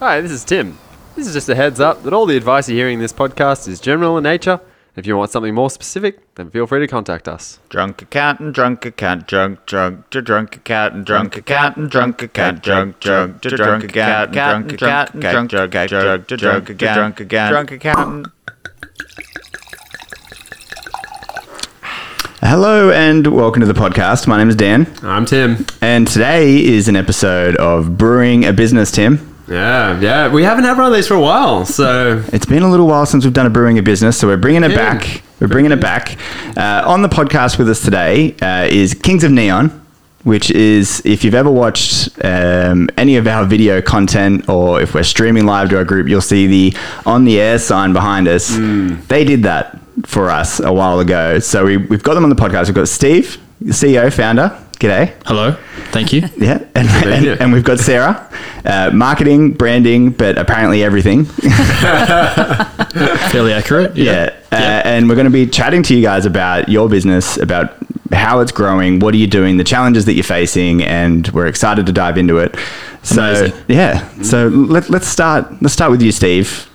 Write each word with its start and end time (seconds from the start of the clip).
Hi, 0.00 0.20
this 0.20 0.30
is 0.30 0.44
Tim. 0.44 0.78
This 1.16 1.26
is 1.26 1.34
just 1.34 1.48
a 1.48 1.54
heads 1.54 1.80
up 1.80 2.02
that 2.04 2.12
all 2.12 2.26
the 2.26 2.36
advice 2.36 2.68
you're 2.68 2.76
hearing 2.78 2.94
in 2.94 3.00
this 3.00 3.12
podcast 3.12 3.66
is 3.66 3.80
general 3.80 4.16
in 4.16 4.22
nature. 4.24 4.60
If 4.96 5.06
you 5.06 5.16
want 5.16 5.30
something 5.30 5.54
more 5.54 5.70
specific, 5.70 6.34
then 6.34 6.50
feel 6.50 6.66
free 6.66 6.80
to 6.80 6.86
contact 6.88 7.28
us. 7.28 7.58
Drunk 7.68 8.02
accountant, 8.02 8.54
drunk 8.54 8.84
accountant, 8.84 9.26
drunk, 9.28 9.66
drunk, 9.66 10.10
to 10.10 10.22
drunk 10.22 10.56
accountant, 10.56 11.04
drunk 11.06 11.36
accountant, 11.36 11.90
drunk 11.90 12.22
accountant, 12.22 12.62
drunk, 12.64 13.00
drunk, 13.00 13.40
to 13.42 13.50
drunk 13.50 13.84
accountant, 13.84 14.32
drunk 14.32 14.72
accountant, 14.72 15.18
drunk, 15.50 15.70
drunk, 15.70 15.88
drunk, 15.88 16.26
to 16.28 16.36
drunk 16.36 16.70
again, 16.70 16.94
drunk 16.94 17.20
again, 17.20 17.50
drunk 17.52 17.70
accountant. 17.72 18.26
Hello 22.40 22.90
and 22.90 23.26
welcome 23.26 23.60
to 23.60 23.66
the 23.66 23.72
podcast. 23.78 24.26
My 24.26 24.36
name 24.38 24.48
is 24.48 24.56
Dan, 24.56 24.92
I'm 25.02 25.26
Tim. 25.26 25.64
and 25.80 26.06
today 26.08 26.64
is 26.64 26.88
an 26.88 26.96
episode 26.96 27.56
of 27.56 27.96
Brewing 27.98 28.44
a 28.44 28.52
Business. 28.52 28.90
Tim, 28.90 29.36
Yeah, 29.48 29.98
yeah. 30.00 30.28
We 30.32 30.42
haven't 30.44 30.64
had 30.64 30.76
one 30.76 30.86
of 30.86 30.92
these 30.92 31.08
for 31.08 31.14
a 31.14 31.20
while, 31.20 31.64
so 31.64 32.22
it's 32.32 32.46
been 32.46 32.62
a 32.62 32.70
little 32.70 32.86
while 32.86 33.06
since 33.06 33.24
we've 33.24 33.32
done 33.32 33.46
a 33.46 33.50
Brewing 33.50 33.78
a 33.78 33.82
Business, 33.82 34.18
so 34.18 34.26
we're 34.26 34.36
bringing 34.36 34.62
it 34.64 34.72
Yeah. 34.72 34.94
back. 34.94 35.22
We're 35.40 35.48
bringing 35.48 35.72
it 35.72 35.80
back. 35.80 36.16
Uh, 36.56 36.82
on 36.86 37.02
the 37.02 37.08
podcast 37.08 37.58
with 37.58 37.68
us 37.68 37.80
today 37.82 38.34
uh, 38.42 38.66
is 38.70 38.92
Kings 38.94 39.24
of 39.24 39.30
Neon, 39.30 39.68
which 40.24 40.50
is 40.50 41.00
if 41.06 41.24
you've 41.24 41.34
ever 41.34 41.50
watched 41.50 42.10
um, 42.24 42.88
any 42.98 43.16
of 43.16 43.26
our 43.26 43.44
video 43.46 43.80
content 43.80 44.48
or 44.48 44.80
if 44.82 44.94
we're 44.94 45.02
streaming 45.04 45.46
live 45.46 45.70
to 45.70 45.78
our 45.78 45.84
group, 45.84 46.08
you'll 46.08 46.20
see 46.20 46.46
the 46.46 46.76
on 47.06 47.24
the 47.24 47.40
air 47.40 47.58
sign 47.58 47.92
behind 47.92 48.26
us. 48.28 48.48
They 49.08 49.24
did 49.24 49.44
that 49.44 49.78
for 50.04 50.28
us 50.28 50.60
a 50.60 50.72
while 50.72 50.98
ago, 51.00 51.38
so 51.38 51.64
we, 51.64 51.76
we've 51.76 52.02
got 52.02 52.14
them 52.14 52.24
on 52.24 52.30
the 52.30 52.36
podcast. 52.36 52.66
We've 52.66 52.74
got 52.74 52.88
Steve, 52.88 53.38
the 53.60 53.72
CEO, 53.72 54.12
founder. 54.12 54.60
G'day. 54.78 55.12
Hello. 55.26 55.56
Thank 55.90 56.12
you. 56.12 56.22
Yeah, 56.36 56.58
and, 56.76 56.86
and, 56.88 57.24
you. 57.24 57.32
and 57.40 57.52
we've 57.52 57.64
got 57.64 57.80
Sarah, 57.80 58.28
uh, 58.64 58.90
marketing, 58.94 59.52
branding, 59.54 60.10
but 60.10 60.38
apparently 60.38 60.84
everything. 60.84 61.24
Fairly 63.32 63.52
accurate. 63.52 63.96
Yeah, 63.96 64.30
Uh, 64.52 64.54
and 64.56 65.08
we're 65.08 65.16
going 65.16 65.24
to 65.26 65.30
be 65.32 65.46
chatting 65.46 65.82
to 65.84 65.94
you 65.96 66.02
guys 66.02 66.26
about 66.26 66.68
your 66.68 66.88
business, 66.88 67.36
about 67.38 67.74
how 68.12 68.38
it's 68.40 68.52
growing, 68.52 69.00
what 69.00 69.14
are 69.14 69.18
you 69.18 69.26
doing, 69.26 69.56
the 69.56 69.64
challenges 69.64 70.04
that 70.04 70.12
you're 70.14 70.22
facing, 70.24 70.82
and 70.84 71.26
we're 71.28 71.46
excited 71.48 71.86
to 71.86 71.92
dive 71.92 72.16
into 72.16 72.38
it. 72.38 72.54
So 73.02 73.22
Amazing. 73.22 73.64
yeah, 73.68 74.08
so 74.22 74.46
let, 74.48 74.90
let's 74.90 75.08
start. 75.08 75.60
Let's 75.60 75.74
start 75.74 75.90
with 75.90 76.02
you, 76.02 76.12
Steve. 76.12 76.68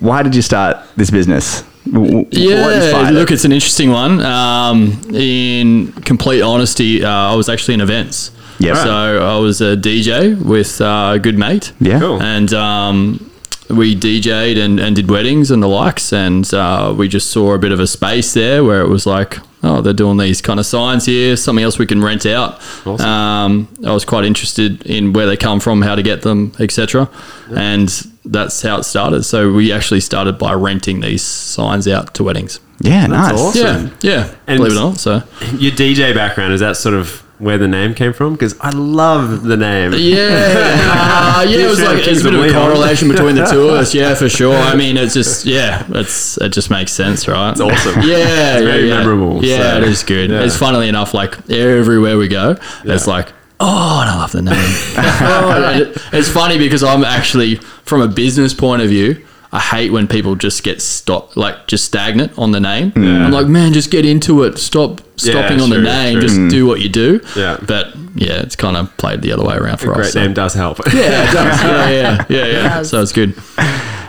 Why 0.00 0.22
did 0.22 0.34
you 0.36 0.42
start 0.42 0.76
this 0.96 1.10
business? 1.10 1.64
W- 1.96 2.24
w- 2.24 2.24
what 2.24 2.32
Yeah, 2.76 3.10
look, 3.10 3.30
it's 3.30 3.44
an 3.44 3.52
interesting 3.52 3.90
one. 3.90 4.20
Um, 4.20 5.00
in 5.14 5.92
complete 6.04 6.42
honesty, 6.42 7.04
uh, 7.04 7.08
I 7.10 7.34
was 7.34 7.48
actually 7.48 7.74
in 7.74 7.80
events. 7.80 8.30
Yeah. 8.58 8.74
So 8.74 8.90
I 9.36 9.38
was 9.38 9.60
a 9.60 9.76
DJ 9.76 10.34
with 10.42 10.80
uh, 10.80 11.12
a 11.14 11.18
good 11.18 11.38
mate. 11.38 11.72
yeah, 11.80 11.98
Cool. 12.00 12.22
And 12.22 12.52
um, 12.54 13.30
we 13.68 13.94
DJ'd 13.96 14.56
and, 14.58 14.78
and 14.80 14.96
did 14.96 15.10
weddings 15.10 15.50
and 15.50 15.62
the 15.62 15.66
likes. 15.68 16.12
And 16.12 16.52
uh, 16.54 16.94
we 16.96 17.08
just 17.08 17.30
saw 17.30 17.54
a 17.54 17.58
bit 17.58 17.72
of 17.72 17.80
a 17.80 17.86
space 17.86 18.32
there 18.32 18.64
where 18.64 18.80
it 18.80 18.88
was 18.88 19.04
like, 19.06 19.38
oh, 19.62 19.80
they're 19.82 19.92
doing 19.92 20.16
these 20.16 20.40
kind 20.40 20.58
of 20.60 20.64
signs 20.66 21.04
here, 21.04 21.36
something 21.36 21.64
else 21.64 21.78
we 21.78 21.86
can 21.86 22.00
rent 22.02 22.24
out. 22.24 22.60
Awesome. 22.86 23.06
Um, 23.06 23.68
I 23.84 23.92
was 23.92 24.04
quite 24.04 24.24
interested 24.24 24.86
in 24.86 25.12
where 25.12 25.26
they 25.26 25.36
come 25.36 25.60
from, 25.60 25.82
how 25.82 25.94
to 25.94 26.02
get 26.02 26.22
them, 26.22 26.52
etc. 26.60 27.10
And 27.54 27.90
that's 28.26 28.60
how 28.62 28.78
it 28.78 28.84
started. 28.84 29.22
So 29.24 29.52
we 29.52 29.72
actually 29.72 30.00
started 30.00 30.38
by 30.38 30.52
renting 30.54 31.00
these 31.00 31.22
signs 31.22 31.86
out 31.88 32.14
to 32.14 32.24
weddings. 32.24 32.60
yeah, 32.80 33.06
nice. 33.06 33.38
awesome. 33.40 33.92
Yeah, 34.00 34.10
yeah. 34.12 34.34
And- 34.46 34.58
believe 34.58 34.72
it 34.72 34.78
or 34.78 34.80
not. 34.90 34.98
So 34.98 35.22
your 35.58 35.72
DJ 35.72 36.14
background 36.14 36.52
is 36.52 36.60
that 36.60 36.76
sort 36.76 36.94
of 36.94 37.22
where 37.38 37.58
the 37.58 37.68
name 37.68 37.94
came 37.94 38.14
from? 38.14 38.32
Because 38.32 38.56
I 38.62 38.70
love 38.70 39.42
the 39.42 39.58
name. 39.58 39.92
yeah, 39.92 41.34
uh, 41.38 41.42
yeah. 41.46 41.58
It 41.58 41.68
was 41.68 41.80
like 41.82 41.98
of 41.98 42.04
there's 42.06 42.20
a 42.22 42.24
bit 42.24 42.32
of 42.34 42.40
a 42.40 42.42
Kings 42.44 42.54
of 42.54 42.60
Leon. 42.62 42.70
correlation 42.72 43.08
between 43.08 43.34
the 43.36 43.44
two 43.44 43.68
of 43.68 43.74
us. 43.74 43.94
Yeah, 43.94 44.14
for 44.14 44.28
sure. 44.28 44.56
I 44.56 44.74
mean, 44.82 44.96
it's 44.96 45.12
just 45.14 45.44
yeah, 45.44 45.84
it's 45.90 46.38
it 46.38 46.48
just 46.54 46.70
makes 46.70 46.92
sense, 46.92 47.28
right? 47.28 47.50
It's 47.50 47.60
awesome. 47.60 48.00
Yeah, 48.02 48.54
It's 48.56 48.62
very 48.64 48.88
yeah, 48.88 48.94
yeah. 48.94 48.98
memorable, 49.00 49.44
Yeah, 49.44 49.72
so, 49.72 49.76
it 49.78 49.84
is 49.84 50.02
good. 50.02 50.30
yeah. 50.30 50.44
It's 50.44 50.56
funnily 50.56 50.88
enough, 50.88 51.12
like 51.12 51.50
everywhere 51.50 52.16
we 52.16 52.28
go, 52.28 52.56
it's 52.84 53.06
like. 53.06 53.32
Oh, 53.58 54.00
and 54.02 54.10
I 54.10 54.16
love 54.18 54.32
the 54.32 54.42
name. 54.42 54.54
oh, 54.98 55.92
it's 56.12 56.28
funny 56.28 56.58
because 56.58 56.82
I'm 56.84 57.04
actually, 57.04 57.58
from 57.86 58.02
a 58.02 58.08
business 58.08 58.52
point 58.52 58.82
of 58.82 58.88
view, 58.88 59.24
I 59.52 59.60
hate 59.60 59.90
when 59.92 60.06
people 60.08 60.34
just 60.34 60.62
get 60.64 60.82
stopped, 60.82 61.36
like 61.36 61.66
just 61.66 61.84
stagnant 61.84 62.36
on 62.38 62.50
the 62.50 62.60
name. 62.60 62.92
I'm 62.96 63.30
like, 63.30 63.46
man, 63.46 63.72
just 63.72 63.90
get 63.90 64.04
into 64.04 64.42
it. 64.42 64.58
Stop 64.58 65.00
stopping 65.18 65.60
on 65.60 65.70
the 65.70 65.80
name. 65.80 66.14
true. 66.14 66.22
Just 66.22 66.36
mm. 66.36 66.50
do 66.50 66.66
what 66.66 66.80
you 66.80 66.88
do. 66.88 67.20
Yeah. 67.36 67.58
But 67.66 67.94
yeah, 68.14 68.40
it's 68.42 68.56
kind 68.56 68.76
of 68.76 68.94
played 68.98 69.22
the 69.22 69.32
other 69.32 69.44
way 69.44 69.56
around 69.56 69.78
for 69.78 69.88
A 69.88 69.92
us. 69.92 69.96
great 69.96 70.12
so. 70.12 70.22
name 70.22 70.34
does 70.34 70.52
help. 70.52 70.78
Yeah, 70.92 71.30
it 71.30 71.32
does. 71.32 71.62
yeah, 71.62 71.88
yeah, 71.90 72.26
yeah, 72.28 72.46
yeah. 72.46 72.82
So 72.82 73.00
it's 73.00 73.12
good. 73.12 73.34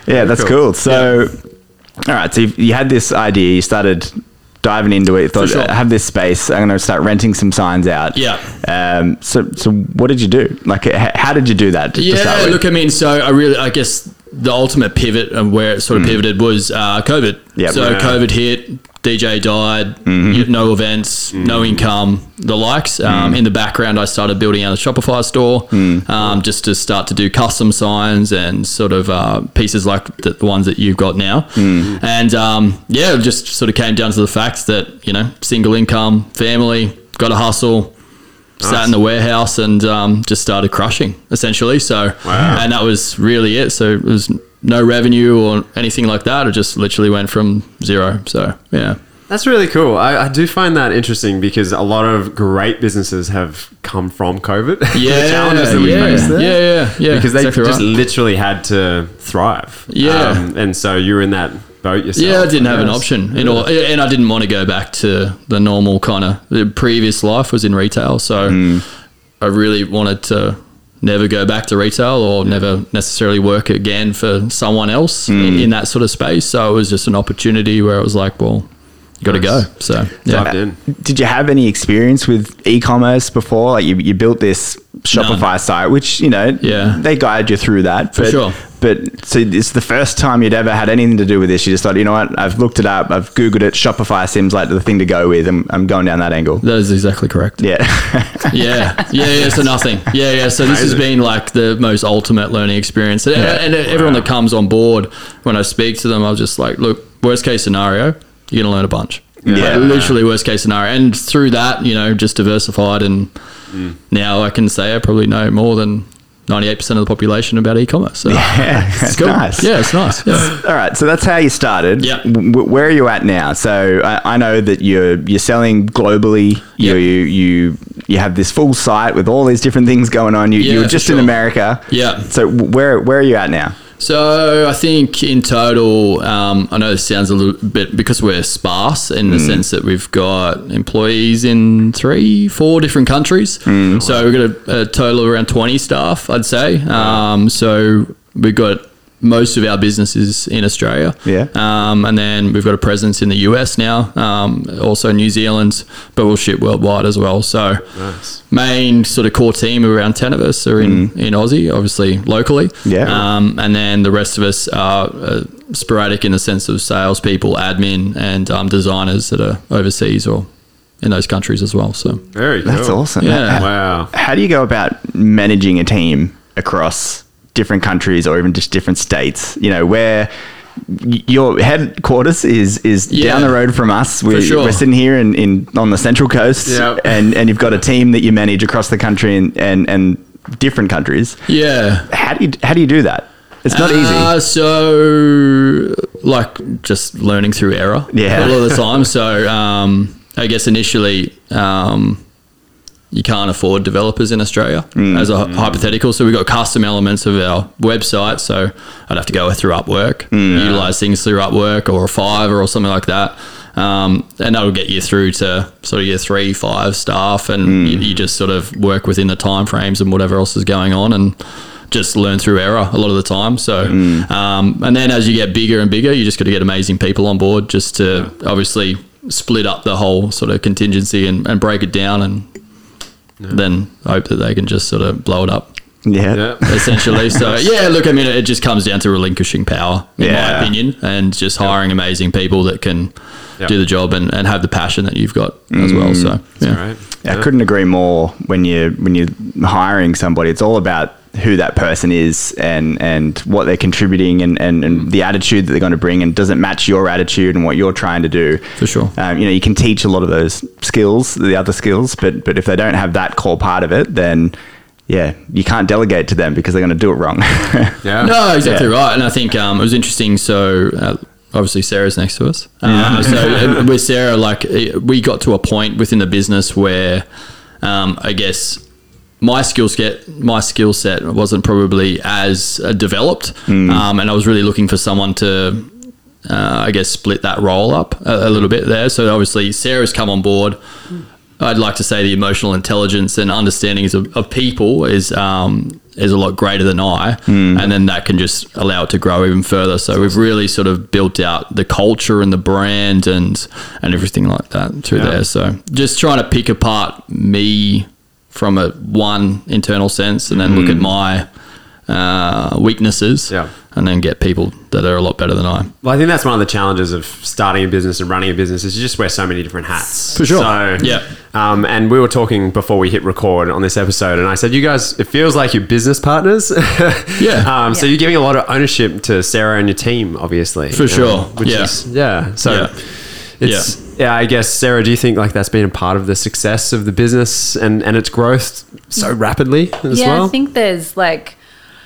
Yeah, 0.08 0.26
that's 0.26 0.42
Cool. 0.44 0.48
cool. 0.50 0.74
So, 0.74 1.28
all 2.08 2.14
right. 2.14 2.34
So 2.34 2.42
you, 2.42 2.48
you 2.58 2.74
had 2.74 2.90
this 2.90 3.12
idea. 3.12 3.56
You 3.56 3.62
started 3.62 4.12
diving 4.62 4.94
into 4.94 5.16
it. 5.16 5.31
Thought, 5.31 5.50
sure. 5.50 5.69
I 5.69 5.73
have 5.73 5.90
this 5.90 6.03
space. 6.03 6.50
I'm 6.50 6.57
going 6.59 6.69
to 6.69 6.79
start 6.79 7.01
renting 7.01 7.34
some 7.34 7.51
signs 7.51 7.88
out. 7.88 8.18
Yeah. 8.18 8.38
Um. 8.68 9.18
So, 9.22 9.50
so 9.53 9.72
what 9.72 10.07
did 10.07 10.19
you 10.22 10.28
do? 10.28 10.59
Like, 10.66 10.85
how 10.85 11.34
did 11.34 11.47
you 11.50 11.56
do 11.56 11.72
that? 11.72 11.94
to- 11.95 12.01
to 12.01 12.18
start 12.18 12.38
Yeah, 12.40 12.44
with? 12.45 12.53
look, 12.53 12.66
I 12.66 12.69
mean, 12.69 12.90
so 12.90 13.09
I 13.09 13.29
really, 13.29 13.56
I 13.57 13.69
guess 13.69 14.09
the 14.31 14.51
ultimate 14.51 14.94
pivot 14.95 15.31
and 15.31 15.51
where 15.53 15.75
it 15.75 15.81
sort 15.81 16.01
of 16.01 16.07
pivoted 16.07 16.40
was 16.41 16.69
uh, 16.72 17.01
COVID. 17.06 17.40
Yep. 17.56 17.72
So 17.73 17.90
Yeah. 17.90 18.00
COVID 18.00 18.29
hit, 18.31 18.97
DJ 19.07 19.40
died, 19.41 19.95
you- 20.06 20.45
no 20.47 20.73
events, 20.73 21.34
no 21.34 21.63
income, 21.63 22.19
the 22.38 22.57
likes. 22.57 23.00
Um, 23.00 23.34
In 23.34 23.44
the 23.45 23.50
background, 23.51 23.97
I 24.00 24.06
started 24.06 24.38
building 24.40 24.63
out 24.63 24.73
a 24.73 24.75
Shopify 24.75 25.23
store 25.23 25.68
um, 26.12 26.41
just 26.41 26.66
to 26.66 26.75
start 26.75 27.07
to 27.07 27.13
do 27.13 27.29
custom 27.29 27.72
signs 27.72 28.31
and 28.34 28.68
sort 28.68 28.91
of 28.91 29.09
uh, 29.09 29.41
pieces 29.53 29.85
like 29.85 30.06
the, 30.18 30.31
the 30.31 30.45
ones 30.45 30.66
that 30.66 30.78
you've 30.78 30.97
got 30.97 31.16
now. 31.16 31.47
And 31.56 32.34
um, 32.35 32.84
yeah, 32.90 33.13
it 33.16 33.22
just 33.22 33.47
sort 33.47 33.69
of 33.69 33.75
came 33.75 33.95
down 33.95 34.12
to 34.12 34.19
the 34.22 34.28
fact 34.28 34.68
that, 34.68 35.07
you 35.07 35.13
know, 35.13 35.31
single 35.41 35.74
income, 35.74 36.25
family, 36.31 36.97
got 37.18 37.29
to 37.29 37.35
hustle, 37.35 37.94
sat 38.59 38.85
in 38.85 38.91
the 38.91 39.00
warehouse 39.00 39.57
and 39.59 39.84
um, 39.85 40.22
just 40.25 40.41
started 40.41 40.69
crushing 40.72 41.16
essentially. 41.31 41.79
So, 41.79 42.13
Wow. 42.25 42.57
and 42.59 42.72
that 42.74 42.84
was 42.84 43.18
really 43.18 43.57
it. 43.57 43.69
So 43.72 43.94
it 43.94 44.03
was 44.03 44.29
no 44.62 44.84
revenue 44.84 45.40
or 45.40 45.63
anything 45.75 46.06
like 46.06 46.23
that. 46.23 46.47
It 46.47 46.51
just 46.51 46.78
literally 46.78 47.09
went 47.09 47.29
from 47.29 47.63
zero. 47.84 48.22
So 48.25 48.57
yeah, 48.72 48.95
That's 49.28 49.45
really 49.45 49.68
cool. 49.68 49.97
I, 49.97 50.25
I 50.25 50.29
do 50.29 50.47
find 50.47 50.75
that 50.78 50.91
interesting 50.91 51.40
because 51.41 51.72
a 51.72 51.81
lot 51.81 52.06
of 52.06 52.34
great 52.35 52.81
businesses 52.81 53.28
have 53.29 53.69
come 53.84 54.09
from 54.09 54.40
COVID. 54.40 54.79
yeah, 54.95 55.23
the 55.23 55.29
challenges 55.29 55.72
that 55.73 55.79
we 55.81 55.91
yeah, 55.91 56.06
face 56.06 56.28
there. 56.28 56.41
yeah, 56.41 56.57
yeah, 56.59 56.94
yeah. 57.09 57.16
Because 57.16 57.34
they 57.34 57.45
exactly 57.47 57.66
just 57.66 57.79
right. 57.79 57.85
literally 57.88 58.35
had 58.35 58.63
to 58.66 59.07
thrive. 59.19 59.85
Um, 59.90 59.95
Yeah. 59.95 60.51
and 60.56 60.75
so 60.75 60.95
you 60.97 61.13
were 61.16 61.22
in 61.22 61.31
that 61.31 61.51
boat 61.84 62.06
yourself. 62.06 62.25
Yeah, 62.28 62.41
I 62.41 62.45
didn't 62.47 62.66
have 62.66 62.79
an 62.79 62.89
option, 62.89 63.38
in 63.38 63.47
all, 63.47 63.66
and 63.68 64.01
I 64.01 64.09
didn't 64.09 64.28
want 64.28 64.41
to 64.41 64.47
go 64.50 64.66
back 64.66 64.91
to 64.94 65.38
the 65.47 65.59
normal 65.59 66.00
kind 66.00 66.24
of. 66.25 66.39
The 66.50 66.66
previous 66.66 67.24
life 67.24 67.51
was 67.51 67.63
in 67.63 67.75
retail, 67.75 68.18
so 68.19 68.50
Mm. 68.50 68.84
I 69.39 69.45
really 69.45 69.84
wanted 69.84 70.24
to 70.24 70.56
never 71.02 71.28
go 71.28 71.46
back 71.46 71.66
to 71.68 71.78
retail 71.78 72.16
or 72.24 72.44
never 72.46 72.84
necessarily 72.94 73.40
work 73.40 73.69
again 73.69 74.13
for 74.13 74.50
someone 74.50 74.90
else 74.90 75.28
Mm. 75.30 75.47
in, 75.47 75.59
in 75.59 75.69
that 75.72 75.88
sort 75.88 76.03
of 76.03 76.09
space. 76.09 76.46
So 76.46 76.72
it 76.72 76.74
was 76.74 76.90
just 76.90 77.08
an 77.08 77.16
opportunity 77.16 77.81
where 77.81 78.00
I 78.00 78.02
was 78.03 78.16
like, 78.16 78.40
well, 78.41 78.68
got 79.24 79.34
to 79.34 79.40
go. 79.40 79.62
So 79.80 80.06
yeah, 80.25 80.44
Dived 80.44 80.56
in. 80.56 80.78
Did 81.02 81.19
you 81.19 81.25
have 81.25 81.50
any 81.50 81.68
experience 81.68 82.28
with 82.28 82.66
e-commerce 82.68 83.30
before? 83.30 83.72
Like 83.72 83.86
you, 83.86 83.96
you 83.97 84.13
built 84.13 84.40
this 84.40 84.78
Shopify 85.02 85.59
site, 85.59 85.90
which 85.91 86.19
you 86.19 86.30
know, 86.30 86.57
Yeah. 86.62 86.97
they 87.00 87.16
guided 87.16 87.50
you 87.52 87.57
through 87.57 87.84
that. 87.84 88.16
For 88.16 88.24
but, 88.24 88.31
sure. 88.31 88.53
But 88.80 89.26
so 89.26 89.40
it's 89.40 89.72
the 89.72 89.82
first 89.82 90.18
time 90.18 90.44
you'd 90.44 90.54
ever 90.54 90.72
had 90.72 90.88
anything 90.88 91.18
to 91.18 91.26
do 91.26 91.40
with 91.40 91.50
this. 91.50 91.66
You 91.66 91.74
just 91.74 91.84
thought, 91.84 91.96
you 91.96 92.04
know 92.04 92.12
what? 92.12 92.38
I've 92.38 92.60
looked 92.60 92.80
it 92.80 92.86
up. 92.86 93.10
I've 93.10 93.34
googled 93.34 93.64
it. 93.64 93.74
Shopify 93.74 94.30
seems 94.30 94.54
like 94.54 94.70
the 94.70 94.80
thing 94.80 95.00
to 95.00 95.06
go 95.06 95.30
with. 95.30 95.48
I'm, 95.48 95.66
I'm 95.72 95.88
going 95.88 96.06
down 96.06 96.20
that 96.20 96.32
angle. 96.32 96.60
that 96.60 96.76
is 96.76 96.92
exactly 96.92 97.28
correct. 97.28 97.62
Yeah. 97.62 97.78
yeah, 98.54 99.08
yeah, 99.12 99.26
yeah. 99.26 99.50
So 99.50 99.64
nothing. 99.64 100.00
Yeah, 100.14 100.32
yeah. 100.32 100.50
So 100.50 100.66
this 100.66 100.82
has 100.82 100.94
been 100.94 101.20
like 101.20 101.52
the 101.52 101.76
most 101.80 102.04
ultimate 102.04 102.52
learning 102.52 102.78
experience, 102.78 103.26
and, 103.26 103.36
and 103.36 103.74
everyone 103.74 104.13
that 104.13 104.25
comes 104.25 104.54
on 104.54 104.68
board, 104.68 105.06
when 105.44 105.56
I 105.56 105.63
speak 105.63 105.98
to 106.00 106.07
them, 106.07 106.24
I 106.24 106.30
was 106.30 106.40
just 106.40 106.60
like, 106.60 106.78
look, 106.78 107.04
worst 107.24 107.44
case 107.44 107.63
scenario, 107.63 108.16
you're 108.51 108.63
gonna 108.63 108.75
learn 108.75 108.86
a 108.86 108.90
bunch. 108.90 109.24
Yeah. 109.44 109.78
Like, 109.78 109.90
literally 109.90 110.24
worst 110.24 110.46
case 110.46 110.62
scenario, 110.62 110.94
and 110.94 111.18
through 111.18 111.51
that, 111.51 111.86
you 111.86 111.94
know, 111.94 112.13
just 112.13 112.38
diversified, 112.38 113.01
and 113.01 113.34
mm. 113.72 113.96
now 114.12 114.44
I 114.44 114.50
can 114.50 114.69
say 114.69 114.96
I 114.96 115.00
probably 115.00 115.28
know 115.28 115.50
more 115.51 115.75
than. 115.75 116.06
98% 116.48 116.90
of 116.92 116.98
the 116.98 117.06
population 117.06 117.58
about 117.58 117.78
e-commerce. 117.78 118.20
So 118.20 118.30
yeah. 118.30 118.90
it's 119.02 119.16
cool. 119.16 119.28
nice. 119.28 119.64
Yeah, 119.64 119.80
it's 119.80 119.94
nice. 119.94 120.26
Yeah. 120.26 120.62
All 120.68 120.74
right, 120.76 120.96
so 120.98 121.06
that's 121.06 121.24
how 121.24 121.38
you 121.38 121.50
started. 121.50 122.04
Yeah. 122.06 122.22
W- 122.24 122.64
where 122.64 122.86
are 122.86 122.90
you 122.92 123.08
at 123.08 123.24
now? 123.26 123.54
So 123.54 124.02
I, 124.04 124.22
I 124.34 124.38
know 124.38 124.60
that 124.62 124.82
you're 124.82 125.16
you're 125.22 125.40
selling 125.40 125.88
globally. 125.88 126.56
You, 126.78 126.94
Yep. 126.94 126.96
you 126.96 127.00
you 127.00 127.78
you 128.08 128.18
have 128.20 128.36
this 128.36 128.52
full 128.52 128.74
site 128.74 129.14
with 129.16 129.28
all 129.28 129.44
these 129.46 129.62
different 129.62 129.88
things 129.88 130.10
going 130.10 130.36
on. 130.36 130.52
You, 130.52 130.60
you 130.60 130.72
Yeah, 130.74 130.78
were 130.80 130.84
for 130.86 130.90
just 130.90 131.10
in 131.10 131.16
sure. 131.16 131.20
America. 131.24 131.82
Yeah. 131.92 132.20
So 132.22 132.48
where 132.50 133.00
where 133.02 133.18
are 133.20 133.22
you 133.24 133.36
at 133.36 133.50
now? 133.50 133.76
So 134.07 134.69
I 134.69 134.74
think 134.74 135.21
in 135.21 135.42
total, 135.42 136.21
um, 136.21 136.69
I 136.71 136.77
know 136.77 136.92
this 136.92 137.06
sounds 137.06 137.30
a 137.30 137.36
little 137.36 137.69
bit 137.69 137.98
because 137.98 138.21
we're 138.21 138.42
sparse 138.42 139.12
in 139.12 139.31
the 139.31 139.38
sense 139.48 139.71
that 139.71 139.83
we've 139.83 140.09
got 140.12 140.71
employees 140.71 141.44
in 141.44 141.92
three, 141.92 142.48
four 142.48 142.80
different 142.80 143.06
countries. 143.09 143.59
So 144.00 144.24
we've 144.24 144.33
got 144.33 144.69
a, 144.69 144.81
a 144.81 144.86
total 144.86 145.19
of 145.24 145.27
around 145.27 145.50
twenty 145.50 145.77
staff, 145.77 146.30
I'd 146.30 146.45
say. 146.45 146.81
Um, 146.83 147.50
so 147.50 148.06
we've 148.33 148.56
got 148.56 148.77
most 149.19 149.58
of 149.58 149.64
our 149.66 149.78
businesses 149.80 150.48
in 150.48 150.64
Australia. 150.64 151.16
Yeah. 151.25 151.48
Um, 151.56 152.06
and 152.06 152.16
then 152.18 152.54
we've 152.54 152.64
got 152.64 152.75
a 152.75 152.78
presence 152.78 153.22
in 153.24 153.30
the 153.30 153.38
US 153.50 153.78
now, 153.78 154.12
um, 154.16 154.66
also 154.81 155.12
New 155.12 155.30
Zealand, 155.31 155.84
but 156.14 156.25
we'll 156.28 156.36
ship 156.36 156.60
worldwide 156.60 157.06
as 157.06 157.18
well. 157.18 157.42
So 157.42 157.78
Nice. 157.98 158.44
main 158.52 159.04
sort 159.04 159.25
of 159.25 159.34
core 159.34 159.54
team 159.54 159.84
of 159.84 159.90
around 159.90 160.16
10 160.16 160.34
of 160.34 160.42
us 160.42 160.68
are 160.68 160.80
in, 160.80 161.12
in 161.19 161.34
Aussie, 161.34 161.74
obviously 161.74 162.19
locally. 162.19 162.69
Yeah. 162.86 163.06
Um, 163.38 163.58
and 163.58 163.75
then 163.75 164.04
the 164.04 164.12
rest 164.12 164.38
of 164.38 164.44
us 164.44 164.68
are 164.68 165.10
uh, 165.14 165.44
sporadic 165.74 166.24
in 166.24 166.31
the 166.31 166.40
sense 166.40 166.70
of 166.70 166.80
salespeople, 166.80 167.56
admin, 167.56 168.16
and 168.16 168.52
um, 168.52 168.70
designers 168.70 169.31
that 169.31 169.42
are 169.42 169.60
overseas 169.72 170.28
or 170.28 170.46
in 171.02 171.10
those 171.12 171.25
countries 171.28 171.63
as 171.63 171.74
well. 171.74 171.92
So 171.94 172.13
Very 172.13 172.62
cool. 172.62 172.72
That's 172.72 172.90
awesome. 172.90 173.25
Yeah. 173.25 173.62
Wow. 173.62 174.10
How 174.13 174.36
do 174.36 174.42
you 174.42 174.48
go 174.48 174.62
about 174.63 175.16
managing 175.16 175.80
a 175.80 175.84
team 175.84 176.38
across 176.56 177.24
different 177.57 177.83
countries 177.83 178.25
or 178.27 178.38
even 178.39 178.54
just 178.54 178.71
different 178.71 178.98
states? 178.98 179.57
You 179.59 179.69
know, 179.74 179.83
where 179.86 180.30
your 181.27 181.59
headquarters 181.59 182.45
is 182.45 182.77
is 182.83 183.12
Yeah. 183.12 183.31
down 183.31 183.42
the 183.42 183.50
road 183.59 183.74
from 183.75 183.89
us. 184.01 184.24
We're, 184.24 184.42
sure. 184.42 184.63
we're 184.63 184.71
sitting 184.81 184.94
here 184.94 185.15
in, 185.24 185.33
in 185.36 185.68
on 185.75 185.89
the 185.89 185.98
central 185.98 186.30
coast, 186.30 186.68
Yep. 186.68 187.00
and 187.04 187.36
and 187.38 187.50
you've 187.50 187.57
got 187.68 187.74
a 187.74 187.80
team 187.92 188.12
that 188.13 188.21
you 188.25 188.31
manage 188.31 188.63
across 188.63 188.88
the 188.89 188.98
country 188.98 189.36
and 189.38 189.57
and, 189.57 189.89
and 189.89 190.18
different 190.59 190.89
countries. 190.89 191.36
yeah. 191.48 192.06
How 192.13 192.33
do 192.36 192.45
you 192.45 192.51
how 192.63 192.74
do 192.75 192.80
you 192.81 192.88
do 192.88 193.01
that? 193.09 193.21
It's 193.65 193.77
not 193.80 193.89
easy. 193.92 194.15
Uh, 194.15 194.39
so, 194.39 195.94
like, 196.24 196.81
just 196.83 197.15
learning 197.15 197.51
through 197.53 197.74
error 197.74 198.06
Yeah. 198.13 198.45
a 198.45 198.48
lot 198.48 198.62
of 198.63 198.69
the 198.69 198.75
time. 198.83 199.03
So, 199.03 199.48
um, 199.50 199.89
I 200.38 200.48
guess 200.48 200.68
initially, 200.68 201.33
um, 201.51 202.18
you 203.12 203.24
can't 203.24 203.50
afford 203.50 203.83
developers 203.83 204.31
in 204.33 204.42
Australia 204.42 204.83
Mm. 204.94 205.18
as 205.19 205.30
a 205.30 205.45
hypothetical. 205.48 206.12
So 206.12 206.25
we've 206.25 206.33
got 206.33 206.45
custom 206.45 206.83
elements 206.83 207.25
of 207.25 207.38
our 207.39 207.69
website. 207.81 208.39
So 208.42 208.69
I'd 209.09 209.18
have 209.18 209.25
to 209.27 209.33
go 209.33 209.50
through 209.51 209.71
Upwork, 209.71 210.27
Mm. 210.30 210.59
utilize 210.65 211.00
things 211.00 211.24
through 211.24 211.39
Upwork 211.39 211.88
or 211.92 212.07
Fiverr 212.07 212.62
or 212.62 212.68
something 212.68 212.92
like 212.92 213.06
that. 213.06 213.38
Um, 213.77 214.24
and 214.39 214.56
that'll 214.56 214.71
get 214.71 214.89
you 214.89 215.00
through 215.01 215.31
to 215.33 215.68
sort 215.83 216.01
of 216.01 216.07
your 216.07 216.18
three, 216.18 216.51
five 216.51 216.95
staff, 216.95 217.48
and 217.50 217.68
Mm. 217.68 217.92
you, 217.92 217.98
you 218.00 218.13
just 218.15 218.36
sort 218.36 218.50
of 218.50 218.75
work 218.75 219.06
within 219.07 219.27
the 219.27 219.36
time 219.36 219.65
frames 219.68 220.01
and 220.01 220.12
whatever 220.12 220.36
else 220.38 220.57
is 220.57 220.63
going 220.65 220.94
on, 220.94 221.13
and 221.13 221.33
just 221.92 222.18
learn 222.18 222.39
through 222.39 222.60
error 222.60 222.89
a 222.92 222.98
lot 222.98 223.10
of 223.10 223.15
the 223.15 223.24
time. 223.24 223.57
So, 223.57 223.86
Mm. 223.86 224.30
um, 224.31 224.80
and 224.83 224.95
then 224.95 225.12
as 225.12 225.30
you 225.30 225.36
get 225.36 225.53
bigger 225.53 225.80
and 225.80 225.89
bigger, 225.92 226.12
you 226.12 226.25
just 226.25 226.38
got 226.39 226.45
to 226.45 226.51
get 226.51 226.62
amazing 226.63 226.98
people 226.98 227.27
on 227.27 227.38
board, 227.38 227.69
just 227.69 227.95
to 227.98 228.31
obviously 228.45 228.98
split 229.30 229.65
up 229.65 229.83
the 229.83 229.95
whole 229.98 230.31
sort 230.31 230.50
of 230.51 230.62
contingency 230.62 231.27
and, 231.27 231.48
and 231.48 231.60
break 231.62 231.83
it 231.83 231.94
down, 231.94 232.21
and 232.24 232.44
then 233.39 233.89
hope 234.06 234.25
that 234.30 234.38
they 234.38 234.56
can 234.56 234.66
just 234.66 234.88
sort 234.88 235.01
of 235.01 235.24
blow 235.24 235.44
it 235.44 235.50
up 235.50 235.78
yeah. 236.06 236.36
Yeah. 236.36 236.57
essentially. 236.74 237.30
so 237.30 237.56
yeah, 237.56 237.88
look, 237.89 238.07
I 238.07 238.12
mean, 238.12 238.28
it 238.28 238.44
just 238.44 238.62
comes 238.62 238.86
down 238.86 239.00
to 239.01 239.10
relinquishing 239.10 239.66
power, 239.66 240.07
in 240.18 240.25
Yeah. 240.25 240.34
my 240.54 240.60
opinion, 240.60 240.95
and 241.01 241.36
just 241.36 241.57
hiring 241.57 241.92
amazing 241.92 242.31
people 242.31 242.63
that 242.63 242.81
can 242.81 243.13
Yeah. 243.60 243.68
do 243.68 243.78
the 243.80 243.86
job 243.86 244.13
and, 244.13 244.34
and 244.34 244.48
have 244.48 244.62
the 244.62 244.68
passion 244.68 245.06
that 245.06 245.18
you've 245.18 245.34
got 245.34 245.56
as 245.74 245.92
well. 245.94 246.12
Mm. 246.12 246.16
So 246.16 246.39
yeah. 246.66 246.69
All 246.69 246.88
right. 246.88 246.98
I 247.25 247.42
couldn't 247.42 247.62
agree 247.62 247.84
more. 247.84 248.30
When 248.45 248.63
you 248.63 248.92
when 249.00 249.16
you're 249.16 249.28
hiring 249.63 250.16
somebody, 250.16 250.50
it's 250.50 250.62
all 250.62 250.78
about 250.78 251.13
who 251.44 251.57
that 251.57 251.75
person 251.75 252.12
is 252.12 252.54
and 252.57 253.01
and 253.01 253.39
what 253.39 253.66
they're 253.66 253.78
contributing 253.78 254.42
and, 254.42 254.60
and, 254.62 254.84
and 254.84 255.12
the 255.12 255.24
attitude 255.24 255.66
that 255.66 255.72
they're 255.72 255.80
going 255.80 255.92
to 255.92 255.98
bring 255.98 256.22
and 256.24 256.36
does 256.36 256.50
it 256.50 256.56
match 256.56 256.88
your 256.88 257.07
attitude 257.07 257.56
and 257.56 257.63
what 257.66 257.75
you're 257.78 257.94
trying 257.94 258.24
to 258.24 258.30
do 258.30 258.57
For 258.78 258.88
sure. 258.88 259.12
um, 259.18 259.38
you 259.38 259.45
know 259.45 259.51
you 259.51 259.62
can 259.62 259.75
teach 259.75 260.04
a 260.04 260.10
lot 260.10 260.24
of 260.24 260.30
those 260.30 260.63
skills 260.86 261.36
the 261.36 261.56
other 261.56 261.74
skills 261.74 262.16
but 262.16 262.44
but 262.44 262.57
if 262.57 262.66
they 262.66 262.75
don't 262.75 262.95
have 262.95 263.13
that 263.13 263.36
core 263.36 263.57
part 263.57 263.84
of 263.84 263.92
it 263.92 264.13
then 264.16 264.54
yeah 265.07 265.34
you 265.54 265.63
can't 265.63 265.88
delegate 265.88 266.28
to 266.30 266.36
them 266.36 266.54
because 266.54 266.74
they're 266.74 266.81
going 266.86 266.89
to 266.89 266.95
do 266.95 267.12
it 267.12 267.16
wrong 267.16 267.38
Yeah. 268.04 268.25
No, 268.25 268.56
exactly 268.56 268.88
Yeah. 268.88 268.94
right. 268.94 269.13
And 269.13 269.24
I 269.24 269.30
think 269.30 269.54
um, 269.56 269.80
it 269.80 269.84
was 269.84 269.94
interesting. 269.94 270.38
So 270.38 270.89
uh, 270.98 271.18
obviously 271.54 271.81
Sarah's 271.81 272.18
next 272.18 272.38
to 272.38 272.48
us. 272.48 272.68
Uh, 272.81 273.22
so 273.24 273.38
uh, 273.38 273.86
with 273.88 274.01
Sarah, 274.01 274.38
like 274.38 274.66
uh, 274.66 275.00
we 275.01 275.22
got 275.22 275.42
to 275.42 275.54
a 275.54 275.60
point 275.60 275.98
within 275.98 276.19
the 276.19 276.25
business 276.28 276.75
where 276.75 277.25
um, 277.81 278.18
I 278.22 278.34
guess 278.34 278.80
my 279.39 279.62
skill 279.62 279.88
set 279.89 280.28
my 280.28 280.60
skill 280.60 280.94
set 280.94 281.24
wasn't 281.24 281.63
probably 281.63 282.19
as 282.24 282.80
uh, 282.84 282.94
developed, 282.94 283.54
um, 283.68 284.19
and 284.19 284.30
I 284.30 284.34
was 284.34 284.48
really 284.48 284.63
looking 284.63 284.88
for 284.88 284.98
someone 284.98 285.34
to. 285.36 285.92
Uh, 286.50 286.86
I 286.88 286.92
guess 286.92 287.10
split 287.10 287.42
that 287.42 287.60
role 287.60 287.94
up 287.94 288.16
a, 288.25 288.48
a 288.48 288.50
little 288.50 288.69
bit 288.69 288.86
there. 288.86 289.10
So 289.10 289.28
obviously 289.34 289.74
Sarah's 289.74 290.13
come 290.13 290.30
on 290.30 290.42
board. 290.42 290.78
I'd 291.60 291.78
like 291.78 291.95
to 291.95 292.04
say 292.06 292.24
the 292.24 292.31
emotional 292.31 292.74
intelligence 292.74 293.38
and 293.38 293.51
understanding 293.51 294.06
of, 294.16 294.38
of 294.38 294.50
people 294.50 295.04
is 295.04 295.34
um, 295.34 296.00
is 296.16 296.31
a 296.31 296.38
lot 296.38 296.56
greater 296.56 296.86
than 296.86 297.01
I, 297.01 297.38
and 297.48 297.92
then 297.92 298.06
that 298.06 298.24
can 298.25 298.38
just 298.38 298.74
allow 298.78 299.04
it 299.04 299.10
to 299.10 299.18
grow 299.19 299.44
even 299.44 299.62
further. 299.63 299.98
So 299.98 300.22
we've 300.22 300.38
really 300.38 300.69
sort 300.69 300.88
of 300.88 301.12
built 301.12 301.39
out 301.42 301.75
the 301.75 301.84
culture 301.84 302.42
and 302.42 302.54
the 302.54 302.57
brand 302.57 303.28
and 303.28 303.68
and 304.01 304.13
everything 304.13 304.45
like 304.48 304.69
that 304.69 305.04
through 305.04 305.18
Yeah. 305.19 305.30
there. 305.31 305.44
So 305.44 305.78
just 305.92 306.18
trying 306.18 306.38
to 306.42 306.48
pick 306.48 306.69
apart 306.69 307.28
me 307.30 308.06
from 308.57 308.77
a 308.77 308.89
one 308.89 309.62
internal 309.68 310.09
sense, 310.09 310.51
and 310.51 310.59
then 310.59 310.75
look 310.75 310.89
at 310.89 310.98
my 310.98 311.48
uh, 312.07 312.77
weaknesses, 312.80 313.51
Yeah. 313.51 313.68
and 313.95 314.07
then 314.07 314.21
get 314.21 314.39
people 314.39 314.71
that 314.92 315.04
are 315.04 315.18
a 315.18 315.21
lot 315.21 315.38
better 315.38 315.54
than 315.54 315.65
I. 315.65 315.86
Well, 316.01 316.15
I 316.15 316.18
think 316.18 316.30
that's 316.30 316.45
one 316.45 316.54
of 316.54 316.59
the 316.59 316.65
challenges 316.65 317.12
of 317.12 317.25
starting 317.25 317.83
a 317.83 317.88
business 317.88 318.21
and 318.21 318.30
running 318.30 318.50
a 318.50 318.54
business 318.54 318.83
is 318.86 318.95
you 318.98 319.01
just 319.04 319.19
wear 319.19 319.27
so 319.30 319.45
many 319.45 319.62
different 319.62 319.88
hats. 319.88 320.38
For 320.38 320.45
sure. 320.45 320.59
So, 320.62 320.98
Yeah. 321.04 321.21
Um, 321.54 321.86
and 321.86 322.09
we 322.09 322.19
were 322.19 322.27
talking 322.30 322.71
before 322.71 322.98
we 323.00 323.09
hit 323.09 323.24
record 323.24 323.69
on 323.69 323.81
this 323.81 323.98
episode, 323.98 324.39
and 324.39 324.48
I 324.48 324.56
said, 324.56 324.74
you 324.74 324.81
guys, 324.81 325.19
it 325.19 325.27
feels 325.27 325.56
like 325.56 325.74
you're 325.74 325.83
business 325.86 326.19
partners. 326.19 326.71
Yeah. 327.42 327.63
Um, 327.86 327.94
so 327.94 328.06
you're 328.06 328.18
giving 328.18 328.36
a 328.36 328.39
lot 328.39 328.56
of 328.56 328.65
ownership 328.69 329.21
to 329.24 329.44
Sarah 329.44 329.77
and 329.80 329.88
your 329.89 329.95
team, 329.95 330.38
obviously. 330.38 330.92
For 330.92 331.07
sure. 331.07 331.44
which 331.60 331.69
Yeah. 331.69 331.83
is, 331.83 332.07
yeah. 332.07 332.56
So 332.56 332.71
Yeah. 332.71 332.89
it's, 333.60 334.00
yeah. 334.00 334.06
I 334.19 334.46
guess, 334.46 334.68
Sarah, 334.69 335.04
do 335.04 335.12
you 335.12 335.18
think 335.18 335.38
like 335.38 335.54
that's 335.54 335.69
been 335.69 335.86
a 335.86 335.90
part 335.90 336.18
of 336.18 336.25
the 336.25 336.36
success 336.36 336.92
of 336.94 337.06
the 337.06 337.12
business 337.12 337.75
and, 337.75 338.02
and 338.04 338.18
its 338.18 338.30
growth 338.30 338.84
so 339.10 339.34
rapidly 339.34 339.92
as 340.04 340.19
yeah, 340.19 340.34
well? 340.34 340.46
I 340.46 340.48
think 340.48 340.74
there's 340.74 341.16
like, 341.16 341.56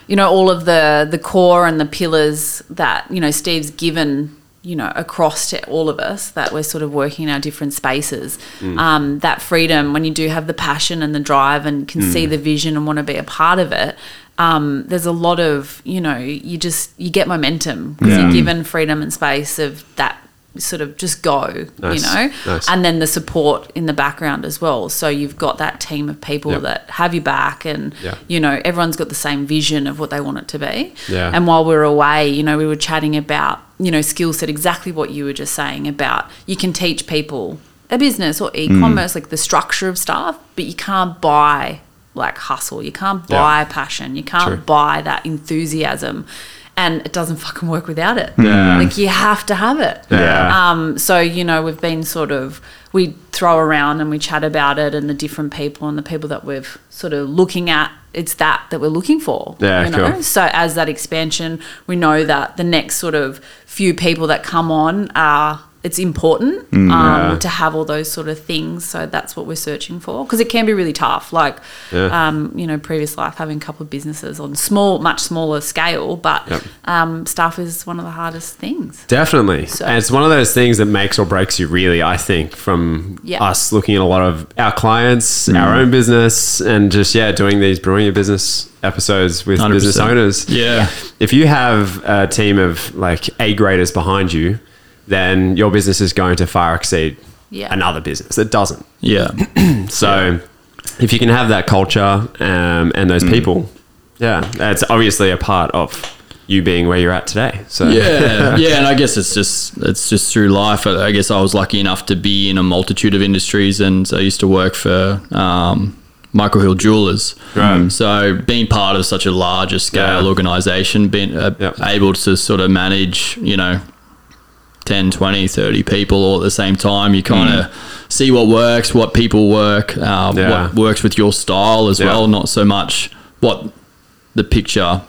you 0.07 0.15
know, 0.15 0.29
all 0.29 0.49
of 0.49 0.65
the 0.65 1.07
the 1.09 1.17
core 1.19 1.65
and 1.67 1.79
the 1.79 1.85
pillars 1.85 2.61
that 2.69 3.09
you 3.09 3.21
know 3.21 3.31
Steve's 3.31 3.69
given, 3.71 4.35
you 4.61 4.75
know, 4.75 4.91
across 4.95 5.49
to 5.51 5.65
all 5.69 5.87
of 5.89 5.99
us 5.99 6.31
that 6.31 6.51
we're 6.51 6.63
sort 6.63 6.83
of 6.83 6.93
working 6.93 7.27
in 7.27 7.33
our 7.33 7.39
different 7.39 7.73
spaces. 7.73 8.37
Um, 8.61 9.19
that 9.19 9.41
freedom 9.41 9.93
when 9.93 10.03
you 10.03 10.11
do 10.11 10.27
have 10.27 10.47
the 10.47 10.53
passion 10.53 11.01
and 11.01 11.15
the 11.15 11.19
drive 11.19 11.65
and 11.65 11.87
can 11.87 12.01
see 12.01 12.25
the 12.25 12.37
vision 12.37 12.75
and 12.75 12.85
want 12.85 12.97
to 12.97 13.03
be 13.03 13.15
a 13.15 13.23
part 13.23 13.59
of 13.59 13.71
it. 13.71 13.95
Um, 14.37 14.85
there's 14.87 15.05
a 15.05 15.11
lot 15.11 15.39
of 15.39 15.81
you 15.85 16.01
know 16.01 16.17
you 16.17 16.57
just 16.57 16.91
you 16.99 17.09
get 17.09 17.27
momentum 17.27 17.93
because 17.93 18.09
Yeah. 18.09 18.23
you're 18.23 18.33
given 18.33 18.63
freedom 18.65 19.01
and 19.01 19.13
space 19.13 19.59
of 19.59 19.85
that 19.95 20.17
sort 20.57 20.81
of 20.81 20.97
just 20.97 21.21
go 21.23 21.65
Nice. 21.79 22.01
you 22.03 22.13
know 22.13 22.33
Nice. 22.45 22.69
and 22.69 22.83
then 22.83 22.99
the 22.99 23.07
support 23.07 23.71
in 23.73 23.85
the 23.85 23.93
background 23.93 24.43
as 24.43 24.59
well 24.59 24.89
so 24.89 25.07
you've 25.07 25.37
got 25.37 25.57
that 25.59 25.79
team 25.79 26.09
of 26.09 26.19
people 26.19 26.51
Yep. 26.51 26.61
that 26.63 26.89
have 26.91 27.13
your 27.13 27.23
back 27.23 27.63
and 27.65 27.93
you 28.27 28.39
know 28.39 28.61
everyone's 28.65 28.97
got 28.97 29.09
the 29.09 29.15
same 29.15 29.45
vision 29.45 29.87
of 29.87 29.97
what 29.99 30.09
they 30.09 30.19
want 30.19 30.39
it 30.39 30.47
to 30.49 30.59
be 30.59 30.93
Yeah. 31.07 31.31
and 31.33 31.47
while 31.47 31.63
we're 31.63 31.83
away 31.83 32.27
you 32.27 32.43
know 32.43 32.57
we 32.57 32.65
were 32.65 32.75
chatting 32.75 33.15
about 33.15 33.59
you 33.79 33.91
know 33.91 34.01
skill 34.01 34.33
set 34.33 34.49
exactly 34.49 34.91
what 34.91 35.11
you 35.11 35.23
were 35.23 35.33
just 35.33 35.53
saying 35.53 35.87
about 35.87 36.29
you 36.45 36.57
can 36.57 36.73
teach 36.73 37.07
people 37.07 37.57
a 37.89 37.97
business 37.97 38.41
or 38.41 38.49
hmm. 38.49 38.57
e-commerce 38.57 39.15
like 39.15 39.29
the 39.29 39.37
structure 39.37 39.87
of 39.87 39.97
stuff 39.97 40.37
but 40.55 40.65
you 40.65 40.73
can't 40.73 41.21
buy 41.21 41.79
like 42.13 42.37
hustle 42.37 42.83
you 42.83 42.91
can't 42.91 43.25
buy 43.27 43.63
passion 43.63 44.17
you 44.17 44.23
can't 44.23 44.47
True. 44.47 44.57
buy 44.57 45.01
that 45.01 45.25
enthusiasm 45.25 46.25
and 46.77 47.01
it 47.05 47.11
doesn't 47.13 47.37
fucking 47.37 47.67
work 47.67 47.87
without 47.87 48.17
it 48.17 48.33
Yeah. 48.37 48.77
like 48.77 48.97
you 48.97 49.07
have 49.09 49.45
to 49.47 49.55
have 49.55 49.79
it 49.79 50.05
Yeah. 50.09 50.71
um, 50.71 50.97
so 50.97 51.19
you 51.19 51.43
know 51.43 51.61
we've 51.61 51.81
been 51.81 52.03
sort 52.03 52.31
of 52.31 52.61
we 52.93 53.15
throw 53.31 53.57
around 53.57 54.01
and 54.01 54.09
we 54.09 54.19
chat 54.19 54.43
about 54.43 54.77
it 54.79 54.93
and 54.95 55.09
the 55.09 55.13
different 55.13 55.53
people 55.53 55.87
and 55.87 55.97
the 55.97 56.03
people 56.03 56.27
that 56.29 56.43
we've 56.45 56.77
sort 56.89 57.13
of 57.13 57.29
looking 57.29 57.69
at 57.69 57.91
it's 58.13 58.33
that 58.35 58.65
that 58.69 58.79
we're 58.81 58.87
looking 58.87 59.19
for 59.19 59.55
Yeah, 59.59 59.85
you 59.85 59.91
know 59.91 60.11
cool. 60.13 60.23
so 60.23 60.49
as 60.51 60.75
that 60.75 60.89
expansion 60.89 61.59
we 61.87 61.95
know 61.95 62.23
that 62.25 62.57
the 62.57 62.63
next 62.63 62.95
sort 62.97 63.15
of 63.15 63.39
few 63.65 63.93
people 63.93 64.27
that 64.27 64.43
come 64.43 64.71
on 64.71 65.09
are 65.15 65.61
it's 65.83 65.97
important 65.99 66.67
um, 66.73 66.89
Yeah. 66.89 67.37
to 67.39 67.47
have 67.49 67.73
all 67.75 67.85
those 67.85 68.11
sort 68.11 68.27
of 68.27 68.39
things 68.39 68.85
so 68.85 69.05
that's 69.07 69.35
what 69.35 69.45
we're 69.47 69.55
searching 69.55 69.99
for 69.99 70.23
because 70.25 70.39
it 70.39 70.49
can 70.49 70.65
be 70.65 70.73
really 70.73 70.93
tough 70.93 71.33
like 71.33 71.57
Yeah. 71.91 72.27
um, 72.27 72.51
you 72.55 72.67
know 72.67 72.77
previous 72.77 73.17
life 73.17 73.35
having 73.35 73.57
a 73.57 73.59
couple 73.59 73.83
of 73.83 73.89
businesses 73.89 74.39
on 74.39 74.55
small 74.55 74.99
much 74.99 75.19
smaller 75.21 75.59
scale 75.61 76.15
but 76.17 76.47
Yep. 76.49 76.61
um, 76.85 77.25
staff 77.25 77.57
is 77.59 77.85
one 77.87 77.97
of 77.99 78.05
the 78.05 78.11
hardest 78.11 78.55
things 78.57 79.03
Definitely. 79.07 79.65
So- 79.65 79.85
and 79.85 79.97
it's 79.97 80.11
one 80.11 80.23
of 80.23 80.29
those 80.29 80.53
things 80.53 80.77
that 80.77 80.85
makes 80.85 81.17
or 81.19 81.25
breaks 81.25 81.59
you, 81.59 81.67
really, 81.67 82.01
I 82.03 82.17
think, 82.17 82.55
from 82.55 83.19
Yeah. 83.23 83.43
us 83.43 83.71
looking 83.71 83.95
at 83.95 84.01
a 84.01 84.05
lot 84.05 84.21
of 84.21 84.45
our 84.57 84.71
clients, 84.71 85.49
our 85.49 85.75
own 85.75 85.91
business, 85.91 86.61
and 86.61 86.91
just, 86.91 87.13
yeah, 87.15 87.31
doing 87.31 87.59
these 87.59 87.79
Brewing 87.79 88.05
Your 88.05 88.13
Business 88.13 88.69
episodes 88.83 89.45
with 89.45 89.59
100%. 89.59 89.73
business 89.73 89.97
owners. 89.97 90.49
Yeah. 90.49 90.87
If 91.19 91.33
you 91.33 91.47
have 91.47 92.03
a 92.05 92.27
team 92.27 92.57
of 92.59 92.93
like 92.95 93.29
A 93.39 93.53
graders 93.53 93.91
behind 93.91 94.31
you, 94.33 94.59
then 95.11 95.57
your 95.57 95.71
business 95.71 95.99
is 96.01 96.13
going 96.13 96.35
to 96.37 96.45
far 96.47 96.75
exceed 96.75 97.17
Yeah. 97.49 97.73
another 97.73 98.01
business 98.01 98.35
that 98.35 98.49
doesn't. 98.51 98.85
Yeah. 99.01 99.29
So 99.89 100.39
if 100.99 101.11
you 101.13 101.19
can 101.19 101.29
have 101.29 101.49
that 101.49 101.67
culture 101.67 102.27
um, 102.39 102.91
and 102.95 103.09
those 103.09 103.23
people, 103.23 103.69
yeah, 104.19 104.41
that's 104.57 104.83
obviously 104.89 105.29
a 105.31 105.37
part 105.37 105.69
of 105.71 105.89
you 106.47 106.61
being 106.63 106.87
where 106.87 106.97
you're 106.97 107.11
at 107.19 107.27
today. 107.27 107.53
So 107.67 107.89
yeah, 107.89 108.55
yeah, 108.63 108.77
and 108.77 108.87
I 108.87 108.93
guess 108.93 109.17
it's 109.17 109.33
just 109.33 109.77
it's 109.89 110.09
just 110.09 110.31
through 110.31 110.49
life. 110.49 110.87
I 110.87 111.07
I 111.07 111.11
guess 111.11 111.29
I 111.31 111.41
was 111.41 111.53
lucky 111.53 111.79
enough 111.79 112.05
to 112.07 112.15
be 112.15 112.49
in 112.49 112.57
a 112.57 112.63
multitude 112.63 113.13
of 113.15 113.21
industries, 113.21 113.81
and 113.81 114.09
I 114.13 114.19
used 114.19 114.39
to 114.41 114.47
work 114.47 114.75
for 114.75 115.21
um, 115.31 115.95
Michael 116.33 116.61
Hill 116.61 116.75
Jewelers. 116.75 117.35
Right. 117.55 117.91
So 117.91 118.37
being 118.47 118.67
part 118.67 118.95
of 118.95 119.05
such 119.05 119.25
a 119.25 119.31
larger 119.31 119.79
scale 119.79 120.21
Yeah. 120.21 120.27
organization, 120.27 121.09
being 121.09 121.35
uh, 121.35 121.53
Yep. 121.59 121.75
able 121.95 122.13
to 122.13 122.35
sort 122.37 122.59
of 122.61 122.69
manage, 122.71 123.37
you 123.41 123.57
know. 123.57 123.79
10, 124.85 125.11
20, 125.11 125.47
30 125.47 125.83
people 125.83 126.17
all 126.23 126.37
at 126.37 126.43
the 126.43 126.51
same 126.51 126.75
time. 126.75 127.13
You 127.13 127.23
kind 127.23 127.53
of 127.53 128.05
see 128.09 128.31
what 128.31 128.47
works, 128.47 128.93
what 128.93 129.13
people 129.13 129.49
work, 129.49 129.97
uh, 129.97 130.33
Yeah. 130.35 130.63
what 130.63 130.73
works 130.75 131.03
with 131.03 131.17
your 131.17 131.31
style 131.33 131.87
as 131.87 131.99
Yeah. 131.99 132.07
well, 132.07 132.27
not 132.27 132.49
so 132.49 132.65
much 132.65 133.09
what 133.39 133.65
the 134.35 134.43
picture 134.43 135.01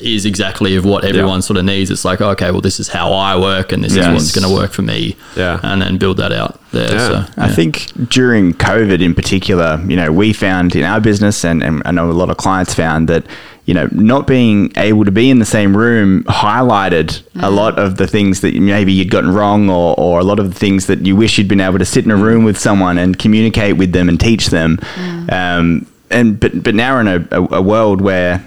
is 0.00 0.26
exactly 0.26 0.74
of 0.76 0.84
what 0.84 1.04
everyone 1.04 1.40
sort 1.42 1.56
of 1.56 1.64
needs. 1.64 1.90
It's 1.90 2.04
like, 2.04 2.20
okay, 2.20 2.50
well, 2.50 2.60
this 2.60 2.80
is 2.80 2.88
how 2.88 3.12
I 3.12 3.36
work, 3.36 3.72
and 3.72 3.82
this 3.84 3.94
Yes. 3.94 4.06
is 4.06 4.12
what's 4.12 4.32
going 4.32 4.48
to 4.52 4.54
work 4.60 4.72
for 4.72 4.82
me. 4.82 5.16
Yeah. 5.36 5.58
and 5.62 5.80
then 5.80 5.96
build 5.96 6.16
that 6.18 6.32
out 6.32 6.60
there. 6.72 6.90
Yeah. 6.92 7.08
So, 7.08 7.24
I 7.38 7.48
think 7.48 7.86
during 8.10 8.52
COVID 8.54 9.00
in 9.00 9.14
particular, 9.14 9.80
you 9.86 9.96
know, 9.96 10.10
we 10.12 10.32
found 10.32 10.74
in 10.74 10.82
our 10.84 11.00
business, 11.00 11.44
and, 11.44 11.62
and 11.62 11.82
I 11.84 11.92
know 11.92 12.10
a 12.10 12.12
lot 12.12 12.30
of 12.30 12.36
clients 12.36 12.74
found 12.74 13.08
that, 13.08 13.24
you 13.70 13.74
know, 13.74 13.88
not 13.92 14.26
being 14.26 14.72
able 14.76 15.04
to 15.04 15.12
be 15.12 15.30
in 15.30 15.38
the 15.38 15.44
same 15.58 15.76
room 15.76 16.24
highlighted 16.24 17.22
a 17.40 17.50
lot 17.52 17.78
of 17.78 17.98
the 17.98 18.06
things 18.08 18.40
that 18.40 18.52
maybe 18.54 18.92
you'd 18.92 19.10
gotten 19.12 19.32
wrong, 19.32 19.70
or, 19.70 19.94
or 19.96 20.18
a 20.18 20.24
lot 20.24 20.40
of 20.40 20.52
the 20.52 20.58
things 20.58 20.88
that 20.88 21.06
you 21.06 21.14
wish 21.14 21.38
you'd 21.38 21.46
been 21.46 21.60
able 21.60 21.78
to 21.78 21.84
sit 21.84 22.04
in 22.04 22.10
a 22.10 22.16
room 22.16 22.42
with 22.42 22.58
someone 22.58 22.98
and 22.98 23.16
communicate 23.20 23.76
with 23.76 23.92
them 23.92 24.08
and 24.08 24.18
teach 24.18 24.48
them. 24.48 24.80
Um, 25.30 25.86
and 26.10 26.40
but 26.40 26.64
but 26.64 26.74
now 26.74 26.94
we're 26.94 27.00
in 27.02 27.08
a, 27.08 27.28
a, 27.30 27.58
a 27.58 27.62
world 27.62 28.00
where 28.00 28.44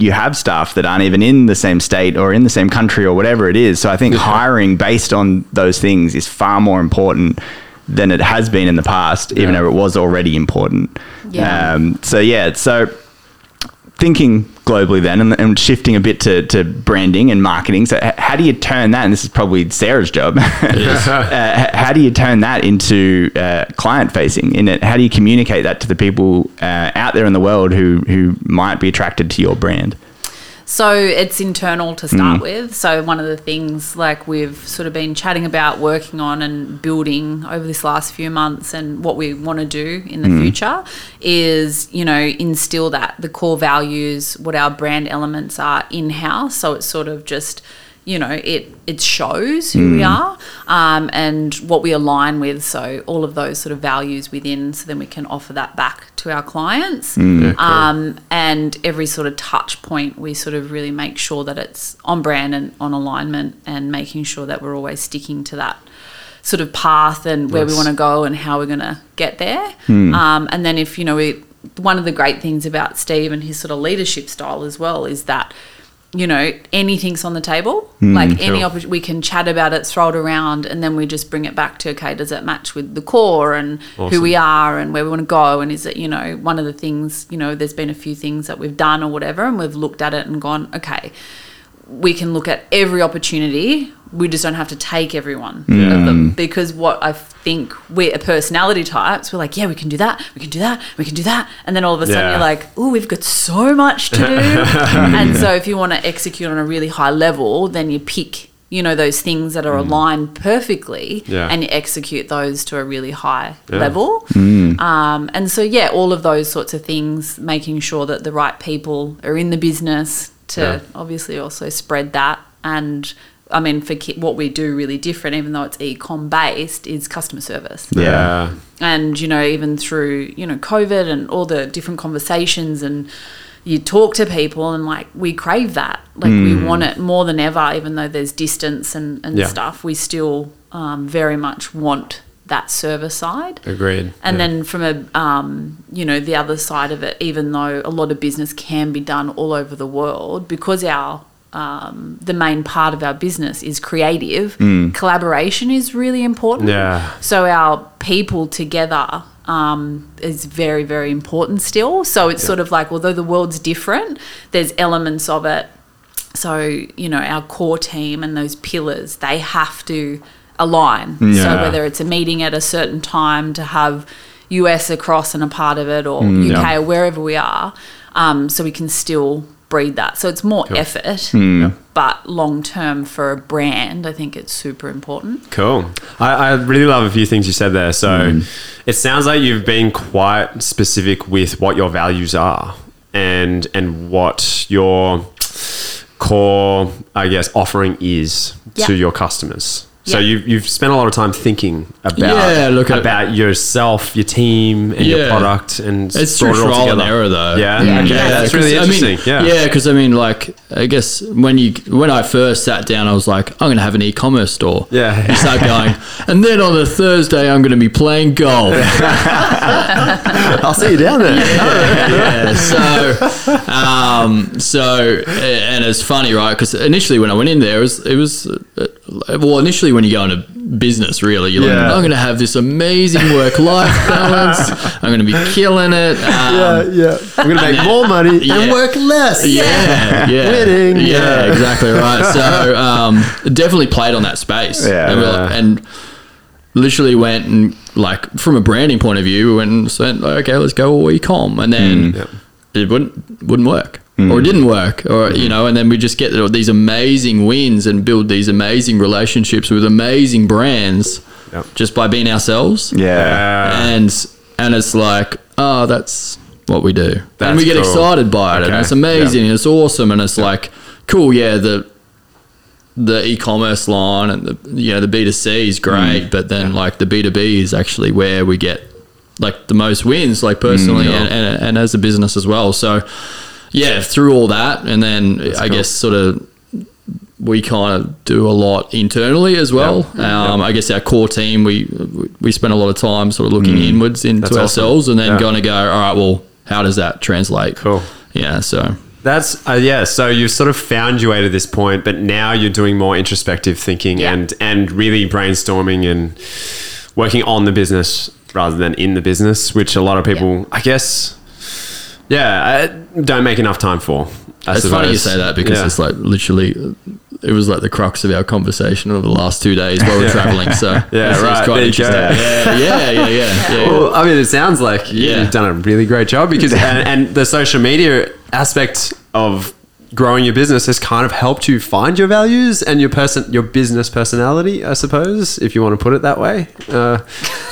you 0.00 0.10
have 0.10 0.36
staff 0.36 0.74
that 0.74 0.84
aren't 0.84 1.04
even 1.04 1.22
in 1.22 1.46
the 1.46 1.54
same 1.54 1.78
state 1.78 2.16
or 2.16 2.32
in 2.32 2.42
the 2.42 2.50
same 2.50 2.68
country 2.68 3.04
or 3.04 3.14
whatever 3.14 3.48
it 3.48 3.54
is. 3.54 3.78
So 3.78 3.88
I 3.90 3.96
think 3.96 4.16
hiring 4.16 4.76
based 4.76 5.12
on 5.12 5.44
those 5.52 5.78
things 5.80 6.16
is 6.16 6.26
far 6.26 6.60
more 6.60 6.80
important 6.80 7.38
than 7.88 8.10
it 8.10 8.20
has 8.20 8.48
been 8.48 8.66
in 8.66 8.74
the 8.74 8.82
past, 8.82 9.30
even 9.32 9.54
Yeah. 9.54 9.60
though 9.60 9.68
it 9.68 9.74
was 9.74 9.96
already 9.96 10.34
important. 10.34 10.98
Yeah. 11.30 11.74
Um, 11.74 12.00
so 12.02 12.18
yeah, 12.18 12.52
so 12.54 12.86
thinking 14.04 14.44
globally 14.66 15.00
then 15.00 15.18
and, 15.18 15.40
and 15.40 15.58
shifting 15.58 15.96
a 15.96 16.00
bit 16.00 16.20
to, 16.20 16.46
to 16.46 16.62
branding 16.62 17.30
and 17.30 17.42
marketing. 17.42 17.86
So 17.86 17.98
how 18.18 18.36
do 18.36 18.44
you 18.44 18.52
turn 18.52 18.90
that? 18.90 19.04
And 19.04 19.10
this 19.10 19.24
is 19.24 19.30
probably 19.30 19.70
Sarah's 19.70 20.10
job. 20.10 20.36
uh, 21.32 21.74
how 21.74 21.94
do 21.94 22.02
you 22.02 22.10
turn 22.10 22.40
that 22.40 22.66
into 22.66 23.30
uh, 23.34 23.64
client 23.76 24.12
facing? 24.12 24.54
In 24.54 24.68
it, 24.68 24.84
how 24.84 24.98
do 24.98 25.02
you 25.02 25.08
communicate 25.08 25.62
that 25.62 25.80
to 25.80 25.88
the 25.88 25.94
people 25.94 26.50
uh, 26.60 26.92
out 26.94 27.14
there 27.14 27.24
in 27.24 27.32
the 27.32 27.40
world 27.40 27.72
who 27.72 28.00
who 28.00 28.36
might 28.44 28.78
be 28.78 28.88
attracted 28.88 29.30
to 29.30 29.40
your 29.40 29.56
brand? 29.56 29.96
So 30.66 30.94
it's 30.94 31.40
internal 31.40 31.94
to 31.96 32.08
start 32.08 32.38
mm. 32.38 32.42
with. 32.42 32.74
So 32.74 33.02
one 33.02 33.20
of 33.20 33.26
the 33.26 33.36
things 33.36 33.96
like 33.96 34.26
we've 34.26 34.56
sort 34.56 34.86
of 34.86 34.92
been 34.92 35.14
chatting 35.14 35.44
about 35.44 35.78
working 35.78 36.20
on 36.20 36.40
and 36.42 36.80
building 36.80 37.44
over 37.44 37.66
this 37.66 37.84
last 37.84 38.14
few 38.14 38.30
months 38.30 38.72
and 38.72 39.04
what 39.04 39.16
we 39.16 39.34
want 39.34 39.58
to 39.58 39.66
do 39.66 40.02
in 40.06 40.22
the 40.22 40.28
mm. 40.28 40.40
future 40.40 40.84
is, 41.20 41.92
you 41.92 42.04
know, 42.04 42.18
instill 42.18 42.90
that 42.90 43.14
the 43.18 43.28
core 43.28 43.58
values, 43.58 44.38
what 44.38 44.54
our 44.54 44.70
brand 44.70 45.08
elements 45.08 45.58
are 45.58 45.86
in 45.90 46.10
house. 46.10 46.56
So 46.56 46.74
it's 46.74 46.86
sort 46.86 47.08
of 47.08 47.24
just 47.24 47.60
you 48.04 48.18
know 48.18 48.30
it 48.44 48.70
it 48.86 49.00
shows 49.00 49.72
who 49.72 49.92
we 49.96 50.02
are 50.02 50.36
um, 50.66 51.08
and 51.12 51.54
what 51.54 51.82
we 51.82 51.90
align 51.92 52.38
with 52.38 52.62
so 52.62 53.02
all 53.06 53.24
of 53.24 53.34
those 53.34 53.58
sort 53.58 53.72
of 53.72 53.78
values 53.78 54.30
within 54.30 54.72
so 54.74 54.86
then 54.86 54.98
we 54.98 55.06
can 55.06 55.24
offer 55.26 55.52
that 55.54 55.74
back 55.74 56.14
to 56.16 56.30
our 56.30 56.42
clients. 56.42 57.16
Um, 57.58 58.18
and 58.30 58.76
every 58.84 59.06
sort 59.06 59.26
of 59.26 59.36
touch 59.36 59.80
point 59.82 60.18
we 60.18 60.34
sort 60.34 60.54
of 60.54 60.70
really 60.70 60.90
make 60.90 61.18
sure 61.18 61.44
that 61.44 61.58
it's 61.58 61.96
on 62.04 62.22
brand 62.22 62.54
and 62.54 62.74
on 62.80 62.92
alignment 62.92 63.60
and 63.66 63.90
making 63.90 64.24
sure 64.24 64.46
that 64.46 64.60
we're 64.62 64.76
always 64.76 65.00
sticking 65.00 65.44
to 65.44 65.56
that 65.56 65.76
sort 66.42 66.60
of 66.60 66.72
path 66.74 67.24
and 67.24 67.50
where 67.50 67.64
we 67.64 67.72
want 67.74 67.88
to 67.88 67.94
go 67.94 68.24
and 68.24 68.36
how 68.36 68.58
we're 68.58 68.66
going 68.66 68.78
to 68.80 69.00
get 69.16 69.38
there. 69.38 69.74
Um, 70.14 70.48
and 70.52 70.64
then 70.64 70.76
if 70.76 70.98
you 70.98 71.04
know 71.04 71.16
we 71.16 71.42
one 71.78 71.98
of 71.98 72.04
the 72.04 72.12
great 72.12 72.42
things 72.42 72.66
about 72.66 72.98
steve 72.98 73.32
and 73.32 73.42
his 73.44 73.58
sort 73.58 73.70
of 73.70 73.78
leadership 73.78 74.28
style 74.28 74.64
as 74.64 74.78
well 74.78 75.06
is 75.06 75.24
that 75.24 75.54
you 76.14 76.26
know 76.26 76.52
anything's 76.72 77.24
on 77.24 77.34
the 77.34 77.40
table. 77.40 77.82
Hmm, 78.00 78.14
like 78.14 78.30
any 78.40 78.58
Sure. 78.58 78.66
opportunity 78.66 78.86
we 78.88 79.00
can 79.00 79.20
chat 79.20 79.48
about 79.48 79.72
it 79.72 79.86
throw 79.86 80.08
it 80.08 80.16
around 80.16 80.64
and 80.66 80.82
then 80.82 80.94
we 80.96 81.06
just 81.06 81.30
bring 81.30 81.44
it 81.44 81.54
back 81.54 81.78
to 81.80 81.90
okay 81.90 82.14
does 82.14 82.30
it 82.32 82.44
match 82.44 82.74
with 82.74 82.94
the 82.94 83.02
core 83.02 83.54
and 83.54 83.82
who 83.96 84.20
we 84.20 84.36
are 84.36 84.78
and 84.78 84.92
where 84.92 85.04
we 85.04 85.10
want 85.10 85.20
to 85.20 85.26
go? 85.26 85.60
And 85.60 85.72
is 85.72 85.84
it 85.86 85.96
you 85.96 86.08
know 86.08 86.36
one 86.36 86.58
of 86.58 86.64
the 86.64 86.72
things 86.72 87.26
you 87.30 87.36
know 87.36 87.54
there's 87.54 87.72
been 87.74 87.90
a 87.90 87.94
few 87.94 88.14
things 88.14 88.46
that 88.46 88.58
we've 88.58 88.76
done 88.76 89.02
or 89.02 89.10
whatever 89.10 89.44
and 89.44 89.58
we've 89.58 89.74
looked 89.76 90.00
at 90.02 90.14
it 90.14 90.26
and 90.26 90.40
gone 90.40 90.68
okay 90.74 91.12
we 91.88 92.14
can 92.14 92.32
look 92.32 92.48
at 92.48 92.64
every 92.72 93.02
opportunity 93.02 93.92
we 94.12 94.28
just 94.28 94.44
don't 94.44 94.54
have 94.54 94.68
to 94.68 94.76
take 94.76 95.12
everyone 95.12 95.56
of 95.62 95.66
them. 95.66 96.30
Mm. 96.30 96.36
Because 96.36 96.72
what 96.72 97.02
i 97.02 97.12
think 97.12 97.74
we're 97.90 98.16
personality 98.18 98.84
types 98.84 99.32
we're 99.32 99.38
like 99.38 99.56
yeah 99.56 99.66
we 99.66 99.74
can 99.74 99.88
do 99.88 99.96
that 99.96 100.24
we 100.34 100.40
can 100.40 100.50
do 100.50 100.60
that 100.60 100.80
we 100.96 101.04
can 101.04 101.14
do 101.14 101.22
that. 101.24 101.50
And 101.66 101.74
then 101.74 101.84
all 101.84 101.94
of 101.94 102.00
a 102.02 102.06
sudden 102.06 102.20
Yeah. 102.20 102.30
you're 102.30 102.38
like 102.40 102.66
oh 102.76 102.90
we've 102.90 103.08
got 103.08 103.24
so 103.24 103.74
much 103.74 104.10
to 104.10 104.16
do. 104.16 104.24
And 105.18 105.36
so 105.36 105.52
if 105.54 105.66
you 105.66 105.76
want 105.76 105.92
to 105.92 106.06
execute 106.06 106.48
on 106.50 106.58
a 106.58 106.64
really 106.64 106.88
high 106.88 107.10
level 107.10 107.68
then 107.68 107.90
you 107.90 107.98
pick 107.98 108.50
you 108.70 108.82
know 108.82 108.94
those 108.94 109.20
things 109.20 109.54
that 109.54 109.66
are 109.66 109.76
mm. 109.76 109.86
aligned 109.86 110.34
perfectly 110.36 111.22
Yeah. 111.26 111.48
and 111.50 111.62
you 111.64 111.68
execute 111.72 112.28
those 112.28 112.64
to 112.66 112.78
a 112.78 112.84
really 112.84 113.10
high 113.10 113.56
Yeah. 113.70 113.78
level. 113.78 114.24
Mm. 114.30 114.80
Um, 114.80 115.30
and 115.34 115.50
so 115.50 115.60
yeah 115.62 115.88
all 115.88 116.12
of 116.12 116.22
those 116.22 116.48
sorts 116.50 116.72
of 116.72 116.84
things 116.84 117.38
making 117.38 117.80
sure 117.80 118.06
that 118.06 118.22
the 118.24 118.32
right 118.32 118.58
people 118.60 119.16
are 119.24 119.36
in 119.36 119.50
the 119.50 119.58
business 119.58 120.30
to 120.48 120.60
Yeah. 120.60 120.80
obviously 120.94 121.38
also 121.38 121.68
spread 121.68 122.12
that 122.12 122.38
and 122.62 123.12
I 123.50 123.60
mean, 123.60 123.82
for 123.82 123.94
ki- 123.94 124.14
what 124.18 124.36
we 124.36 124.48
do 124.48 124.74
really 124.74 124.96
different, 124.96 125.36
even 125.36 125.52
though 125.52 125.64
it's 125.64 125.78
e-com 125.78 126.30
based, 126.30 126.86
is 126.86 127.06
customer 127.06 127.42
service 127.42 127.86
Yeah. 127.92 128.54
and 128.80 129.20
you 129.20 129.28
know 129.28 129.42
even 129.44 129.76
through 129.76 130.32
you 130.36 130.46
know 130.46 130.56
covid 130.56 131.06
and 131.08 131.28
all 131.28 131.44
the 131.44 131.66
different 131.66 131.98
conversations 132.00 132.82
and 132.82 133.08
you 133.62 133.78
talk 133.78 134.14
to 134.14 134.26
people 134.26 134.72
and 134.72 134.84
like 134.86 135.06
we 135.14 135.32
crave 135.32 135.74
that 135.74 136.00
like 136.16 136.30
we 136.30 136.56
want 136.56 136.82
it 136.82 136.96
more 136.98 137.24
than 137.26 137.38
ever 137.38 137.72
even 137.74 137.94
though 137.94 138.08
there's 138.08 138.32
distance 138.32 138.94
and, 138.94 139.24
and 139.24 139.36
Yeah. 139.38 139.46
stuff 139.46 139.84
we 139.84 139.94
still 139.94 140.50
um, 140.72 141.06
very 141.06 141.36
much 141.36 141.74
want 141.74 142.22
that 142.46 142.70
server 142.70 143.08
side 143.08 143.60
Agreed. 143.66 144.12
and 144.22 144.38
Yeah. 144.38 144.46
then 144.46 144.64
from 144.64 144.82
a 144.82 145.18
um, 145.18 145.78
you 145.92 146.04
know 146.04 146.20
the 146.20 146.36
other 146.36 146.56
side 146.56 146.92
of 146.92 147.02
it 147.02 147.16
even 147.20 147.52
though 147.52 147.80
a 147.84 147.90
lot 147.90 148.10
of 148.12 148.20
business 148.20 148.52
can 148.52 148.92
be 148.92 149.00
done 149.00 149.30
all 149.30 149.52
over 149.52 149.74
the 149.74 149.86
world 149.86 150.46
because 150.48 150.84
our 150.84 151.24
um, 151.54 152.18
the 152.20 152.34
main 152.34 152.64
part 152.64 152.94
of 152.94 153.02
our 153.02 153.14
business 153.14 153.62
is 153.62 153.78
creative 153.80 154.58
collaboration 154.92 155.70
is 155.70 155.94
really 155.94 156.22
important 156.24 156.68
Yeah. 156.68 157.12
so 157.20 157.46
our 157.46 157.88
people 157.98 158.46
together 158.46 159.22
um, 159.46 160.10
is 160.22 160.46
very, 160.46 160.84
very 160.84 161.10
important 161.10 161.60
still. 161.60 162.02
So 162.04 162.30
it's 162.30 162.42
sort 162.42 162.60
of 162.60 162.70
like, 162.70 162.90
although 162.90 163.12
the 163.12 163.22
world's 163.22 163.58
different, 163.58 164.18
there's 164.52 164.72
elements 164.78 165.28
of 165.28 165.44
it. 165.44 165.66
So, 166.32 166.60
you 166.96 167.10
know, 167.10 167.18
our 167.18 167.42
core 167.42 167.76
team 167.76 168.24
and 168.24 168.34
those 168.38 168.56
pillars, 168.56 169.16
they 169.16 169.38
have 169.40 169.84
to 169.84 170.22
align. 170.58 171.18
So 171.18 171.56
whether 171.56 171.84
it's 171.84 172.00
a 172.00 172.04
meeting 172.04 172.42
at 172.42 172.54
a 172.54 172.60
certain 172.60 173.00
time 173.00 173.52
to 173.54 173.64
have 173.64 174.06
US 174.48 174.90
across 174.90 175.34
and 175.34 175.42
a 175.42 175.48
part 175.48 175.78
of 175.78 175.88
it 175.88 176.06
or 176.06 176.22
UK 176.24 176.48
yeah. 176.48 176.76
or 176.76 176.82
wherever 176.82 177.20
we 177.20 177.36
are, 177.36 177.74
um, 178.14 178.48
so 178.48 178.62
we 178.62 178.70
can 178.70 178.88
still 178.88 179.44
breed 179.68 179.96
that. 179.96 180.16
So 180.18 180.28
it's 180.28 180.44
more 180.44 180.66
effort, 180.76 181.32
mm. 181.32 181.74
but 181.94 182.28
long 182.28 182.62
term 182.62 183.04
for 183.04 183.32
a 183.32 183.36
brand, 183.36 184.06
I 184.06 184.12
think 184.12 184.36
it's 184.36 184.52
super 184.52 184.88
important. 184.88 185.50
Cool. 185.50 185.90
I, 186.20 186.32
I 186.34 186.52
really 186.52 186.84
love 186.84 187.04
a 187.04 187.10
few 187.10 187.26
things 187.26 187.46
you 187.46 187.52
said 187.52 187.70
there. 187.70 187.92
So 187.92 188.08
mm. 188.08 188.82
it 188.86 188.92
sounds 188.92 189.26
like 189.26 189.40
you've 189.40 189.66
been 189.66 189.90
quite 189.90 190.62
specific 190.62 191.26
with 191.26 191.60
what 191.60 191.76
your 191.76 191.88
values 191.88 192.34
are 192.34 192.76
and 193.12 193.66
and 193.74 194.10
what 194.10 194.66
your 194.68 195.26
core, 196.18 196.92
I 197.14 197.28
guess, 197.28 197.50
offering 197.54 197.96
is 198.00 198.54
Yeah. 198.76 198.86
to 198.86 198.94
your 198.94 199.12
customers. 199.12 199.86
So 200.06 200.18
Yeah. 200.18 200.26
you've, 200.26 200.48
you've 200.48 200.68
spent 200.68 200.92
a 200.92 200.96
lot 200.96 201.06
of 201.06 201.14
time 201.14 201.32
thinking 201.32 201.86
about 202.04 202.18
Yeah, 202.18 202.68
look 202.68 202.90
about 202.90 203.34
yourself, 203.34 204.14
your 204.14 204.24
team, 204.24 204.92
and 204.92 205.06
your 205.06 205.28
product, 205.30 205.78
and 205.78 206.14
It's 206.14 206.38
through 206.38 206.50
it 206.62 206.70
all 206.70 206.90
and 206.92 207.00
error, 207.00 207.28
though. 207.30 207.56
Yeah, 207.56 207.82
Yeah. 207.82 208.00
Okay, 208.02 208.08
Yeah, 208.14 208.28
that's 208.28 208.52
really 208.52 208.74
'cause, 208.74 208.86
I 208.86 208.90
mean, 208.92 209.02
interesting. 209.04 209.32
yeah, 209.32 209.42
yeah, 209.44 209.64
because 209.64 209.86
I 209.88 209.92
mean, 209.94 210.12
like, 210.12 210.54
I 210.76 210.84
guess 210.86 211.22
when 211.22 211.56
you 211.56 211.72
when 211.88 212.10
I 212.10 212.22
first 212.22 212.64
sat 212.64 212.84
down, 212.84 213.08
I 213.08 213.14
was 213.14 213.26
like, 213.26 213.52
I'm 213.62 213.68
going 213.68 213.78
to 213.78 213.82
have 213.82 213.94
an 213.94 214.02
e-commerce 214.02 214.52
store. 214.52 214.86
Yeah. 214.90 215.26
You 215.30 215.36
start 215.36 215.60
going, 215.60 215.94
and 216.28 216.44
then 216.44 216.60
on 216.60 216.76
a 216.76 216.84
Thursday, 216.84 217.50
I'm 217.50 217.62
going 217.62 217.70
to 217.72 217.78
be 217.78 217.88
playing 217.88 218.34
golf. 218.34 218.74
I'll 220.62 220.74
see 220.74 220.92
you 220.92 220.96
down 220.98 221.20
there. 221.20 221.34
yeah. 221.36 222.54
So, 222.54 223.72
um, 223.72 224.58
so, 224.60 225.22
and 225.26 225.84
it's 225.84 226.02
funny, 226.02 226.32
right? 226.34 226.52
Because 226.54 226.74
initially 226.74 227.18
when 227.18 227.30
I 227.30 227.34
went 227.34 227.48
in 227.48 227.58
there, 227.60 227.78
it 227.78 227.80
was, 227.80 228.04
it 228.06 228.16
was, 228.16 228.46
uh, 228.76 228.86
well, 229.40 229.58
initially 229.58 229.92
when 229.94 230.04
you 230.04 230.10
go 230.12 230.24
into 230.24 230.36
business, 230.78 231.22
really, 231.22 231.52
you're 231.52 231.62
Yeah. 231.64 231.82
like, 231.86 231.92
I'm 231.92 232.00
going 232.00 232.10
to 232.10 232.16
have 232.16 232.38
this 232.38 232.56
amazing 232.56 233.32
work 233.34 233.58
life 233.58 233.90
balance. 234.08 234.58
I'm 235.02 235.10
going 235.10 235.20
to 235.20 235.24
be 235.24 235.52
killing 235.52 235.92
it. 235.92 236.16
Um, 236.18 236.92
yeah. 236.92 237.16
I'm 237.38 237.48
gonna 237.48 237.62
make 237.72 237.84
more 237.84 238.06
money 238.08 238.38
Yeah. 238.38 238.60
and 238.60 238.72
work 238.72 238.94
less. 238.96 239.46
Yeah, 239.46 240.28
yeah, 240.28 240.48
Winning. 240.64 240.96
Yeah, 241.06 241.44
Yeah. 241.46 241.52
exactly 241.52 241.90
right. 241.90 242.24
So 242.32 242.76
um, 242.88 243.16
definitely 243.52 243.86
played 243.88 244.14
on 244.14 244.22
that 244.22 244.38
space. 244.38 244.86
Yeah. 244.86 245.10
and, 245.10 245.20
Yeah. 245.20 245.52
and 245.52 245.86
literally 246.74 247.14
went 247.14 247.46
and 247.46 247.76
like 247.94 248.28
from 248.38 248.56
a 248.56 248.60
branding 248.60 248.98
point 248.98 249.18
of 249.18 249.24
view, 249.24 249.48
we 249.50 249.56
went 249.56 249.70
and 249.70 249.90
said, 249.90 250.16
okay, 250.22 250.56
let's 250.56 250.72
go 250.72 250.92
all 250.92 251.10
e-com, 251.10 251.58
and 251.60 251.72
then 251.72 252.12
Yep. 252.14 252.28
it 252.74 252.88
wouldn't 252.88 253.42
wouldn't 253.42 253.68
work. 253.68 254.00
Or 254.16 254.38
it 254.38 254.44
didn't 254.44 254.66
work, 254.66 255.04
or 255.06 255.32
you 255.32 255.48
know, 255.48 255.66
and 255.66 255.76
then 255.76 255.88
we 255.88 255.98
just 255.98 256.18
get 256.18 256.30
these 256.52 256.68
amazing 256.68 257.46
wins 257.46 257.84
and 257.84 258.04
build 258.04 258.28
these 258.28 258.46
amazing 258.46 259.00
relationships 259.00 259.70
with 259.70 259.84
amazing 259.84 260.46
brands 260.46 261.20
Yep. 261.52 261.66
just 261.74 261.94
by 261.94 262.08
being 262.08 262.28
ourselves. 262.28 262.92
Yeah. 262.96 263.86
and 263.88 264.26
and 264.58 264.74
it's 264.74 264.94
like 264.94 265.36
oh 265.58 265.86
that's 265.86 266.36
what 266.66 266.82
we 266.82 266.92
do. 266.92 267.16
And 267.40 267.56
we 267.56 267.64
get 267.64 267.74
cool. 267.74 267.82
excited 267.82 268.30
by 268.30 268.58
it 268.58 268.64
and 268.64 268.74
it's 268.74 268.92
amazing 268.92 269.44
and 269.44 269.52
it's 269.52 269.66
awesome 269.66 270.10
and 270.10 270.20
it's 270.20 270.38
like 270.38 270.70
cool 271.06 271.32
yeah 271.32 271.56
the 271.56 271.90
the 272.96 273.24
e-commerce 273.26 273.88
line 273.88 274.30
and 274.30 274.46
the 274.46 274.70
you 274.70 274.92
know 274.92 275.00
the 275.00 275.08
b2c 275.08 275.68
is 275.68 275.80
great 275.80 276.22
mm. 276.22 276.30
but 276.30 276.48
then 276.48 276.72
like 276.72 276.98
the 276.98 277.04
b2b 277.04 277.36
is 277.36 277.74
actually 277.74 278.12
where 278.12 278.46
we 278.46 278.56
get 278.56 278.80
like 279.40 279.66
the 279.66 279.74
most 279.74 280.04
wins 280.04 280.42
like 280.42 280.60
personally 280.60 281.06
mm. 281.06 281.12
and, 281.12 281.28
and, 281.28 281.62
and 281.62 281.78
as 281.78 281.94
a 281.94 281.98
business 281.98 282.36
as 282.36 282.46
well. 282.46 282.72
So 282.72 283.06
yeah 283.74 284.00
through 284.00 284.32
all 284.34 284.46
that 284.48 284.86
and 284.86 285.02
then 285.02 285.40
i 285.58 285.66
cool. 285.68 285.76
guess 285.76 285.88
sort 285.88 286.14
of 286.14 286.46
we 287.40 287.60
kind 287.60 288.00
of 288.00 288.24
do 288.24 288.48
a 288.48 288.52
lot 288.52 288.94
internally 288.94 289.56
as 289.56 289.70
well. 289.70 290.06
Um, 290.18 290.62
I 290.62 290.72
guess 290.72 290.90
our 290.90 291.00
core 291.00 291.28
team, 291.28 291.62
we 291.64 291.86
we 292.40 292.52
spend 292.52 292.72
a 292.72 292.76
lot 292.76 292.88
of 292.88 292.96
time 292.96 293.30
sort 293.32 293.48
of 293.48 293.52
looking 293.52 293.76
inwards 293.76 294.24
into 294.24 294.42
That's 294.42 294.52
awesome. 294.52 294.62
ourselves, 294.62 295.08
and 295.08 295.18
then 295.18 295.32
Yeah. 295.32 295.38
going 295.40 295.54
to 295.56 295.60
go, 295.60 295.74
all 295.74 296.00
right, 296.00 296.16
well, 296.16 296.42
how 296.64 296.82
does 296.82 296.96
that 296.96 297.20
translate? 297.20 297.76
Cool. 297.76 298.00
Yeah. 298.32 298.60
So 298.60 298.96
That's 299.24 299.66
uh, 299.68 299.72
yeah. 299.74 300.04
So 300.04 300.28
you've 300.28 300.52
sort 300.52 300.70
of 300.70 300.76
found 300.76 301.20
your 301.20 301.32
way 301.32 301.42
to 301.42 301.50
this 301.50 301.66
point, 301.66 302.02
but 302.04 302.16
now 302.16 302.52
you're 302.52 302.70
doing 302.70 302.96
more 302.96 303.14
introspective 303.14 303.78
thinking 303.78 304.18
Yeah. 304.18 304.32
and 304.32 304.54
and 304.60 304.90
really 304.90 305.28
brainstorming 305.28 306.10
and 306.10 306.32
working 307.14 307.42
on 307.42 307.66
the 307.66 307.72
business 307.72 308.30
rather 308.54 308.76
than 308.78 308.94
in 308.94 309.14
the 309.14 309.20
business, 309.20 309.74
which 309.74 309.96
a 309.96 310.00
lot 310.00 310.16
of 310.16 310.24
people, 310.24 310.66
I 310.72 310.80
guess, 310.80 311.36
yeah, 312.28 312.88
I 313.16 313.20
don't 313.20 313.44
make 313.44 313.58
enough 313.58 313.78
time 313.78 314.00
for. 314.00 314.28
I 314.66 314.76
it's 314.76 314.88
funny 314.88 315.10
you 315.10 315.16
say 315.18 315.36
that 315.36 315.54
because 315.56 315.78
Yeah. 315.78 315.86
it's 315.86 315.98
like 315.98 316.14
literally. 316.16 316.94
It 317.42 317.52
was 317.52 317.68
like 317.68 317.82
the 317.82 317.90
crux 317.90 318.24
of 318.24 318.30
our 318.30 318.42
conversation 318.42 319.10
over 319.10 319.20
the 319.20 319.28
last 319.28 319.62
two 319.62 319.74
days 319.74 320.00
while 320.02 320.16
we 320.18 320.24
we're 320.24 320.30
traveling. 320.30 320.72
So 320.72 320.92
Yeah, 321.12 321.38
right. 321.42 321.62
quite 321.66 321.82
interesting. 321.82 322.14
Yeah, 322.16 322.78
yeah, 322.78 323.10
yeah, 323.10 323.28
yeah. 323.28 323.90
Well, 323.90 324.14
I 324.14 324.24
mean, 324.24 324.38
it 324.38 324.46
sounds 324.46 324.80
like 324.80 325.12
Yeah. 325.12 325.42
you've 325.42 325.50
done 325.50 325.66
a 325.66 325.74
really 325.74 326.06
great 326.06 326.26
job 326.28 326.48
because, 326.48 326.72
and, 326.72 327.06
and 327.06 327.34
the 327.34 327.44
social 327.44 327.82
media 327.82 328.30
aspect 328.54 329.12
of 329.34 329.74
growing 330.14 330.44
your 330.44 330.54
business 330.54 330.86
has 330.86 330.98
kind 330.98 331.26
of 331.26 331.32
helped 331.32 331.68
you 331.68 331.80
find 331.80 332.18
your 332.18 332.28
values 332.28 332.82
and 332.82 333.00
your 333.00 333.10
person, 333.10 333.52
your 333.52 333.62
business 333.62 334.08
personality, 334.08 334.84
I 334.84 334.94
suppose, 334.94 335.58
if 335.58 335.74
you 335.74 335.82
want 335.82 335.98
to 335.98 336.02
put 336.02 336.12
it 336.12 336.22
that 336.22 336.38
way. 336.38 336.68
Uh, 336.88 337.18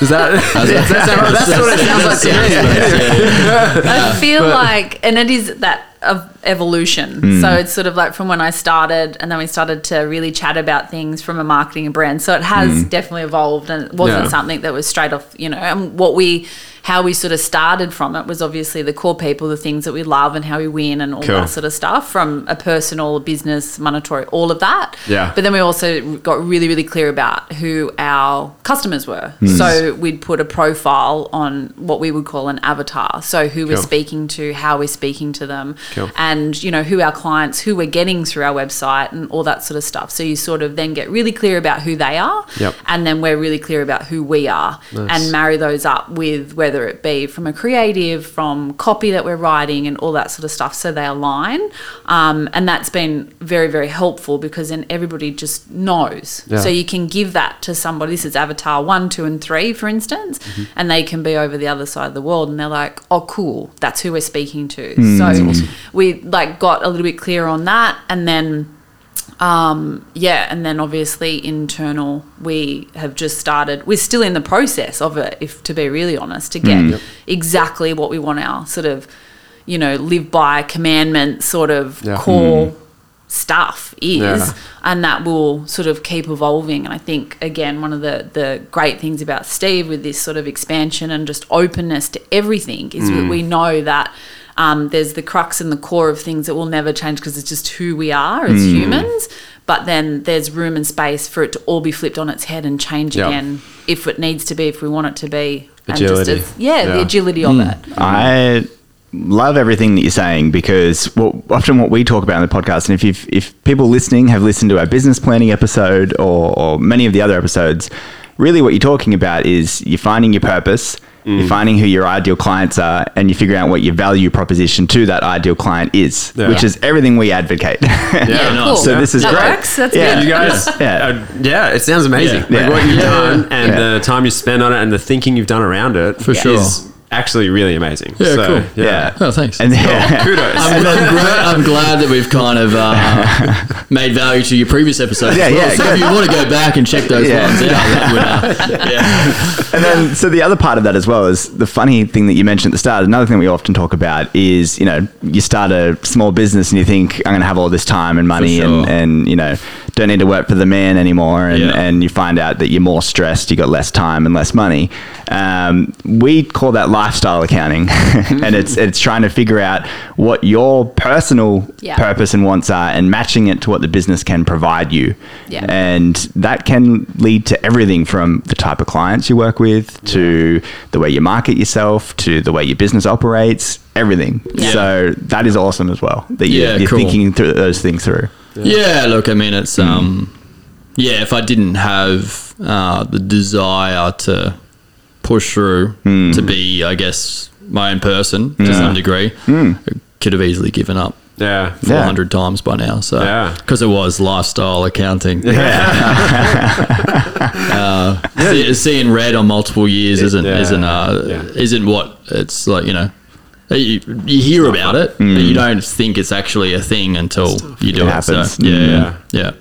is 0.01 0.09
that, 0.09 0.31
that's, 0.53 0.89
that's, 0.89 1.07
that's 1.07 1.59
what 1.59 1.79
it 1.79 1.85
sounds 1.85 2.05
like 2.05 2.21
to 2.21 2.27
me. 2.27 2.33
I 3.89 4.17
feel 4.19 4.43
like, 4.43 5.03
and 5.05 5.17
it 5.17 5.29
is 5.29 5.55
that 5.59 5.85
of 6.03 6.29
evolution. 6.43 7.19
Hmm. 7.19 7.41
So 7.41 7.53
it's 7.53 7.71
sort 7.71 7.87
of 7.87 7.95
like 7.95 8.13
from 8.13 8.27
when 8.27 8.41
I 8.41 8.49
started, 8.49 9.17
and 9.19 9.31
then 9.31 9.39
we 9.39 9.47
started 9.47 9.83
to 9.85 9.99
really 9.99 10.31
chat 10.31 10.57
about 10.57 10.91
things 10.91 11.21
from 11.21 11.39
a 11.39 11.43
marketing 11.43 11.85
and 11.85 11.93
brand. 11.93 12.21
So 12.21 12.35
it 12.35 12.43
has 12.43 12.83
definitely 12.85 13.23
evolved, 13.23 13.69
and 13.69 13.85
it 13.85 13.93
wasn't. 13.93 14.23
Yeah. 14.23 14.29
something 14.29 14.61
that 14.61 14.73
was 14.73 14.85
straight 14.85 15.13
off. 15.13 15.33
You 15.37 15.49
know, 15.49 15.57
and 15.57 15.97
what 15.97 16.15
we, 16.15 16.47
how 16.83 17.01
we 17.01 17.13
sort 17.13 17.31
of 17.33 17.39
started 17.39 17.93
from 17.93 18.15
it 18.15 18.25
was 18.27 18.41
obviously 18.41 18.81
the 18.81 18.93
core 18.93 19.15
people, 19.15 19.47
the 19.47 19.57
things 19.57 19.85
that 19.85 19.93
we 19.93 20.03
love, 20.03 20.35
and 20.35 20.45
how 20.45 20.57
we 20.59 20.67
win, 20.67 21.01
and 21.01 21.13
all 21.15 21.21
Cool. 21.23 21.35
that 21.41 21.49
sort 21.49 21.63
of 21.65 21.73
stuff 21.73 22.11
from 22.11 22.45
a 22.47 22.55
personal, 22.55 23.19
business, 23.19 23.79
monetary, 23.79 24.25
all 24.25 24.51
of 24.51 24.59
that. 24.59 24.95
Yeah. 25.07 25.31
But 25.33 25.43
then 25.43 25.53
we 25.53 25.59
also 25.59 26.17
got 26.17 26.43
really, 26.45 26.67
really 26.67 26.83
clear 26.83 27.09
about 27.09 27.51
who 27.53 27.91
our 27.97 28.53
customers 28.63 29.07
were. 29.07 29.29
Hmm. 29.39 29.47
So 29.47 29.93
we'd 29.95 30.21
put 30.21 30.39
a 30.39 30.45
profile 30.45 31.29
on 31.31 31.73
what 31.77 31.99
we 32.01 32.11
would 32.11 32.25
call 32.25 32.49
an 32.49 32.59
avatar. 32.63 33.21
So 33.21 33.47
who 33.47 33.65
we're 33.65 33.77
speaking 33.77 34.27
to, 34.29 34.53
how 34.53 34.77
we're 34.77 34.87
speaking 34.87 35.31
to 35.33 35.47
them, 35.47 35.75
Cool. 35.93 36.09
and 36.17 36.61
you 36.61 36.69
know 36.69 36.83
who 36.83 36.99
our 37.01 37.11
clients, 37.13 37.59
who 37.61 37.75
we're 37.75 37.87
getting 37.87 38.25
through 38.25 38.43
our 38.43 38.53
website, 38.53 39.11
and 39.13 39.29
all 39.31 39.43
that 39.43 39.63
sort 39.63 39.77
of 39.77 39.83
stuff. 39.85 40.11
So 40.11 40.23
you 40.23 40.35
sort 40.35 40.61
of 40.61 40.75
then 40.75 40.93
get 40.93 41.09
really 41.09 41.31
clear 41.31 41.57
about 41.57 41.81
who 41.83 41.95
they 41.95 42.17
are, 42.17 42.45
Yep. 42.59 42.75
and 42.87 43.07
then 43.07 43.21
we're 43.21 43.37
really 43.37 43.59
clear 43.59 43.81
about 43.81 44.03
who 44.07 44.21
we 44.21 44.49
are, 44.49 44.79
Nice. 44.91 45.09
and 45.23 45.31
marry 45.31 45.55
those 45.55 45.85
up 45.85 46.09
with 46.09 46.53
whether 46.73 46.87
it 46.87 47.03
be 47.03 47.27
from 47.27 47.45
a 47.45 47.53
creative, 47.53 48.25
from 48.25 48.73
copy 48.73 49.11
that 49.11 49.23
we're 49.23 49.35
writing, 49.35 49.85
and 49.85 49.95
all 49.97 50.11
that 50.13 50.31
sort 50.31 50.43
of 50.43 50.49
stuff. 50.49 50.73
So 50.73 50.91
they 50.91 51.05
align, 51.05 51.61
um, 52.05 52.49
and 52.51 52.67
that's 52.67 52.89
been 52.89 53.31
very, 53.39 53.67
very 53.67 53.89
helpful 53.89 54.39
because 54.39 54.69
then 54.69 54.85
everybody 54.89 55.29
just 55.29 55.69
knows. 55.69 56.43
Yeah. 56.47 56.59
So 56.61 56.69
you 56.69 56.83
can 56.83 57.05
give 57.05 57.33
that 57.33 57.61
to 57.61 57.75
somebody. 57.75 58.13
This 58.13 58.25
is 58.25 58.35
Avatar 58.35 58.83
one, 58.83 59.09
two, 59.09 59.25
and 59.25 59.39
three, 59.39 59.71
for 59.73 59.87
instance, 59.87 60.39
Mm-hmm. 60.43 60.63
and 60.75 60.89
they 60.89 61.03
can 61.03 61.21
be 61.23 61.37
over 61.37 61.57
the 61.57 61.67
other 61.67 61.85
side 61.85 62.07
of 62.07 62.13
the 62.15 62.21
world, 62.21 62.49
and 62.49 62.59
they're 62.59 62.67
like, 62.67 62.99
"Oh, 63.11 63.21
cool, 63.21 63.69
that's 63.79 64.01
who 64.01 64.11
we're 64.11 64.21
speaking 64.21 64.67
to." 64.69 64.95
Mm, 64.95 65.17
so 65.17 65.67
we 65.93 66.21
like 66.21 66.59
got 66.59 66.83
a 66.83 66.89
little 66.89 67.03
bit 67.03 67.17
clearer 67.19 67.47
on 67.47 67.65
that, 67.65 67.99
and 68.09 68.27
then 68.27 68.72
um, 69.39 70.05
yeah, 70.13 70.47
and 70.49 70.65
then 70.65 70.79
obviously 70.79 71.45
internal, 71.45 72.25
we 72.41 72.87
have 72.95 73.15
just 73.15 73.39
started. 73.39 73.85
We're 73.87 73.97
still 73.97 74.21
in 74.21 74.33
the 74.33 74.41
process 74.41 75.01
of 75.01 75.17
it, 75.17 75.37
if 75.41 75.63
to 75.63 75.73
be 75.73 75.89
really 75.89 76.17
honest, 76.17 76.51
to 76.53 76.59
get 76.59 76.77
mm. 76.77 77.01
exactly 77.27 77.93
what 77.93 78.09
we 78.09 78.19
want 78.19 78.39
our 78.39 78.65
sort 78.65 78.85
of, 78.85 79.07
you 79.65 79.77
know, 79.77 79.95
live 79.95 80.31
by 80.31 80.63
commandment 80.63 81.43
sort 81.43 81.71
of 81.71 82.01
Yeah. 82.03 82.15
Mm. 82.15 82.19
core 82.19 82.73
stuff 83.27 83.95
is, 83.99 84.19
Yeah. 84.21 84.53
and 84.83 85.03
that 85.03 85.23
will 85.25 85.65
sort 85.65 85.87
of 85.87 86.03
keep 86.03 86.27
evolving. 86.27 86.85
And 86.85 86.93
I 86.93 86.99
think 86.99 87.37
again, 87.41 87.81
one 87.81 87.91
of 87.91 88.01
the 88.01 88.29
the 88.31 88.61
great 88.71 88.99
things 88.99 89.21
about 89.21 89.45
Steve 89.45 89.87
with 89.89 90.03
this 90.03 90.21
sort 90.21 90.37
of 90.37 90.47
expansion 90.47 91.09
and 91.09 91.25
just 91.25 91.45
openness 91.49 92.09
to 92.09 92.21
everything 92.31 92.91
is 92.93 93.09
that 93.09 93.27
we 93.29 93.41
know 93.41 93.81
that. 93.81 94.11
Um, 94.57 94.89
there's 94.89 95.13
the 95.13 95.23
crux 95.23 95.59
and 95.61 95.71
the 95.71 95.77
core 95.77 96.09
of 96.09 96.21
things 96.21 96.45
that 96.45 96.55
will 96.55 96.65
never 96.67 96.93
change 96.93 97.19
because 97.19 97.37
it's 97.37 97.49
just 97.49 97.67
who 97.69 97.95
we 97.95 98.11
are 98.11 98.45
as 98.45 98.63
humans. 98.65 99.27
But 99.65 99.85
then 99.85 100.23
there's 100.23 100.51
room 100.51 100.75
and 100.75 100.85
space 100.85 101.27
for 101.27 101.41
it 101.43 101.53
to 101.53 101.59
all 101.65 101.79
be 101.81 101.91
flipped 101.91 102.17
on 102.19 102.29
its 102.29 102.43
head 102.45 102.65
and 102.65 102.79
change 102.79 103.15
Yeah. 103.15 103.27
again 103.29 103.61
if 103.87 104.07
it 104.07 104.19
needs 104.19 104.45
to 104.45 104.55
be, 104.55 104.67
if 104.67 104.81
we 104.81 104.89
want 104.89 105.07
it 105.07 105.15
to 105.17 105.29
be. 105.29 105.69
Agility. 105.87 105.87
And 105.87 105.97
just 105.97 106.29
as, 106.29 106.53
yeah, 106.59 106.85
the 106.85 106.95
Yeah. 106.97 107.01
agility 107.01 107.45
of 107.45 107.59
it. 107.59 107.77
I 107.97 108.65
love 109.13 109.57
everything 109.57 109.95
that 109.95 110.01
you're 110.01 110.11
saying 110.11 110.51
because 110.51 111.05
what, 111.15 111.35
often 111.49 111.77
what 111.79 111.89
we 111.89 112.03
talk 112.03 112.23
about 112.23 112.41
in 112.41 112.47
the 112.47 112.53
podcast, 112.53 112.89
and 112.89 112.93
if 112.95 113.03
you've, 113.03 113.27
if 113.31 113.53
people 113.63 113.87
listening 113.89 114.27
have 114.27 114.41
listened 114.43 114.69
to 114.69 114.79
our 114.79 114.85
business 114.85 115.19
planning 115.19 115.51
episode 115.51 116.13
or, 116.19 116.57
or 116.59 116.79
many 116.79 117.05
of 117.05 117.13
the 117.13 117.21
other 117.21 117.37
episodes, 117.37 117.89
really 118.37 118.61
what 118.61 118.69
you're 118.73 118.79
talking 118.79 119.13
about 119.13 119.45
is 119.45 119.81
you're 119.85 119.97
finding 119.97 120.33
your 120.33 120.41
purpose. 120.41 120.97
Mm. 121.25 121.39
You're 121.39 121.47
finding 121.47 121.77
who 121.77 121.85
your 121.85 122.05
ideal 122.05 122.35
clients 122.35 122.77
are, 122.77 123.05
and 123.15 123.29
you 123.29 123.35
figure 123.35 123.55
out 123.55 123.69
what 123.69 123.81
your 123.81 123.93
value 123.93 124.29
proposition 124.29 124.87
to 124.87 125.05
that 125.05 125.23
ideal 125.23 125.55
client 125.55 125.95
is, 125.95 126.33
Yeah. 126.35 126.49
which 126.49 126.63
is 126.63 126.77
everything 126.81 127.17
we 127.17 127.31
advocate. 127.31 127.77
Yeah, 127.81 127.89
nice. 128.29 128.63
cool. 128.65 128.75
So 128.77 128.99
this 128.99 129.15
is 129.15 129.21
that 129.23 129.31
great. 129.33 129.49
works. 129.57 129.75
That's 129.77 129.95
Yeah. 129.95 130.15
good. 130.15 130.23
You 130.23 130.29
guys, 130.29 130.67
Yeah. 130.79 130.95
uh, 131.07 131.25
yeah, 131.41 131.69
it 131.69 131.79
sounds 131.81 132.05
amazing. 132.05 132.43
Yeah. 132.49 132.49
Like 132.49 132.51
Yeah. 132.61 132.69
what 132.69 132.85
you've 132.85 132.99
done 132.99 133.47
and 133.51 133.71
Yeah. 133.73 133.93
the 133.93 133.99
time 134.01 134.25
you 134.25 134.31
spend 134.31 134.61
on 134.61 134.73
it 134.73 134.81
and 134.81 134.91
the 134.91 134.99
thinking 134.99 135.37
you've 135.37 135.47
done 135.47 135.61
around 135.61 135.95
it 135.95 136.21
For 136.21 136.33
sure. 136.35 136.55
is 136.55 136.87
actually 137.13 137.49
really 137.49 137.75
amazing. 137.75 138.15
Yeah, 138.19 138.35
so, 138.35 138.47
cool. 138.47 138.83
Yeah. 138.83 139.17
Oh, 139.19 139.31
thanks. 139.31 139.59
and 139.61 139.71
yeah. 139.73 140.23
Kudos. 140.23 140.55
I'm, 140.57 140.75
I'm, 140.85 141.13
glad, 141.13 141.55
I'm 141.55 141.63
glad 141.63 141.99
that 142.01 142.09
we've 142.09 142.29
kind 142.29 142.57
of 142.59 142.73
uh, 142.75 143.83
made 143.89 144.13
value 144.13 144.43
to 144.43 144.55
your 144.57 144.67
previous 144.67 144.99
episodes. 144.99 145.37
Yeah, 145.37 145.49
well. 145.49 145.57
yeah, 145.69 145.75
So 145.75 145.93
if 145.93 145.99
you 145.99 146.05
want 146.05 146.25
to 146.25 146.31
go 146.31 146.49
back 146.49 146.77
and 146.77 146.85
check 146.85 147.05
those 147.05 147.27
Yeah. 147.27 147.47
ones 147.47 147.61
out, 147.61 147.69
that 147.69 148.11
would, 148.13 148.81
uh, 148.81 148.87
yeah. 148.91 149.75
and 149.75 149.83
then, 149.83 150.15
so 150.15 150.29
the 150.29 150.41
other 150.41 150.55
part 150.55 150.77
of 150.77 150.83
that 150.85 150.95
as 150.95 151.07
well 151.07 151.25
is 151.27 151.55
the 151.57 151.67
funny 151.67 152.05
thing 152.05 152.27
that 152.27 152.33
you 152.33 152.43
mentioned 152.43 152.71
at 152.71 152.75
the 152.75 152.79
start. 152.79 153.05
Another 153.05 153.25
thing 153.25 153.37
we 153.39 153.47
often 153.47 153.73
talk 153.73 153.93
about 153.93 154.33
is, 154.35 154.79
you 154.79 154.85
know, 154.85 155.07
you 155.21 155.41
start 155.41 155.71
a 155.71 155.97
small 156.05 156.31
business 156.31 156.71
and 156.71 156.79
you 156.79 156.85
think, 156.85 157.17
I'm 157.25 157.31
going 157.33 157.41
to 157.41 157.45
have 157.47 157.57
all 157.57 157.69
this 157.69 157.85
time 157.85 158.17
and 158.17 158.27
money 158.27 158.57
sure. 158.57 158.65
and, 158.65 158.89
and, 158.89 159.27
you 159.27 159.35
know, 159.35 159.55
don't 159.95 160.07
need 160.07 160.19
to 160.19 160.25
work 160.25 160.47
for 160.47 160.55
the 160.55 160.65
man 160.65 160.97
anymore. 160.97 161.49
And, 161.49 161.59
Yeah. 161.63 161.79
and 161.79 162.01
you 162.03 162.09
find 162.09 162.39
out 162.39 162.59
that 162.59 162.69
you're 162.69 162.81
more 162.81 163.01
stressed, 163.01 163.51
you 163.51 163.57
got 163.57 163.69
less 163.69 163.91
time 163.91 164.25
and 164.25 164.33
less 164.33 164.53
money. 164.53 164.89
Um, 165.29 165.93
we 166.03 166.43
call 166.43 166.71
that 166.73 166.89
lifestyle 167.03 167.41
accounting. 167.43 167.87
and 168.45 168.55
it's, 168.55 168.77
it's 168.77 168.99
trying 168.99 169.23
to 169.23 169.29
figure 169.29 169.59
out 169.59 169.85
what 170.15 170.43
your 170.43 170.85
personal 170.85 171.67
Yeah. 171.81 171.97
purpose 171.97 172.33
and 172.33 172.45
wants 172.45 172.69
are 172.69 172.89
and 172.91 173.11
matching 173.11 173.47
it 173.47 173.61
to 173.63 173.69
what 173.69 173.81
the 173.81 173.87
business 173.87 174.23
can 174.23 174.45
provide 174.45 174.91
you. 174.93 175.15
Yeah. 175.49 175.65
And 175.69 176.15
that 176.35 176.65
can 176.65 177.05
lead 177.17 177.45
to 177.47 177.65
everything 177.65 178.05
from 178.05 178.41
the 178.45 178.55
type 178.55 178.79
of 178.79 178.87
clients 178.87 179.29
you 179.29 179.35
work 179.35 179.59
with 179.59 180.01
to 180.05 180.61
the 180.91 180.99
way 180.99 181.09
you 181.09 181.19
market 181.21 181.57
yourself 181.57 182.15
to 182.17 182.39
the 182.41 182.51
way 182.53 182.63
your 182.63 182.77
business 182.77 183.05
operates, 183.05 183.79
everything. 183.95 184.41
Yeah. 184.55 184.71
So 184.71 185.11
that 185.33 185.45
is 185.45 185.55
awesome 185.57 185.89
as 185.89 186.01
well 186.01 186.25
that 186.29 186.47
you're, 186.47 186.69
Yeah, 186.69 186.77
you're 186.77 186.87
cool. 186.89 186.99
thinking 186.99 187.33
through 187.33 187.53
those 187.53 187.81
things 187.81 188.05
through. 188.05 188.29
Yeah, 188.55 189.05
look, 189.09 189.27
I 189.27 189.33
mean, 189.33 189.53
it's 189.53 189.77
um, 189.79 190.31
yeah, 190.95 191.21
if 191.21 191.33
I 191.33 191.41
didn't 191.41 191.75
have 191.75 192.53
uh, 192.63 193.03
the 193.03 193.19
desire 193.19 194.11
to 194.25 194.53
push 195.23 195.53
through 195.53 195.95
to 196.03 196.41
be, 196.41 196.83
I 196.83 196.95
guess, 196.95 197.49
my 197.69 197.91
own 197.91 197.99
person 197.99 198.55
to 198.55 198.73
some 198.73 198.93
degree, 198.93 199.31
I 199.47 199.75
could 200.19 200.33
have 200.33 200.41
easily 200.41 200.69
given 200.71 200.97
up 200.97 201.15
Yeah. 201.37 201.73
400 201.75 202.29
times 202.29 202.61
by 202.61 202.75
now. 202.75 202.99
So, 202.99 203.21
Yeah. 203.23 203.53
because 203.57 203.81
it 203.81 203.87
was 203.87 204.19
lifestyle 204.19 204.83
accounting. 204.85 205.41
uh, 206.93 208.21
see- 208.37 208.73
seeing 208.73 209.11
red 209.11 209.35
on 209.35 209.47
multiple 209.47 209.87
years 209.87 210.21
isn't 210.21 210.45
Yeah. 210.45 210.59
isn't 210.59 210.83
uh, 210.83 211.23
Yeah. 211.27 211.43
isn't 211.55 211.85
what 211.85 212.19
it's 212.27 212.67
like. 212.67 212.85
You 212.85 212.93
know, 212.93 213.09
you, 213.69 214.01
you 214.25 214.41
hear 214.41 214.65
about 214.67 214.95
it, 214.95 215.15
but 215.17 215.23
you 215.25 215.53
don't 215.53 215.83
think 215.83 216.17
it's 216.17 216.31
actually 216.31 216.73
a 216.73 216.81
thing 216.81 217.17
until 217.17 217.51
you 217.79 217.91
do 217.93 218.03
It 218.03 218.07
it. 218.07 218.11
happens. 218.11 218.51
So, 218.53 218.63
yeah, 218.63 218.69
Mm. 218.71 219.15
yeah, 219.31 219.51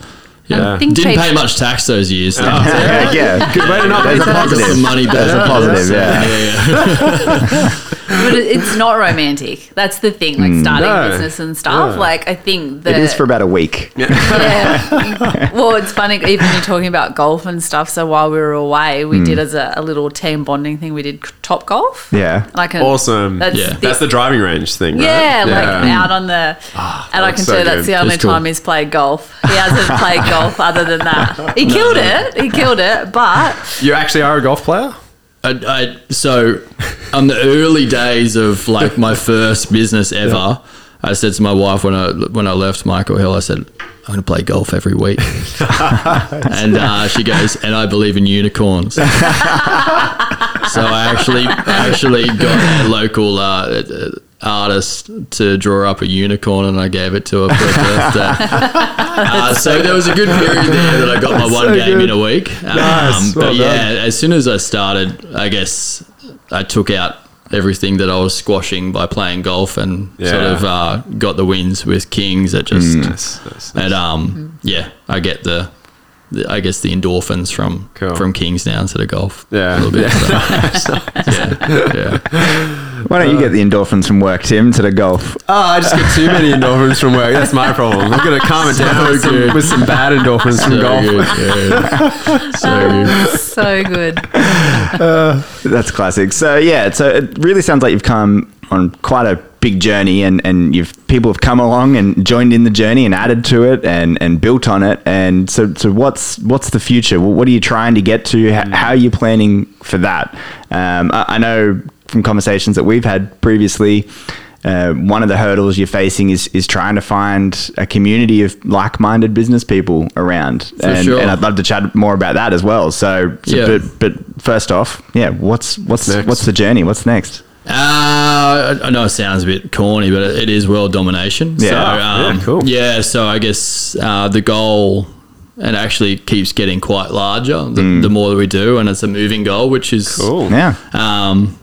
yeah. 0.47 0.57
Um, 0.59 0.75
I 0.75 0.79
think 0.79 0.95
Didn't 0.95 1.11
people- 1.13 1.25
pay 1.25 1.33
much 1.35 1.57
tax 1.57 1.87
those 1.87 2.11
years. 2.13 2.37
though. 2.37 2.45
Oh. 2.47 2.49
yeah, 2.67 3.13
yeah. 3.13 3.53
Good 3.55 3.69
way 3.69 3.81
to 3.83 3.89
not 3.89 4.05
There's 4.05 4.19
pay 4.19 4.31
a 4.31 4.35
tax. 4.35 4.39
positive. 4.51 4.67
Some 4.69 4.83
money 4.83 5.07
back. 5.07 5.15
There's 5.15 5.33
a 5.33 5.47
positive, 5.47 5.91
yeah. 5.91 7.79
but 8.25 8.35
it's 8.35 8.77
not 8.77 8.95
romantic. 8.95 9.71
That's 9.75 9.99
the 10.01 10.11
thing. 10.11 10.39
Like 10.39 10.53
hmm. 10.53 10.63
starting 10.63 10.89
No. 10.89 11.09
business 11.11 11.39
and 11.41 11.57
stuff. 11.57 11.95
No. 11.95 12.01
Like 12.01 12.29
I 12.29 12.35
think 12.35 12.83
the 12.85 12.91
It 12.91 12.99
is 12.99 13.15
for 13.15 13.25
about 13.25 13.43
a 13.43 13.47
week. 13.47 13.93
yeah. 13.97 15.51
well, 15.55 15.77
it's 15.77 15.93
funny 15.93 16.17
even 16.17 16.47
you're 16.53 16.63
talking 16.63 16.87
about 16.87 17.17
golf 17.17 17.47
and 17.47 17.63
stuff. 17.63 17.89
So 17.89 18.07
while 18.07 18.31
we 18.31 18.39
were 18.39 18.53
away, 18.53 19.05
we 19.05 19.19
hmm. 19.19 19.25
did 19.25 19.39
as 19.39 19.55
a, 19.55 19.73
a 19.77 19.83
little 19.83 20.11
team 20.11 20.45
bonding 20.45 20.79
thing. 20.79 20.95
We 20.95 21.03
did 21.03 21.23
top 21.43 21.67
golf. 21.67 22.09
Yeah. 22.13 22.49
like 22.55 22.75
an, 22.75 22.83
Awesome. 22.83 23.39
That's 23.39 23.57
Yeah. 23.57 23.75
the, 23.75 23.81
That's 23.81 23.99
the 23.99 24.09
driving 24.09 24.41
range 24.41 24.77
thing, 24.77 24.97
right? 24.97 25.05
yeah, 25.05 25.45
like 25.47 25.91
out 25.91 26.11
on 26.11 26.27
the. 26.27 26.57
Ah, 26.75 27.11
and 27.13 27.25
I 27.25 27.33
can 27.33 27.45
so 27.45 27.53
tell 27.53 27.61
you 27.61 27.65
that's 27.65 27.87
the 27.87 27.97
only 27.97 28.17
cool. 28.19 28.31
time 28.31 28.45
he's 28.45 28.61
played 28.61 28.91
golf. 28.91 29.33
He 29.43 29.55
hasn't 29.55 29.99
played 29.99 30.21
golf 30.31 30.61
other 30.61 30.85
than 30.85 31.01
that. 31.01 31.55
He 31.57 31.67
killed 31.67 31.97
it. 31.97 32.41
He 32.41 32.51
killed 32.51 32.79
it. 32.79 33.13
But 33.13 33.57
You 33.81 33.95
actually 33.95 34.23
are 34.23 34.39
a 34.39 34.43
golf 34.43 34.63
player? 34.65 34.95
I, 35.45 35.61
I, 35.67 36.13
so 36.13 36.61
on 37.13 37.27
the 37.27 37.37
early 37.37 37.87
days 37.87 38.37
of 38.37 38.69
like 38.69 38.97
my 38.97 39.15
first 39.15 39.73
business 39.73 40.13
ever, 40.13 40.61
I 41.03 41.15
said 41.15 41.33
to 41.35 41.43
my 41.43 41.53
wife 41.53 41.83
when 41.83 41.95
I 41.95 42.13
when 42.13 42.47
I 42.47 42.53
left 42.53 42.87
Michael 42.87 43.17
Hill, 43.17 43.35
I 43.35 43.41
said 43.41 43.67
I'm 43.81 44.07
going 44.07 44.19
to 44.19 44.23
play 44.23 44.43
golf 44.43 44.73
every 44.73 44.95
week, 44.95 45.19
and 45.61 46.77
uh, 46.77 47.09
she 47.09 47.25
goes, 47.25 47.57
and 47.57 47.75
I 47.75 47.87
believe 47.87 48.17
in 48.17 48.27
unicorns. 48.27 48.95
so 48.95 49.03
I 49.05 51.13
actually 51.13 51.47
actually 51.47 52.27
got 52.27 52.87
a 52.87 52.89
local 52.89 53.39
uh, 53.39 53.67
uh, 53.67 54.11
artist 54.43 55.09
to 55.33 55.57
draw 55.57 55.91
up 55.91 56.01
a 56.03 56.07
unicorn, 56.07 56.67
and 56.67 56.79
I 56.81 56.89
gave 56.89 57.15
it 57.15 57.25
to 57.27 57.49
her 57.49 57.55
for 57.55 57.55
her 57.55 58.13
birthday. 58.13 58.89
Uh, 59.15 59.53
so 59.55 59.83
there 59.83 59.93
was 59.93 60.09
a 60.09 60.15
good 60.15 60.27
period 60.27 60.73
there 60.73 61.01
that 61.05 61.17
I 61.19 61.21
got 61.21 61.33
my 61.33 61.45
one 61.45 61.67
so 61.67 61.75
game 61.75 61.99
good. 61.99 62.05
in 62.05 62.11
a 62.11 62.19
week. 62.19 62.49
Um, 62.65 62.77
Nice. 62.77 63.37
Well 63.37 63.49
but 63.51 63.57
yeah, 63.57 63.93
done. 63.93 63.97
as 64.07 64.19
soon 64.19 64.33
as 64.33 64.49
I 64.49 64.57
started, 64.57 65.35
I 65.35 65.51
guess 65.51 66.03
I 66.51 66.63
took 66.63 66.89
out 66.89 67.17
everything 67.53 67.99
that 67.99 68.09
I 68.09 68.19
was 68.19 68.35
squashing 68.35 68.91
by 68.91 69.07
playing 69.07 69.43
golf 69.43 69.77
and 69.77 70.09
sort 70.19 70.43
of 70.43 70.65
uh, 70.65 71.03
got 71.19 71.37
the 71.37 71.45
wins 71.45 71.85
with 71.85 72.09
kings. 72.09 72.53
That 72.53 72.65
just 72.65 72.97
Nice, 72.97 73.45
nice, 73.45 73.75
nice. 73.75 73.85
and 73.85 73.93
um 73.93 74.59
yeah, 74.63 74.91
I 75.09 75.21
get 75.21 75.45
the, 75.45 75.71
the 76.33 76.47
I 76.51 76.61
guess 76.61 76.81
the 76.81 76.93
endorphins 76.93 77.53
from 77.53 77.91
Cool. 77.95 78.17
from 78.17 78.33
kings 78.33 78.65
down 78.65 78.87
to 78.89 78.99
the 78.99 79.07
golf. 79.07 79.47
Yeah. 79.51 79.77
a 79.77 79.81
little 79.81 79.93
bit. 79.93 80.11
so, 80.81 80.95
yeah, 81.27 81.93
yeah. 81.95 83.03
Why 83.09 83.19
don't 83.19 83.35
you 83.35 83.39
get 83.41 83.51
the 83.51 83.61
endorphins 83.61 84.07
from 84.07 84.21
work, 84.21 84.43
Tim, 84.45 84.73
to 84.73 84.83
the 84.83 84.93
golf? 84.93 85.37
Oh, 85.49 85.55
I 85.55 85.81
just 85.81 85.95
get 85.95 86.15
too 86.15 86.27
many 86.29 86.53
endorphins 86.53 87.01
from 87.01 87.15
work. 87.15 87.33
That's 87.33 87.53
my 87.53 87.73
problem. 87.73 88.13
I'm 88.13 88.25
going 88.25 88.41
to 88.41 88.47
calm 88.47 88.69
it 88.71 88.79
down 88.79 89.11
with 89.11 89.21
some, 89.23 89.55
with 89.55 89.65
some 89.65 89.85
bad 89.85 90.13
endorphins 90.13 90.63
from 90.63 90.73
So 90.75 90.81
golf. 90.83 91.05
good, 91.05 91.27
yeah. 91.39 92.51
so 92.53 92.89
good. 92.91 93.39
so 93.41 93.83
good. 93.85 94.17
That's 95.73 95.91
classic. 95.91 96.33
So 96.33 96.57
yeah, 96.59 96.91
so 96.91 97.09
it 97.09 97.37
really 97.39 97.63
sounds 97.63 97.83
like 97.83 97.93
you've 97.93 98.03
come 98.03 98.53
on 98.71 98.91
quite 99.03 99.27
a 99.27 99.43
big 99.63 99.81
journey, 99.81 100.23
and 100.25 100.45
and 100.45 100.75
you've 100.77 100.93
people 101.07 101.31
have 101.33 101.41
come 101.41 101.59
along 101.61 101.97
and 101.97 102.27
joined 102.27 102.53
in 102.53 102.65
the 102.65 102.71
journey 102.71 103.07
and 103.07 103.15
added 103.15 103.43
to 103.47 103.63
it 103.73 103.83
and 103.87 104.21
and 104.21 104.41
built 104.41 104.69
on 104.69 104.83
it. 104.83 105.01
And 105.07 105.49
so 105.49 105.73
so 105.75 105.91
what's 105.91 106.39
what's 106.41 106.69
the 106.71 106.81
future? 106.81 107.19
What 107.19 107.49
are 107.49 107.51
you 107.51 107.61
trying 107.61 107.95
to 107.95 108.03
get 108.03 108.27
to? 108.27 108.53
How, 108.53 108.69
how 108.71 108.89
are 108.89 108.97
you 108.97 109.11
planning 109.11 109.65
for 109.83 109.97
that? 109.99 110.35
Um, 110.71 111.11
I, 111.15 111.25
I 111.29 111.39
know 111.39 111.81
from 112.09 112.23
conversations 112.23 112.77
that 112.77 112.85
we've 112.85 113.07
had 113.07 113.41
previously. 113.41 114.07
Uh, 114.65 114.93
one 114.95 115.25
of 115.25 115.29
the 115.29 115.37
hurdles 115.37 115.77
you're 115.77 115.89
facing 115.89 116.31
is 116.31 116.47
is 116.49 116.69
trying 116.69 116.95
to 116.95 117.01
find 117.01 117.71
a 117.79 117.85
community 117.87 118.45
of 118.45 118.55
like-minded 118.65 119.35
business 119.35 119.65
people 119.65 120.07
around, 120.17 120.73
and, 120.85 121.05
sure. 121.05 121.21
and 121.21 121.29
I'd 121.29 121.41
love 121.41 121.57
to 121.57 121.65
chat 121.65 121.97
more 121.97 122.15
about 122.15 122.35
that 122.35 122.53
as 122.53 122.63
well. 122.63 122.93
So, 122.93 123.37
so 123.45 123.57
Yeah. 123.57 123.67
but 123.67 123.99
but 123.99 124.13
first 124.41 124.71
off, 124.71 125.03
yeah, 125.15 125.31
what's 125.31 125.79
what's 125.79 126.07
Next. 126.09 126.29
what's 126.29 126.47
the 126.47 126.53
journey? 126.53 126.85
What's 126.85 127.05
next? 127.07 127.43
Uh, 127.67 128.79
I 128.83 128.87
I 128.87 128.91
know 128.91 129.05
it 129.05 129.11
sounds 129.11 129.45
a 129.45 129.47
bit 129.47 129.71
corny, 129.73 130.11
but 130.11 130.23
it, 130.23 130.37
it 130.45 130.51
is 130.51 130.67
world 130.69 130.93
domination. 130.93 131.57
Yeah. 131.59 131.69
So, 131.71 131.75
Yeah, 131.77 132.27
um, 132.27 132.41
cool. 132.41 132.65
Yeah, 132.65 133.01
so 133.03 133.27
I 133.27 133.39
guess 133.39 133.97
uh, 134.01 134.29
the 134.29 134.41
goal, 134.41 135.07
and 135.59 135.77
actually 135.77 136.17
keeps 136.19 136.53
getting 136.53 136.81
quite 136.81 137.11
larger 137.13 137.65
the, 137.65 138.01
the 138.03 138.09
more 138.11 138.31
that 138.31 138.37
we 138.37 138.47
do, 138.47 138.79
and 138.79 138.89
it's 138.89 139.03
a 139.03 139.07
moving 139.07 139.45
goal, 139.45 139.71
which 139.71 139.93
is 139.93 140.17
Cool. 140.17 140.51
Yeah, 140.51 140.75
Um, 140.93 141.59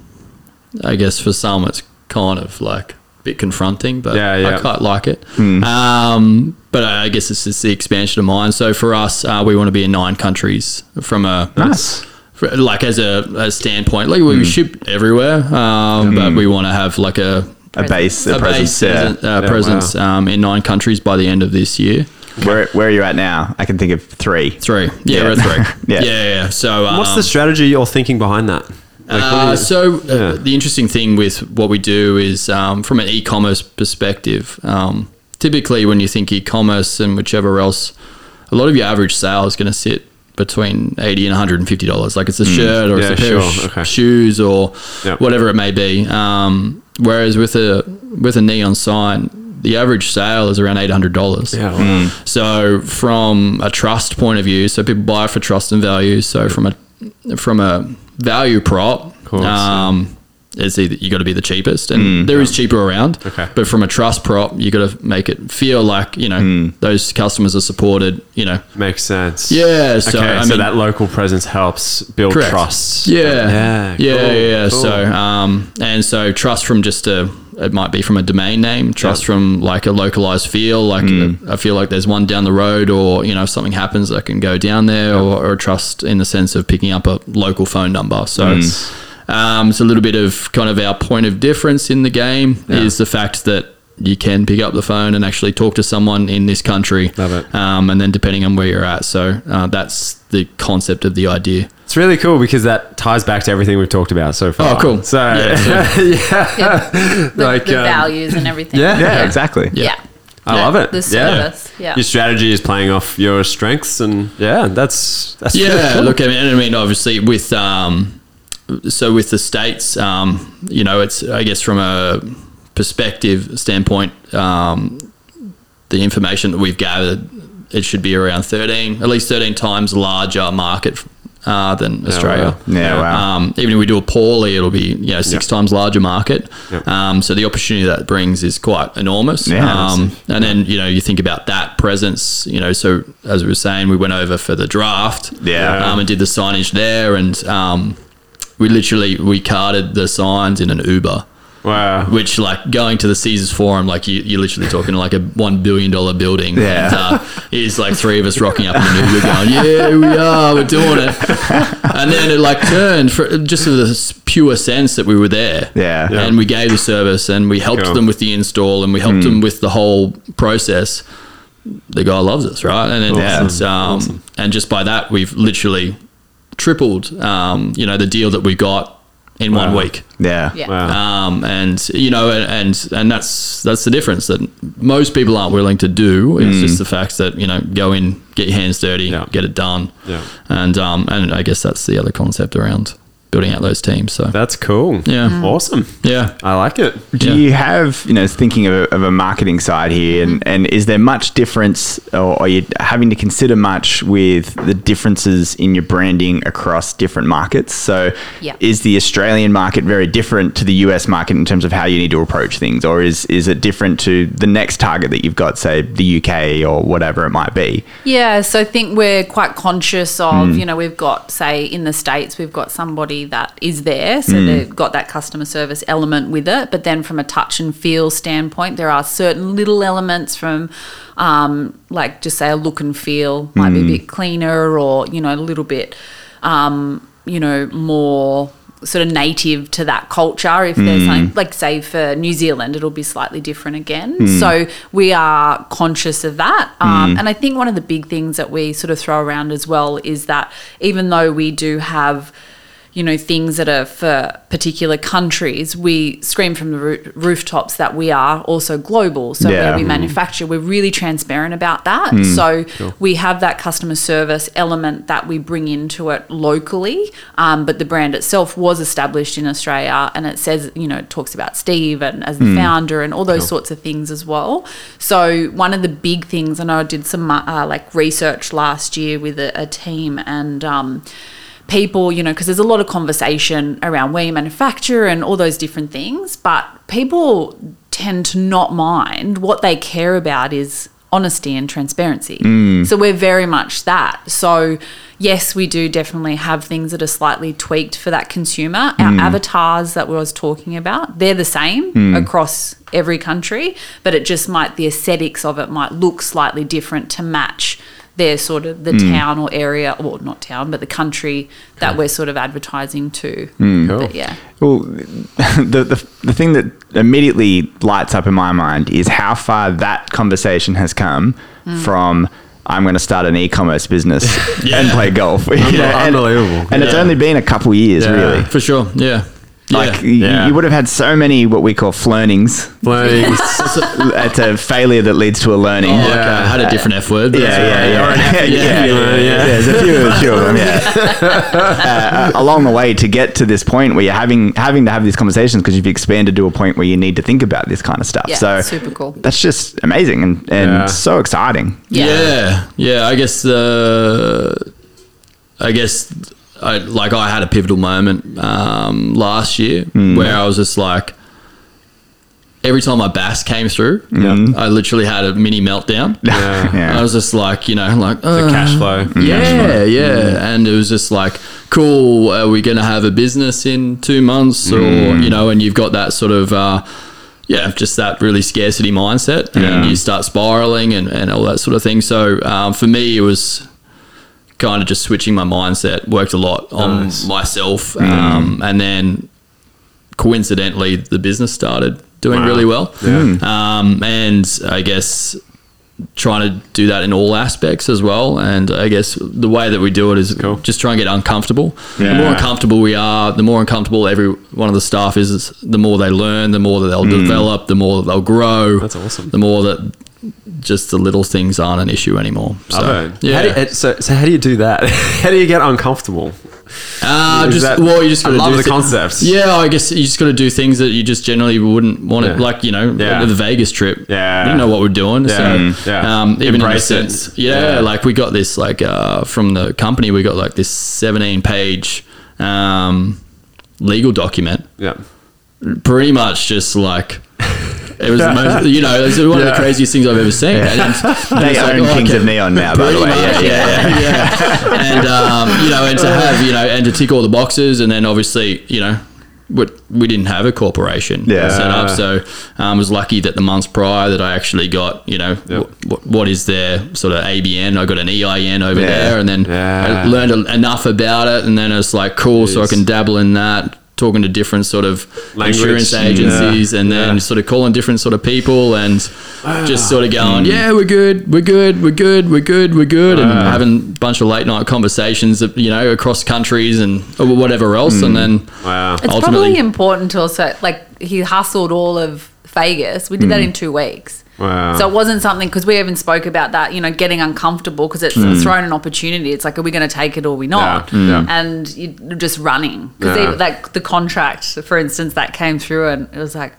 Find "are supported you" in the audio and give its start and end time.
67.56-68.46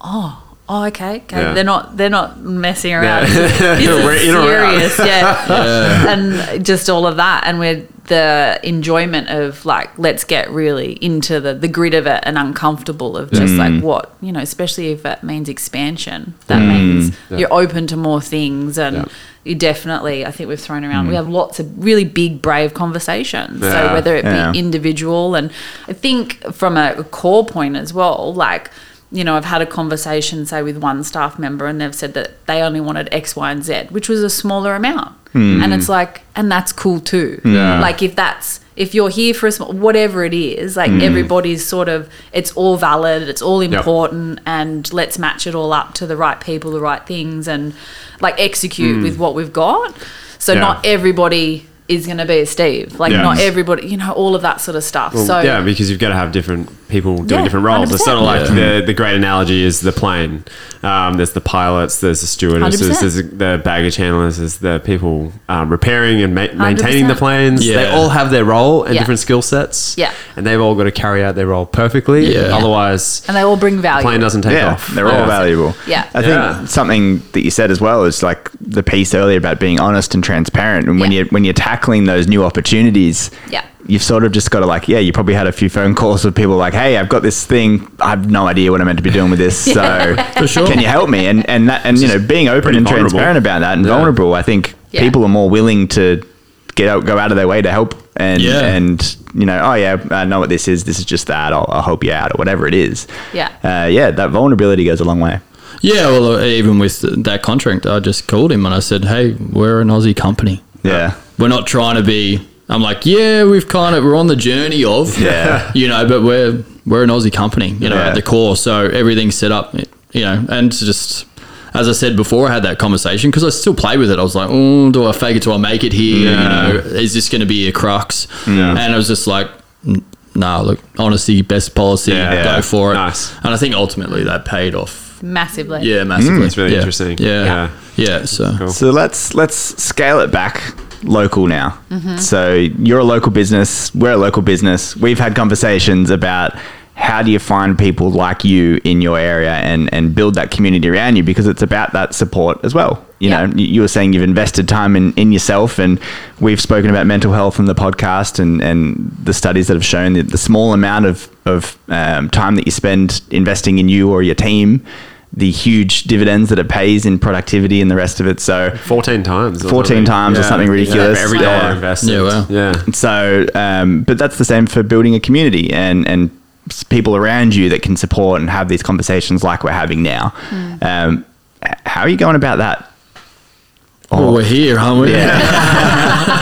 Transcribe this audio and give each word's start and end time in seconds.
oh. 0.00 0.44
Oh, 0.70 0.84
okay. 0.84 1.16
Okay, 1.22 1.40
Yeah. 1.40 1.54
they're 1.54 1.64
not 1.64 1.96
they're 1.96 2.10
not 2.10 2.40
messing 2.40 2.92
around. 2.92 3.26
Yeah. 3.28 3.34
This 3.34 3.60
is 3.88 4.04
We're 4.04 4.16
in 4.16 4.34
or 4.34 4.40
out. 4.40 4.74
serious, 4.74 4.98
yeah. 4.98 6.12
And 6.12 6.62
just 6.62 6.90
all 6.90 7.06
of 7.06 7.16
that, 7.16 7.44
and 7.46 7.58
we're 7.58 7.86
the 8.08 8.58
enjoyment 8.62 9.28
of 9.28 9.64
like 9.64 9.90
let's 9.98 10.24
get 10.24 10.50
really 10.50 10.92
into 11.04 11.40
the 11.40 11.54
the 11.54 11.68
grid 11.68 11.94
of 11.94 12.06
it 12.06 12.20
and 12.24 12.36
uncomfortable 12.38 13.16
of 13.16 13.30
just 13.30 13.52
Mm. 13.54 13.58
like 13.58 13.82
what 13.84 14.14
you 14.20 14.32
know, 14.32 14.40
especially 14.40 14.88
if 14.92 15.04
it 15.06 15.22
means 15.22 15.48
expansion. 15.48 16.34
That 16.48 16.60
means 16.60 17.16
you're 17.30 17.52
open 17.52 17.86
to 17.88 17.96
more 17.96 18.20
things 18.20 18.78
and. 18.78 18.96
Yeah. 18.96 19.04
You 19.44 19.54
definitely, 19.54 20.26
I 20.26 20.30
think 20.30 20.48
we've 20.50 20.60
thrown 20.60 20.84
around. 20.84 21.08
We 21.08 21.14
have 21.14 21.26
lots 21.26 21.58
of 21.58 21.82
really 21.82 22.04
big, 22.04 22.42
brave 22.42 22.74
conversations. 22.74 23.62
Yeah. 23.62 23.70
So 23.88 23.94
whether 23.94 24.14
it 24.14 24.24
be 24.24 24.28
Yeah. 24.28 24.52
individual, 24.52 25.34
and 25.34 25.50
I 25.86 25.94
think 25.94 26.44
from 26.52 26.76
a 26.76 27.02
core 27.04 27.46
point 27.46 27.74
as 27.76 27.94
well, 27.94 28.34
like 28.34 28.70
you 29.10 29.24
know, 29.24 29.36
I've 29.36 29.46
had 29.46 29.62
a 29.62 29.66
conversation, 29.66 30.44
say, 30.44 30.60
with 30.62 30.76
one 30.76 31.02
staff 31.02 31.38
member, 31.38 31.66
and 31.66 31.80
they've 31.80 31.94
said 31.94 32.12
that 32.12 32.44
they 32.46 32.60
only 32.60 32.80
wanted 32.80 33.08
X, 33.10 33.34
Y, 33.34 33.50
and 33.50 33.64
Z, 33.64 33.86
which 33.88 34.06
was 34.06 34.22
a 34.22 34.28
smaller 34.28 34.74
amount. 34.74 35.12
Hmm. 35.32 35.62
And 35.62 35.74
it's 35.74 35.88
like, 35.88 36.22
and 36.34 36.50
that's 36.50 36.72
cool 36.72 37.00
too. 37.00 37.40
Hmm. 37.42 37.54
Yeah. 37.54 37.80
Like 37.80 38.02
if 38.02 38.16
that's 38.16 38.60
if 38.76 38.94
you're 38.94 39.10
here 39.10 39.34
for 39.34 39.48
a 39.48 39.52
small, 39.52 39.72
whatever 39.72 40.24
it 40.24 40.32
is, 40.32 40.76
like 40.76 40.90
hmm. 40.90 41.00
everybody's 41.00 41.66
sort 41.66 41.88
of, 41.88 42.08
it's 42.32 42.52
all 42.52 42.76
valid, 42.76 43.28
it's 43.28 43.42
all 43.42 43.60
important, 43.60 44.38
and 44.46 44.90
let's 44.92 45.18
match 45.18 45.46
it 45.46 45.54
all 45.54 45.72
up 45.72 45.94
to 45.94 46.06
the 46.06 46.16
right 46.16 46.40
people, 46.40 46.70
the 46.70 46.80
right 46.80 47.04
things, 47.04 47.48
and 47.48 47.74
like 48.20 48.38
execute 48.38 49.02
with 49.02 49.18
what 49.18 49.34
we've 49.34 49.52
got. 49.52 49.94
So 50.38 50.52
Yeah. 50.52 50.60
not 50.60 50.86
everybody 50.86 51.66
is 51.88 52.06
going 52.06 52.18
to 52.18 52.26
be 52.26 52.40
a 52.40 52.46
Steve. 52.46 53.00
Like 53.00 53.12
Yeah. 53.12 53.22
not 53.22 53.40
everybody, 53.40 53.88
you 53.88 53.96
know, 53.96 54.12
all 54.12 54.36
of 54.36 54.42
that 54.42 54.60
sort 54.60 54.76
of 54.76 54.84
stuff. 54.84 55.12
Well, 55.12 55.26
so 55.26 55.40
yeah, 55.40 55.60
because 55.60 55.90
you've 55.90 55.98
got 55.98 56.10
to 56.10 56.14
have 56.14 56.30
different 56.30 56.70
people 56.88 57.16
doing 57.16 57.28
Yeah, 57.40 57.42
different 57.44 57.66
roles. 57.66 57.92
It's 57.92 58.04
sort 58.04 58.16
of 58.16 58.22
like 58.24 58.42
100%. 58.48 58.54
the, 58.80 58.86
the 58.86 58.94
great 58.94 59.14
analogy 59.14 59.62
is 59.62 59.80
the 59.80 59.92
plane. 59.92 60.44
Um, 60.82 61.14
there's 61.16 61.32
the 61.32 61.40
pilots, 61.40 62.00
there's 62.00 62.20
the 62.20 62.26
stewardesses, 62.28 62.88
100%. 62.88 63.00
there's 63.00 63.14
the 63.16 63.60
baggage 63.64 63.96
handlers, 63.96 64.36
there's 64.38 64.58
the 64.58 64.80
people 64.84 65.32
um, 65.48 65.70
repairing 65.70 66.22
and 66.22 66.34
ma- 66.34 66.46
maintaining 66.54 67.08
the 67.08 67.14
100%. 67.14 67.18
planes. 67.18 67.66
They 67.66 67.88
all 67.90 68.08
have 68.10 68.30
their 68.30 68.44
role 68.44 68.84
and 68.84 68.94
Yeah. 68.94 69.00
different 69.00 69.18
skill 69.20 69.42
sets. 69.42 69.96
Yeah. 69.98 70.12
And 70.36 70.46
they've 70.46 70.60
all 70.60 70.74
got 70.76 70.84
to 70.84 70.92
carry 70.92 71.24
out 71.24 71.34
their 71.34 71.48
role 71.48 71.66
perfectly. 71.66 72.32
Yeah. 72.32 72.56
Otherwise, 72.56 73.22
and 73.26 73.36
they 73.36 73.40
all 73.42 73.56
bring 73.56 73.74
value. 73.74 73.78
the 73.78 73.82
value. 73.82 74.02
plane 74.04 74.20
doesn't 74.20 74.42
take 74.42 74.52
yeah, 74.52 74.72
off. 74.72 74.86
they're 74.88 75.08
all 75.08 75.12
Yeah. 75.20 75.26
valuable. 75.26 75.74
Yeah. 75.86 76.04
I 76.14 76.20
think 76.22 76.26
Yeah. 76.34 76.64
something 76.66 77.22
that 77.32 77.42
you 77.44 77.50
said 77.50 77.70
as 77.72 77.80
well 77.80 78.04
is 78.04 78.22
like 78.22 78.48
the 78.60 78.82
piece 78.84 79.14
earlier 79.14 79.36
about 79.38 79.58
being 79.58 79.80
honest 79.80 80.14
and 80.14 80.22
transparent. 80.22 80.86
And 80.88 81.00
when 81.00 81.10
Yeah. 81.10 81.22
you 81.24 81.28
when 81.30 81.42
you're 81.44 81.54
tackling 81.54 82.04
those 82.04 82.28
new 82.28 82.44
opportunities, 82.44 83.30
Yeah. 83.50 83.62
You've 83.88 84.02
sort 84.02 84.22
of 84.22 84.30
just 84.32 84.50
got 84.52 84.60
to 84.60 84.66
like, 84.66 84.86
yeah, 84.86 84.98
you 85.00 85.12
probably 85.12 85.34
had 85.34 85.46
a 85.48 85.52
few 85.52 85.68
phone 85.68 85.94
calls 85.94 86.24
with 86.24 86.36
people 86.36 86.56
like, 86.56 86.74
hey, 86.74 86.96
I've 86.98 87.08
got 87.08 87.22
this 87.22 87.44
thing, 87.44 87.90
I 87.98 88.10
have 88.10 88.30
no 88.30 88.46
idea 88.46 88.70
what 88.70 88.80
I'm 88.80 88.86
meant 88.86 88.98
to 88.98 89.02
be 89.02 89.10
doing 89.10 89.30
with 89.30 89.38
this, 89.40 89.58
so 89.74 90.14
sure. 90.46 90.66
can 90.66 90.78
you 90.78 90.86
help 90.86 91.08
me? 91.10 91.26
And 91.26 91.48
and 91.48 91.68
that 91.68 91.84
and 91.84 91.98
you 91.98 92.06
know 92.06 92.18
being 92.20 92.48
open 92.48 92.76
and 92.76 92.84
vulnerable. 92.86 93.10
transparent 93.10 93.38
about 93.38 93.60
that 93.60 93.76
and 93.78 93.84
Yeah. 93.86 93.92
vulnerable, 93.94 94.34
I 94.34 94.42
think 94.42 94.74
Yeah. 94.92 95.00
people 95.00 95.24
are 95.24 95.28
more 95.28 95.50
willing 95.50 95.88
to 95.88 96.22
get 96.76 96.88
out, 96.88 97.04
go 97.04 97.18
out 97.18 97.32
of 97.32 97.36
their 97.36 97.48
way 97.48 97.60
to 97.62 97.70
help 97.72 97.94
and 98.16 98.42
and 98.42 99.16
you 99.34 99.46
know, 99.46 99.60
oh 99.62 99.74
yeah, 99.74 99.96
I 100.10 100.24
know 100.24 100.40
what 100.40 100.48
this 100.48 100.68
is. 100.68 100.84
This 100.84 100.98
is 100.98 101.04
just 101.04 101.26
that. 101.28 101.52
I'll, 101.52 101.66
I'll 101.68 101.82
help 101.82 102.02
you 102.04 102.12
out 102.12 102.32
or 102.34 102.36
whatever 102.38 102.66
it 102.66 102.74
is. 102.74 103.06
Yeah. 103.32 103.48
uh, 103.62 103.86
yeah, 103.86 104.10
that 104.10 104.30
vulnerability 104.30 104.84
goes 104.84 105.00
a 105.00 105.04
long 105.04 105.20
way. 105.20 105.40
Yeah, 105.82 106.06
well, 106.08 106.36
uh, 106.36 106.42
even 106.44 106.78
with 106.80 107.00
that 107.24 107.42
contract, 107.42 107.86
I 107.86 108.00
just 108.00 108.26
called 108.26 108.50
him 108.50 108.66
and 108.66 108.74
I 108.74 108.80
said, 108.80 109.04
"Hey, 109.04 109.32
we're 109.34 109.80
an 109.80 109.88
Aussie 109.88 110.16
company. 110.16 110.62
Yeah. 110.82 111.14
We're 111.38 111.48
not 111.48 111.66
trying 111.66 111.96
to 111.96 112.02
be." 112.02 112.47
I'm 112.68 112.82
like, 112.82 113.06
"Yeah, 113.06 113.44
we've 113.44 113.68
kind 113.68 113.94
of 113.96 114.04
we're 114.04 114.16
on 114.16 114.26
the 114.26 114.36
journey 114.36 114.84
of, 114.84 115.18
Yeah. 115.20 115.70
you 115.74 115.88
know, 115.88 116.06
but 116.06 116.22
we're 116.22 116.64
we're 116.86 117.02
an 117.02 117.10
Aussie 117.10 117.32
company, 117.32 117.70
you 117.80 117.88
know, 117.88 117.96
Yeah. 117.96 118.08
at 118.08 118.14
the 118.14 118.22
core. 118.22 118.56
So 118.56 118.86
everything's 118.86 119.34
set 119.36 119.52
up, 119.52 119.74
you 120.12 120.22
know, 120.22 120.44
and 120.48 120.70
just." 120.72 121.24
As 121.74 121.86
I 121.86 121.92
said 121.92 122.16
before, 122.16 122.48
I 122.48 122.54
had 122.54 122.62
that 122.62 122.78
conversation 122.78 123.30
because 123.30 123.44
I 123.44 123.50
still 123.50 123.74
play 123.74 123.98
with 123.98 124.10
it. 124.10 124.18
I 124.18 124.22
was 124.22 124.34
like, 124.34 124.48
oh, 124.50 124.90
do 124.90 125.04
I 125.06 125.12
fake 125.12 125.36
it 125.36 125.42
till 125.42 125.52
I 125.52 125.58
make 125.58 125.84
it 125.84 125.92
here? 125.92 126.30
Yeah. 126.30 126.66
You 126.66 126.72
know, 126.72 126.78
is 126.80 127.12
this 127.12 127.28
going 127.28 127.42
to 127.42 127.46
be 127.46 127.68
a 127.68 127.72
crux? 127.72 128.26
Yeah. 128.46 128.70
And 128.70 128.94
I 128.94 128.96
was 128.96 129.06
just 129.06 129.26
like, 129.26 129.48
no, 129.84 130.00
nah, 130.34 130.60
look, 130.62 130.80
honesty, 130.98 131.42
best 131.42 131.74
policy, 131.74 132.12
Yeah. 132.12 132.56
go 132.56 132.62
for 132.62 132.92
it. 132.92 132.94
Nice. 132.94 133.34
And 133.44 133.52
I 133.52 133.58
think 133.58 133.74
ultimately 133.74 134.24
that 134.24 134.46
paid 134.46 134.74
off 134.74 135.22
massively. 135.22 135.82
yeah, 135.82 135.98
mm, 135.98 136.06
massively. 136.06 136.40
That's 136.40 136.56
really 136.56 136.70
Yeah. 136.72 136.78
interesting. 136.78 137.18
Yeah. 137.18 137.44
Yeah. 137.44 137.68
Yeah. 137.96 138.24
so 138.24 138.54
Cool. 138.58 138.68
So 138.70 138.90
let's 138.90 139.34
let's 139.34 139.54
scale 139.80 140.20
it 140.20 140.30
back 140.32 140.62
local 141.02 141.46
now. 141.46 141.78
Mm-hmm. 141.90 142.16
So 142.18 142.54
you're 142.54 143.00
a 143.00 143.04
local 143.04 143.32
business, 143.32 143.94
we're 143.94 144.12
a 144.12 144.16
local 144.16 144.42
business. 144.42 144.96
We've 144.96 145.18
had 145.18 145.34
conversations 145.36 146.10
about 146.10 146.56
how 146.94 147.22
do 147.22 147.30
you 147.30 147.38
find 147.38 147.78
people 147.78 148.10
like 148.10 148.44
you 148.44 148.80
in 148.82 149.00
your 149.00 149.16
area 149.18 149.52
and 149.52 149.88
and 149.94 150.14
build 150.16 150.34
that 150.34 150.50
community 150.50 150.88
around 150.88 151.14
you 151.16 151.22
because 151.22 151.46
it's 151.46 151.62
about 151.62 151.92
that 151.92 152.12
support 152.14 152.58
as 152.64 152.74
well. 152.74 153.04
You 153.20 153.30
Yeah. 153.30 153.46
know, 153.46 153.54
you 153.56 153.80
were 153.82 153.88
saying 153.88 154.12
you've 154.14 154.22
invested 154.24 154.68
time 154.68 154.96
in, 154.96 155.12
in 155.14 155.30
yourself 155.32 155.78
and 155.78 156.00
we've 156.40 156.60
spoken 156.60 156.90
about 156.90 157.06
mental 157.06 157.32
health 157.32 157.58
in 157.60 157.66
the 157.66 157.74
podcast 157.74 158.38
and, 158.40 158.60
and 158.62 159.10
the 159.22 159.32
studies 159.32 159.68
that 159.68 159.74
have 159.74 159.84
shown 159.84 160.14
that 160.14 160.30
the 160.30 160.38
small 160.38 160.72
amount 160.72 161.06
of, 161.06 161.28
of 161.44 161.78
um, 161.88 162.30
time 162.30 162.56
that 162.56 162.66
you 162.66 162.72
spend 162.72 163.20
investing 163.30 163.78
in 163.78 163.88
you 163.88 164.10
or 164.10 164.22
your 164.22 164.36
team, 164.36 164.84
the 165.32 165.50
huge 165.50 166.04
dividends 166.04 166.48
that 166.50 166.58
it 166.58 166.68
pays 166.68 167.04
in 167.06 167.18
productivity 167.18 167.80
and 167.80 167.90
the 167.90 167.94
rest 167.96 168.18
of 168.18 168.26
it. 168.26 168.40
So 168.40 168.70
14 168.84 169.22
times. 169.22 169.62
14 169.62 169.72
something. 169.84 170.04
times 170.04 170.38
or 170.38 170.42
something 170.42 170.68
ridiculous. 170.68 171.18
For 171.18 171.24
every 171.24 171.38
Yeah. 171.40 171.60
dollar 171.60 171.74
invested. 171.74 172.10
Yeah, 172.10 172.22
wow. 172.22 172.46
Yeah. 172.48 172.72
So, 172.92 173.46
um, 173.54 174.02
but 174.02 174.18
that's 174.18 174.38
the 174.38 174.44
same 174.44 174.66
for 174.66 174.82
building 174.82 175.14
a 175.14 175.20
community 175.20 175.72
and 175.72 176.08
and 176.08 176.30
people 176.90 177.14
around 177.16 177.54
you 177.54 177.68
that 177.70 177.82
can 177.82 177.96
support 177.96 178.40
and 178.40 178.50
have 178.50 178.68
these 178.68 178.82
conversations 178.82 179.42
like 179.44 179.64
we're 179.64 179.70
having 179.72 180.02
now. 180.02 180.32
Um, 180.82 181.24
how 181.86 182.02
are 182.02 182.08
you 182.08 182.16
going 182.16 182.36
about 182.36 182.58
that? 182.58 182.84
well, 184.10 184.32
we're 184.32 184.42
here, 184.42 184.78
aren't 184.78 185.00
we? 185.02 185.12
Yeah. 185.12 185.36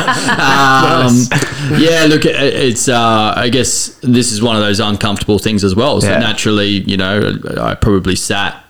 um, 1.07 1.17
yeah. 1.79 2.07
Look, 2.09 2.25
it's. 2.25 2.89
Uh, 2.89 3.33
I 3.37 3.49
guess 3.49 3.99
this 4.03 4.33
is 4.33 4.41
one 4.43 4.57
of 4.57 4.63
those 4.63 4.81
uncomfortable 4.81 5.39
things 5.39 5.65
as 5.65 5.75
well. 5.75 6.01
So 6.01 6.09
Yeah. 6.11 6.19
naturally, 6.19 6.69
you 6.69 6.97
know, 6.97 7.39
I 7.61 7.75
probably 7.75 8.17
sat 8.17 8.63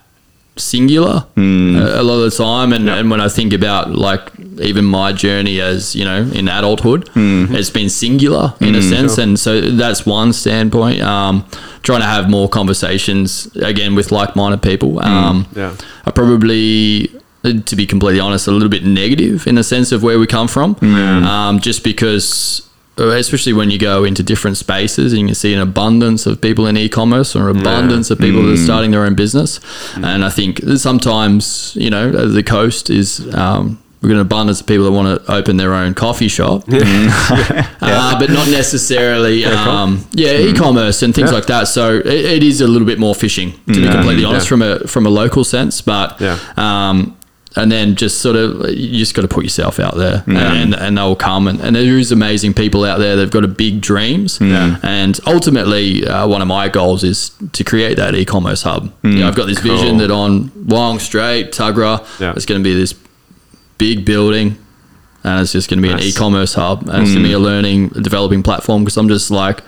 singular 0.59 1.21
Hmm. 1.35 1.77
a, 1.77 2.01
a 2.01 2.03
lot 2.03 2.15
of 2.23 2.31
the 2.31 2.37
time, 2.37 2.73
and, 2.73 2.89
and 2.89 3.11
when 3.11 3.21
I 3.21 3.29
think 3.29 3.53
about 3.53 3.95
like 3.95 4.23
even 4.61 4.85
my 4.87 5.13
journey 5.13 5.61
as 5.61 5.95
you 5.95 6.05
know 6.05 6.23
in 6.33 6.49
adulthood, 6.49 7.09
Hmm. 7.15 7.55
it's 7.55 7.71
been 7.71 7.89
singular 7.91 8.55
in 8.61 8.75
a 8.75 8.83
sense, 8.83 9.19
and 9.19 9.39
so 9.39 9.61
that's 9.61 10.07
one 10.07 10.33
standpoint. 10.33 11.03
Um, 11.03 11.45
trying 11.83 12.01
to 12.01 12.07
have 12.07 12.29
more 12.31 12.49
conversations 12.49 13.47
again 13.57 13.95
with 13.95 14.11
like-minded 14.11 14.61
people. 14.63 14.99
Um, 15.05 15.47
Yeah. 15.55 15.73
I 16.07 16.11
probably, 16.11 17.11
to 17.45 17.77
be 17.77 17.87
completely 17.87 18.19
honest, 18.21 18.49
a 18.49 18.51
little 18.51 18.69
bit 18.69 18.85
negative 18.85 19.47
in 19.47 19.55
the 19.57 19.63
sense 19.63 19.93
of 19.93 20.03
where 20.03 20.19
we 20.19 20.27
come 20.27 20.49
from. 20.49 20.77
Um, 20.83 21.61
just 21.61 21.85
because 21.85 22.63
uh, 22.63 22.66
especially 22.99 23.53
when 23.53 23.71
you 23.71 23.79
go 23.79 24.05
into 24.05 24.23
different 24.23 24.57
spaces 24.57 25.13
and 25.13 25.21
you 25.23 25.27
can 25.29 25.35
see 25.35 25.53
an 25.55 25.61
abundance 25.61 26.27
of 26.27 26.41
people 26.41 26.67
in 26.67 26.77
e-commerce 26.77 27.37
or 27.37 27.51
an 27.51 27.59
abundance 27.59 28.11
of 28.11 28.19
people 28.19 28.43
that 28.45 28.53
are 28.55 28.57
starting 28.57 28.91
their 28.91 29.05
own 29.05 29.15
business. 29.15 29.61
And 29.97 30.25
I 30.25 30.31
think 30.31 30.61
sometimes, 30.77 31.77
you 31.79 31.91
know, 31.91 32.11
the 32.11 32.43
coast 32.43 32.89
is 32.91 33.21
um, 33.35 33.79
we've 34.01 34.11
got 34.11 34.17
an 34.17 34.21
abundance 34.21 34.61
of 34.61 34.67
people 34.67 34.85
that 34.87 34.93
want 34.93 35.25
to 35.25 35.33
open 35.33 35.57
their 35.57 35.75
own 35.75 35.93
coffee 35.95 36.29
shop, 36.29 36.65
uh, 36.71 38.19
but 38.19 38.31
not 38.31 38.49
necessarily, 38.49 39.45
um, 39.45 40.07
yeah, 40.13 40.33
e-commerce 40.33 41.03
and 41.03 41.15
things 41.15 41.33
like 41.33 41.47
that. 41.47 41.69
So 41.69 41.97
it, 41.99 42.07
it 42.07 42.43
is 42.43 42.61
a 42.61 42.67
little 42.67 42.87
bit 42.87 42.99
more 42.99 43.15
fishing, 43.15 43.53
to 43.67 43.81
be 43.81 43.89
completely 43.89 44.25
honest, 44.25 44.47
Yeah. 44.47 44.49
from 44.49 44.63
a 44.63 44.79
from 44.87 45.07
a 45.07 45.11
local 45.11 45.45
sense. 45.45 45.81
But 45.81 46.21
Yeah. 46.21 46.39
um, 46.57 47.16
and 47.57 47.73
then 47.73 47.97
just 47.97 48.21
sort 48.21 48.37
of 48.37 48.69
you 48.71 48.99
just 48.99 49.15
got 49.15 49.23
to 49.23 49.29
put 49.29 49.43
yourself 49.43 49.81
out 49.81 49.97
there. 49.97 50.23
And, 50.63 50.75
and 50.75 50.99
they'll 50.99 51.17
come. 51.17 51.49
And, 51.49 51.59
and 51.61 51.75
there 51.75 51.99
is 51.99 52.13
amazing 52.13 52.53
people 52.53 52.85
out 52.85 52.99
there. 52.99 53.17
They've 53.17 53.31
got 53.31 53.45
a 53.45 53.49
big 53.49 53.81
dreams. 53.81 54.39
And 54.83 55.19
ultimately 55.27 56.07
uh, 56.07 56.29
one 56.29 56.43
of 56.43 56.49
my 56.49 56.69
goals 56.69 57.03
is 57.03 57.31
to 57.53 57.65
create 57.65 57.97
that 57.97 58.15
e-commerce 58.15 58.63
hub. 58.63 58.93
Mm. 59.03 59.13
You 59.15 59.19
know, 59.21 59.29
i've 59.29 59.37
got 59.37 59.47
this 59.47 59.59
vision 59.61 59.97
that 59.99 60.11
on 60.11 60.51
Wyong 60.51 61.01
Strait 61.01 61.51
Tuggerah 61.51 62.21
Yeah. 62.21 62.35
it's 62.37 62.45
going 62.45 62.61
to 62.61 62.65
be 62.65 62.75
this 62.75 62.95
big 63.79 64.05
building. 64.05 64.59
And 65.25 65.41
it's 65.41 65.53
just 65.53 65.69
going 65.69 65.83
to 65.83 65.89
be 65.89 65.93
an 65.93 66.01
e-commerce 66.01 66.55
hub. 66.55 66.89
And 66.89 67.03
it's 67.03 67.13
going 67.13 67.23
to 67.23 67.29
be 67.29 67.33
a 67.33 67.39
mm. 67.39 67.43
learning 67.43 67.93
a 67.97 68.01
developing 68.01 68.43
platform. 68.43 68.85
Because 68.85 68.99
i'm 68.99 69.09
just 69.09 69.31
like 69.31 69.63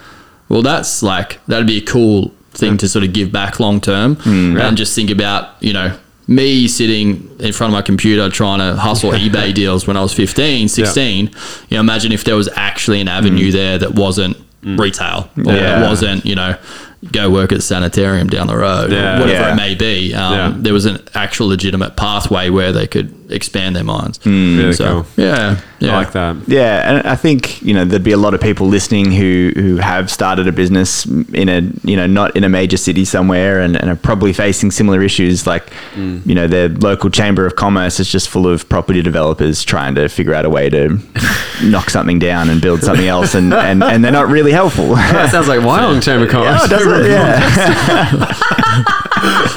well 0.50 0.62
that's 0.62 1.02
like 1.02 1.44
that'd 1.46 1.66
be 1.66 1.78
a 1.78 1.84
cool 1.84 2.34
thing 2.50 2.76
to 2.76 2.88
sort 2.88 3.04
of 3.04 3.12
give 3.12 3.30
back 3.30 3.60
long 3.60 3.80
term 3.80 4.16
mm. 4.16 4.60
and 4.60 4.76
just 4.76 4.94
think 4.94 5.10
about 5.10 5.62
you 5.62 5.72
know 5.72 5.96
me 6.28 6.68
sitting 6.68 7.28
in 7.40 7.52
front 7.52 7.72
of 7.72 7.74
my 7.74 7.82
computer 7.82 8.28
trying 8.28 8.58
to 8.60 8.78
hustle 8.78 9.12
ebay 9.12 9.52
deals 9.52 9.86
when 9.86 9.96
i 9.96 10.02
was 10.02 10.12
15 10.12 10.68
16 10.68 11.26
you 11.26 11.30
know 11.70 11.80
imagine 11.80 12.12
if 12.12 12.22
there 12.24 12.36
was 12.36 12.48
actually 12.54 13.00
an 13.00 13.08
avenue 13.08 13.50
there 13.50 13.78
that 13.78 13.94
wasn't 13.94 14.36
retail 14.62 15.30
or 15.38 15.52
Yeah. 15.52 15.54
that 15.80 15.88
wasn't 15.88 16.26
you 16.26 16.34
know 16.34 16.56
go 17.12 17.30
work 17.30 17.52
at 17.52 17.56
the 17.58 17.62
sanitarium 17.62 18.26
down 18.28 18.46
the 18.48 18.56
road 18.56 18.92
Yeah. 18.92 19.20
whatever 19.20 19.40
Yeah. 19.40 19.52
it 19.52 19.56
may 19.56 19.74
be 19.74 20.12
um, 20.14 20.32
Yeah. 20.34 20.52
there 20.56 20.74
was 20.74 20.84
an 20.84 20.98
actual 21.14 21.48
legitimate 21.48 21.96
pathway 21.96 22.50
where 22.50 22.72
they 22.72 22.86
could 22.86 23.14
expand 23.28 23.76
their 23.76 23.84
minds 23.84 24.18
hmm. 24.22 24.58
Really 24.58 24.72
so 24.72 25.02
cool. 25.02 25.24
yeah 25.24 25.60
yeah 25.80 25.92
I 25.92 25.96
like 25.96 26.12
that. 26.12 26.36
Yeah, 26.48 26.90
and 26.90 27.06
I 27.06 27.14
think 27.14 27.62
you 27.62 27.72
know 27.72 27.84
there'd 27.84 28.02
be 28.02 28.12
a 28.12 28.16
lot 28.16 28.34
of 28.34 28.40
people 28.40 28.66
listening 28.66 29.12
who 29.12 29.52
who 29.54 29.76
have 29.76 30.10
started 30.10 30.48
a 30.48 30.52
business 30.52 31.06
in 31.06 31.48
a 31.48 31.60
you 31.84 31.96
know 31.96 32.06
not 32.06 32.36
in 32.36 32.44
a 32.44 32.48
major 32.48 32.76
city 32.76 33.04
somewhere 33.04 33.60
and, 33.60 33.76
and 33.76 33.88
are 33.90 33.96
probably 33.96 34.32
facing 34.32 34.70
similar 34.70 35.02
issues. 35.02 35.46
Like 35.46 35.72
hmm. 35.94 36.18
you 36.24 36.34
know 36.34 36.48
their 36.48 36.68
local 36.68 37.10
chamber 37.10 37.46
of 37.46 37.56
commerce 37.56 38.00
is 38.00 38.10
just 38.10 38.28
full 38.28 38.48
of 38.48 38.68
property 38.68 39.02
developers 39.02 39.62
trying 39.62 39.94
to 39.94 40.08
figure 40.08 40.34
out 40.34 40.44
a 40.44 40.50
way 40.50 40.68
to 40.70 40.98
knock 41.62 41.90
something 41.90 42.18
down 42.18 42.50
and 42.50 42.60
build 42.60 42.82
something 42.82 43.06
else, 43.06 43.34
and 43.34 43.54
and, 43.54 43.82
and 43.82 44.04
they're 44.04 44.12
not 44.12 44.28
really 44.28 44.52
helpful. 44.52 44.94
That 44.96 45.30
sounds 45.30 45.48
like 45.48 45.60
Wyong 45.68 46.02
Chamber 46.02 46.24
of 46.24 46.30
Commerce. 46.30 46.62
Oh, 46.64 46.68
does 46.68 46.86
it? 46.86 47.08
Yeah. 47.08 49.04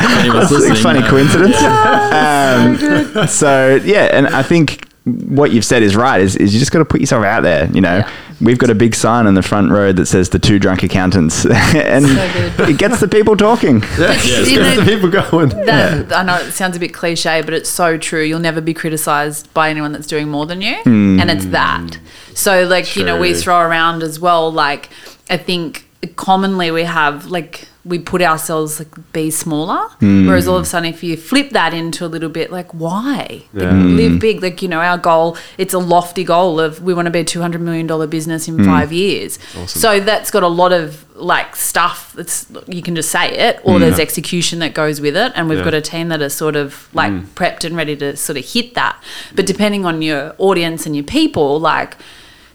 Anyone's 0.02 0.52
It's 0.52 0.80
a 0.80 0.84
funny 0.84 1.00
uh, 1.00 1.10
coincidence. 1.10 1.58
Um, 1.62 3.28
so 3.28 3.80
yeah, 3.84 4.06
and 4.12 4.28
I 4.28 4.44
think 4.44 4.88
what 5.06 5.52
you've 5.52 5.66
said 5.66 5.82
is 5.84 5.96
right. 5.96 6.22
Is, 6.22 6.36
is 6.36 6.54
you 6.54 6.60
just 6.60 6.72
got 6.72 6.80
to 6.80 6.86
put 6.86 7.00
yourself 7.02 7.26
out 7.26 7.42
there. 7.42 7.66
You 7.72 7.82
know, 7.82 7.98
Yeah. 7.98 8.10
we've 8.40 8.60
got 8.60 8.70
a 8.70 8.76
big 8.76 8.94
sign 8.94 9.26
on 9.26 9.34
the 9.34 9.42
front 9.42 9.72
road 9.72 9.96
that 9.96 10.06
says 10.06 10.30
the 10.30 10.38
two 10.38 10.60
drunk 10.60 10.84
accountants, 10.84 11.44
and 11.76 12.06
So 12.06 12.64
it 12.66 12.78
gets 12.78 13.00
the 13.00 13.08
people 13.08 13.36
talking. 13.36 13.82
Yes, 13.98 14.50
You 14.50 14.60
gets 14.60 14.80
the 14.80 14.86
people 14.86 15.10
going. 15.10 15.50
That, 15.50 16.14
I 16.14 16.24
know 16.24 16.36
it 16.38 16.52
sounds 16.52 16.78
a 16.78 16.80
bit 16.80 16.94
cliche, 16.94 17.42
but 17.42 17.54
it's 17.54 17.70
so 17.70 17.98
true. 17.98 18.22
You'll 18.22 18.40
never 18.40 18.62
be 18.62 18.74
criticized 18.74 19.52
by 19.54 19.70
anyone 19.70 19.92
that's 19.92 20.08
doing 20.08 20.30
more 20.30 20.46
than 20.46 20.62
you. 20.62 20.76
And 20.86 21.30
it's 21.32 21.46
that. 21.48 21.98
So, 22.36 22.66
like, 22.68 22.96
you 22.96 23.04
know, 23.04 23.20
we 23.20 23.34
throw 23.34 23.60
around 23.60 24.04
as 24.04 24.20
well, 24.20 24.52
like, 24.52 24.90
I 25.30 25.38
think 25.38 25.88
commonly 26.16 26.72
we 26.72 26.84
have, 26.84 27.28
like, 27.28 27.68
we 27.84 27.98
put 27.98 28.22
ourselves 28.22 28.80
like 28.80 29.12
be 29.12 29.32
smaller. 29.32 29.88
Hmm. 30.00 30.28
Whereas 30.28 30.48
all 30.48 30.56
of 30.58 30.64
a 30.64 30.66
sudden 30.66 30.90
if 30.90 31.04
you 31.04 31.18
flip 31.18 31.50
that 31.52 31.74
into 31.74 32.06
a 32.06 32.08
little 32.08 32.30
bit 32.30 32.52
like 32.52 32.72
why? 32.74 33.44
Like, 33.54 33.70
hmm. 33.70 33.96
live 33.96 34.20
big. 34.20 34.44
Like 34.44 34.62
you 34.62 34.68
know 34.68 34.80
our 34.80 34.98
goal 34.98 35.38
it's 35.58 35.74
a 35.74 35.80
lofty 35.80 36.24
goal 36.24 36.60
of 36.60 36.84
we 36.84 36.94
want 36.94 37.08
to 37.08 37.12
be 37.12 37.20
a 37.20 37.24
200 37.24 37.60
million 37.60 37.88
dollar 37.88 38.08
business 38.08 38.48
in 38.48 38.58
hmm. 38.58 38.66
5 38.66 38.94
years. 38.94 39.40
So 39.68 40.00
that's 40.00 40.30
got 40.30 40.44
a 40.44 40.48
lot 40.48 40.74
of 40.74 41.06
like 41.16 41.56
stuff 41.56 42.14
that's 42.14 42.52
you 42.68 42.82
can 42.82 42.96
just 42.96 43.10
say 43.10 43.30
it 43.32 43.60
or 43.64 43.80
there's 43.80 44.00
execution 44.00 44.60
that 44.60 44.74
goes 44.74 45.02
with 45.02 45.18
it. 45.18 45.32
And 45.36 45.50
we've 45.50 45.60
Yeah. 45.60 45.66
got 45.66 45.74
a 45.74 45.82
team 45.82 46.10
that 46.10 46.22
are 46.22 46.30
sort 46.30 46.56
of 46.56 46.88
like 46.94 47.12
prepped 47.36 47.64
and 47.64 47.76
ready 47.76 47.96
to 47.98 48.16
sort 48.16 48.38
of 48.38 48.46
hit 48.46 48.76
that. 48.76 49.02
But 49.36 49.48
depending 49.48 49.86
on 49.86 50.02
your 50.04 50.36
audience 50.38 50.86
and 50.86 50.96
your 50.96 51.06
people 51.06 51.60
like 51.60 51.98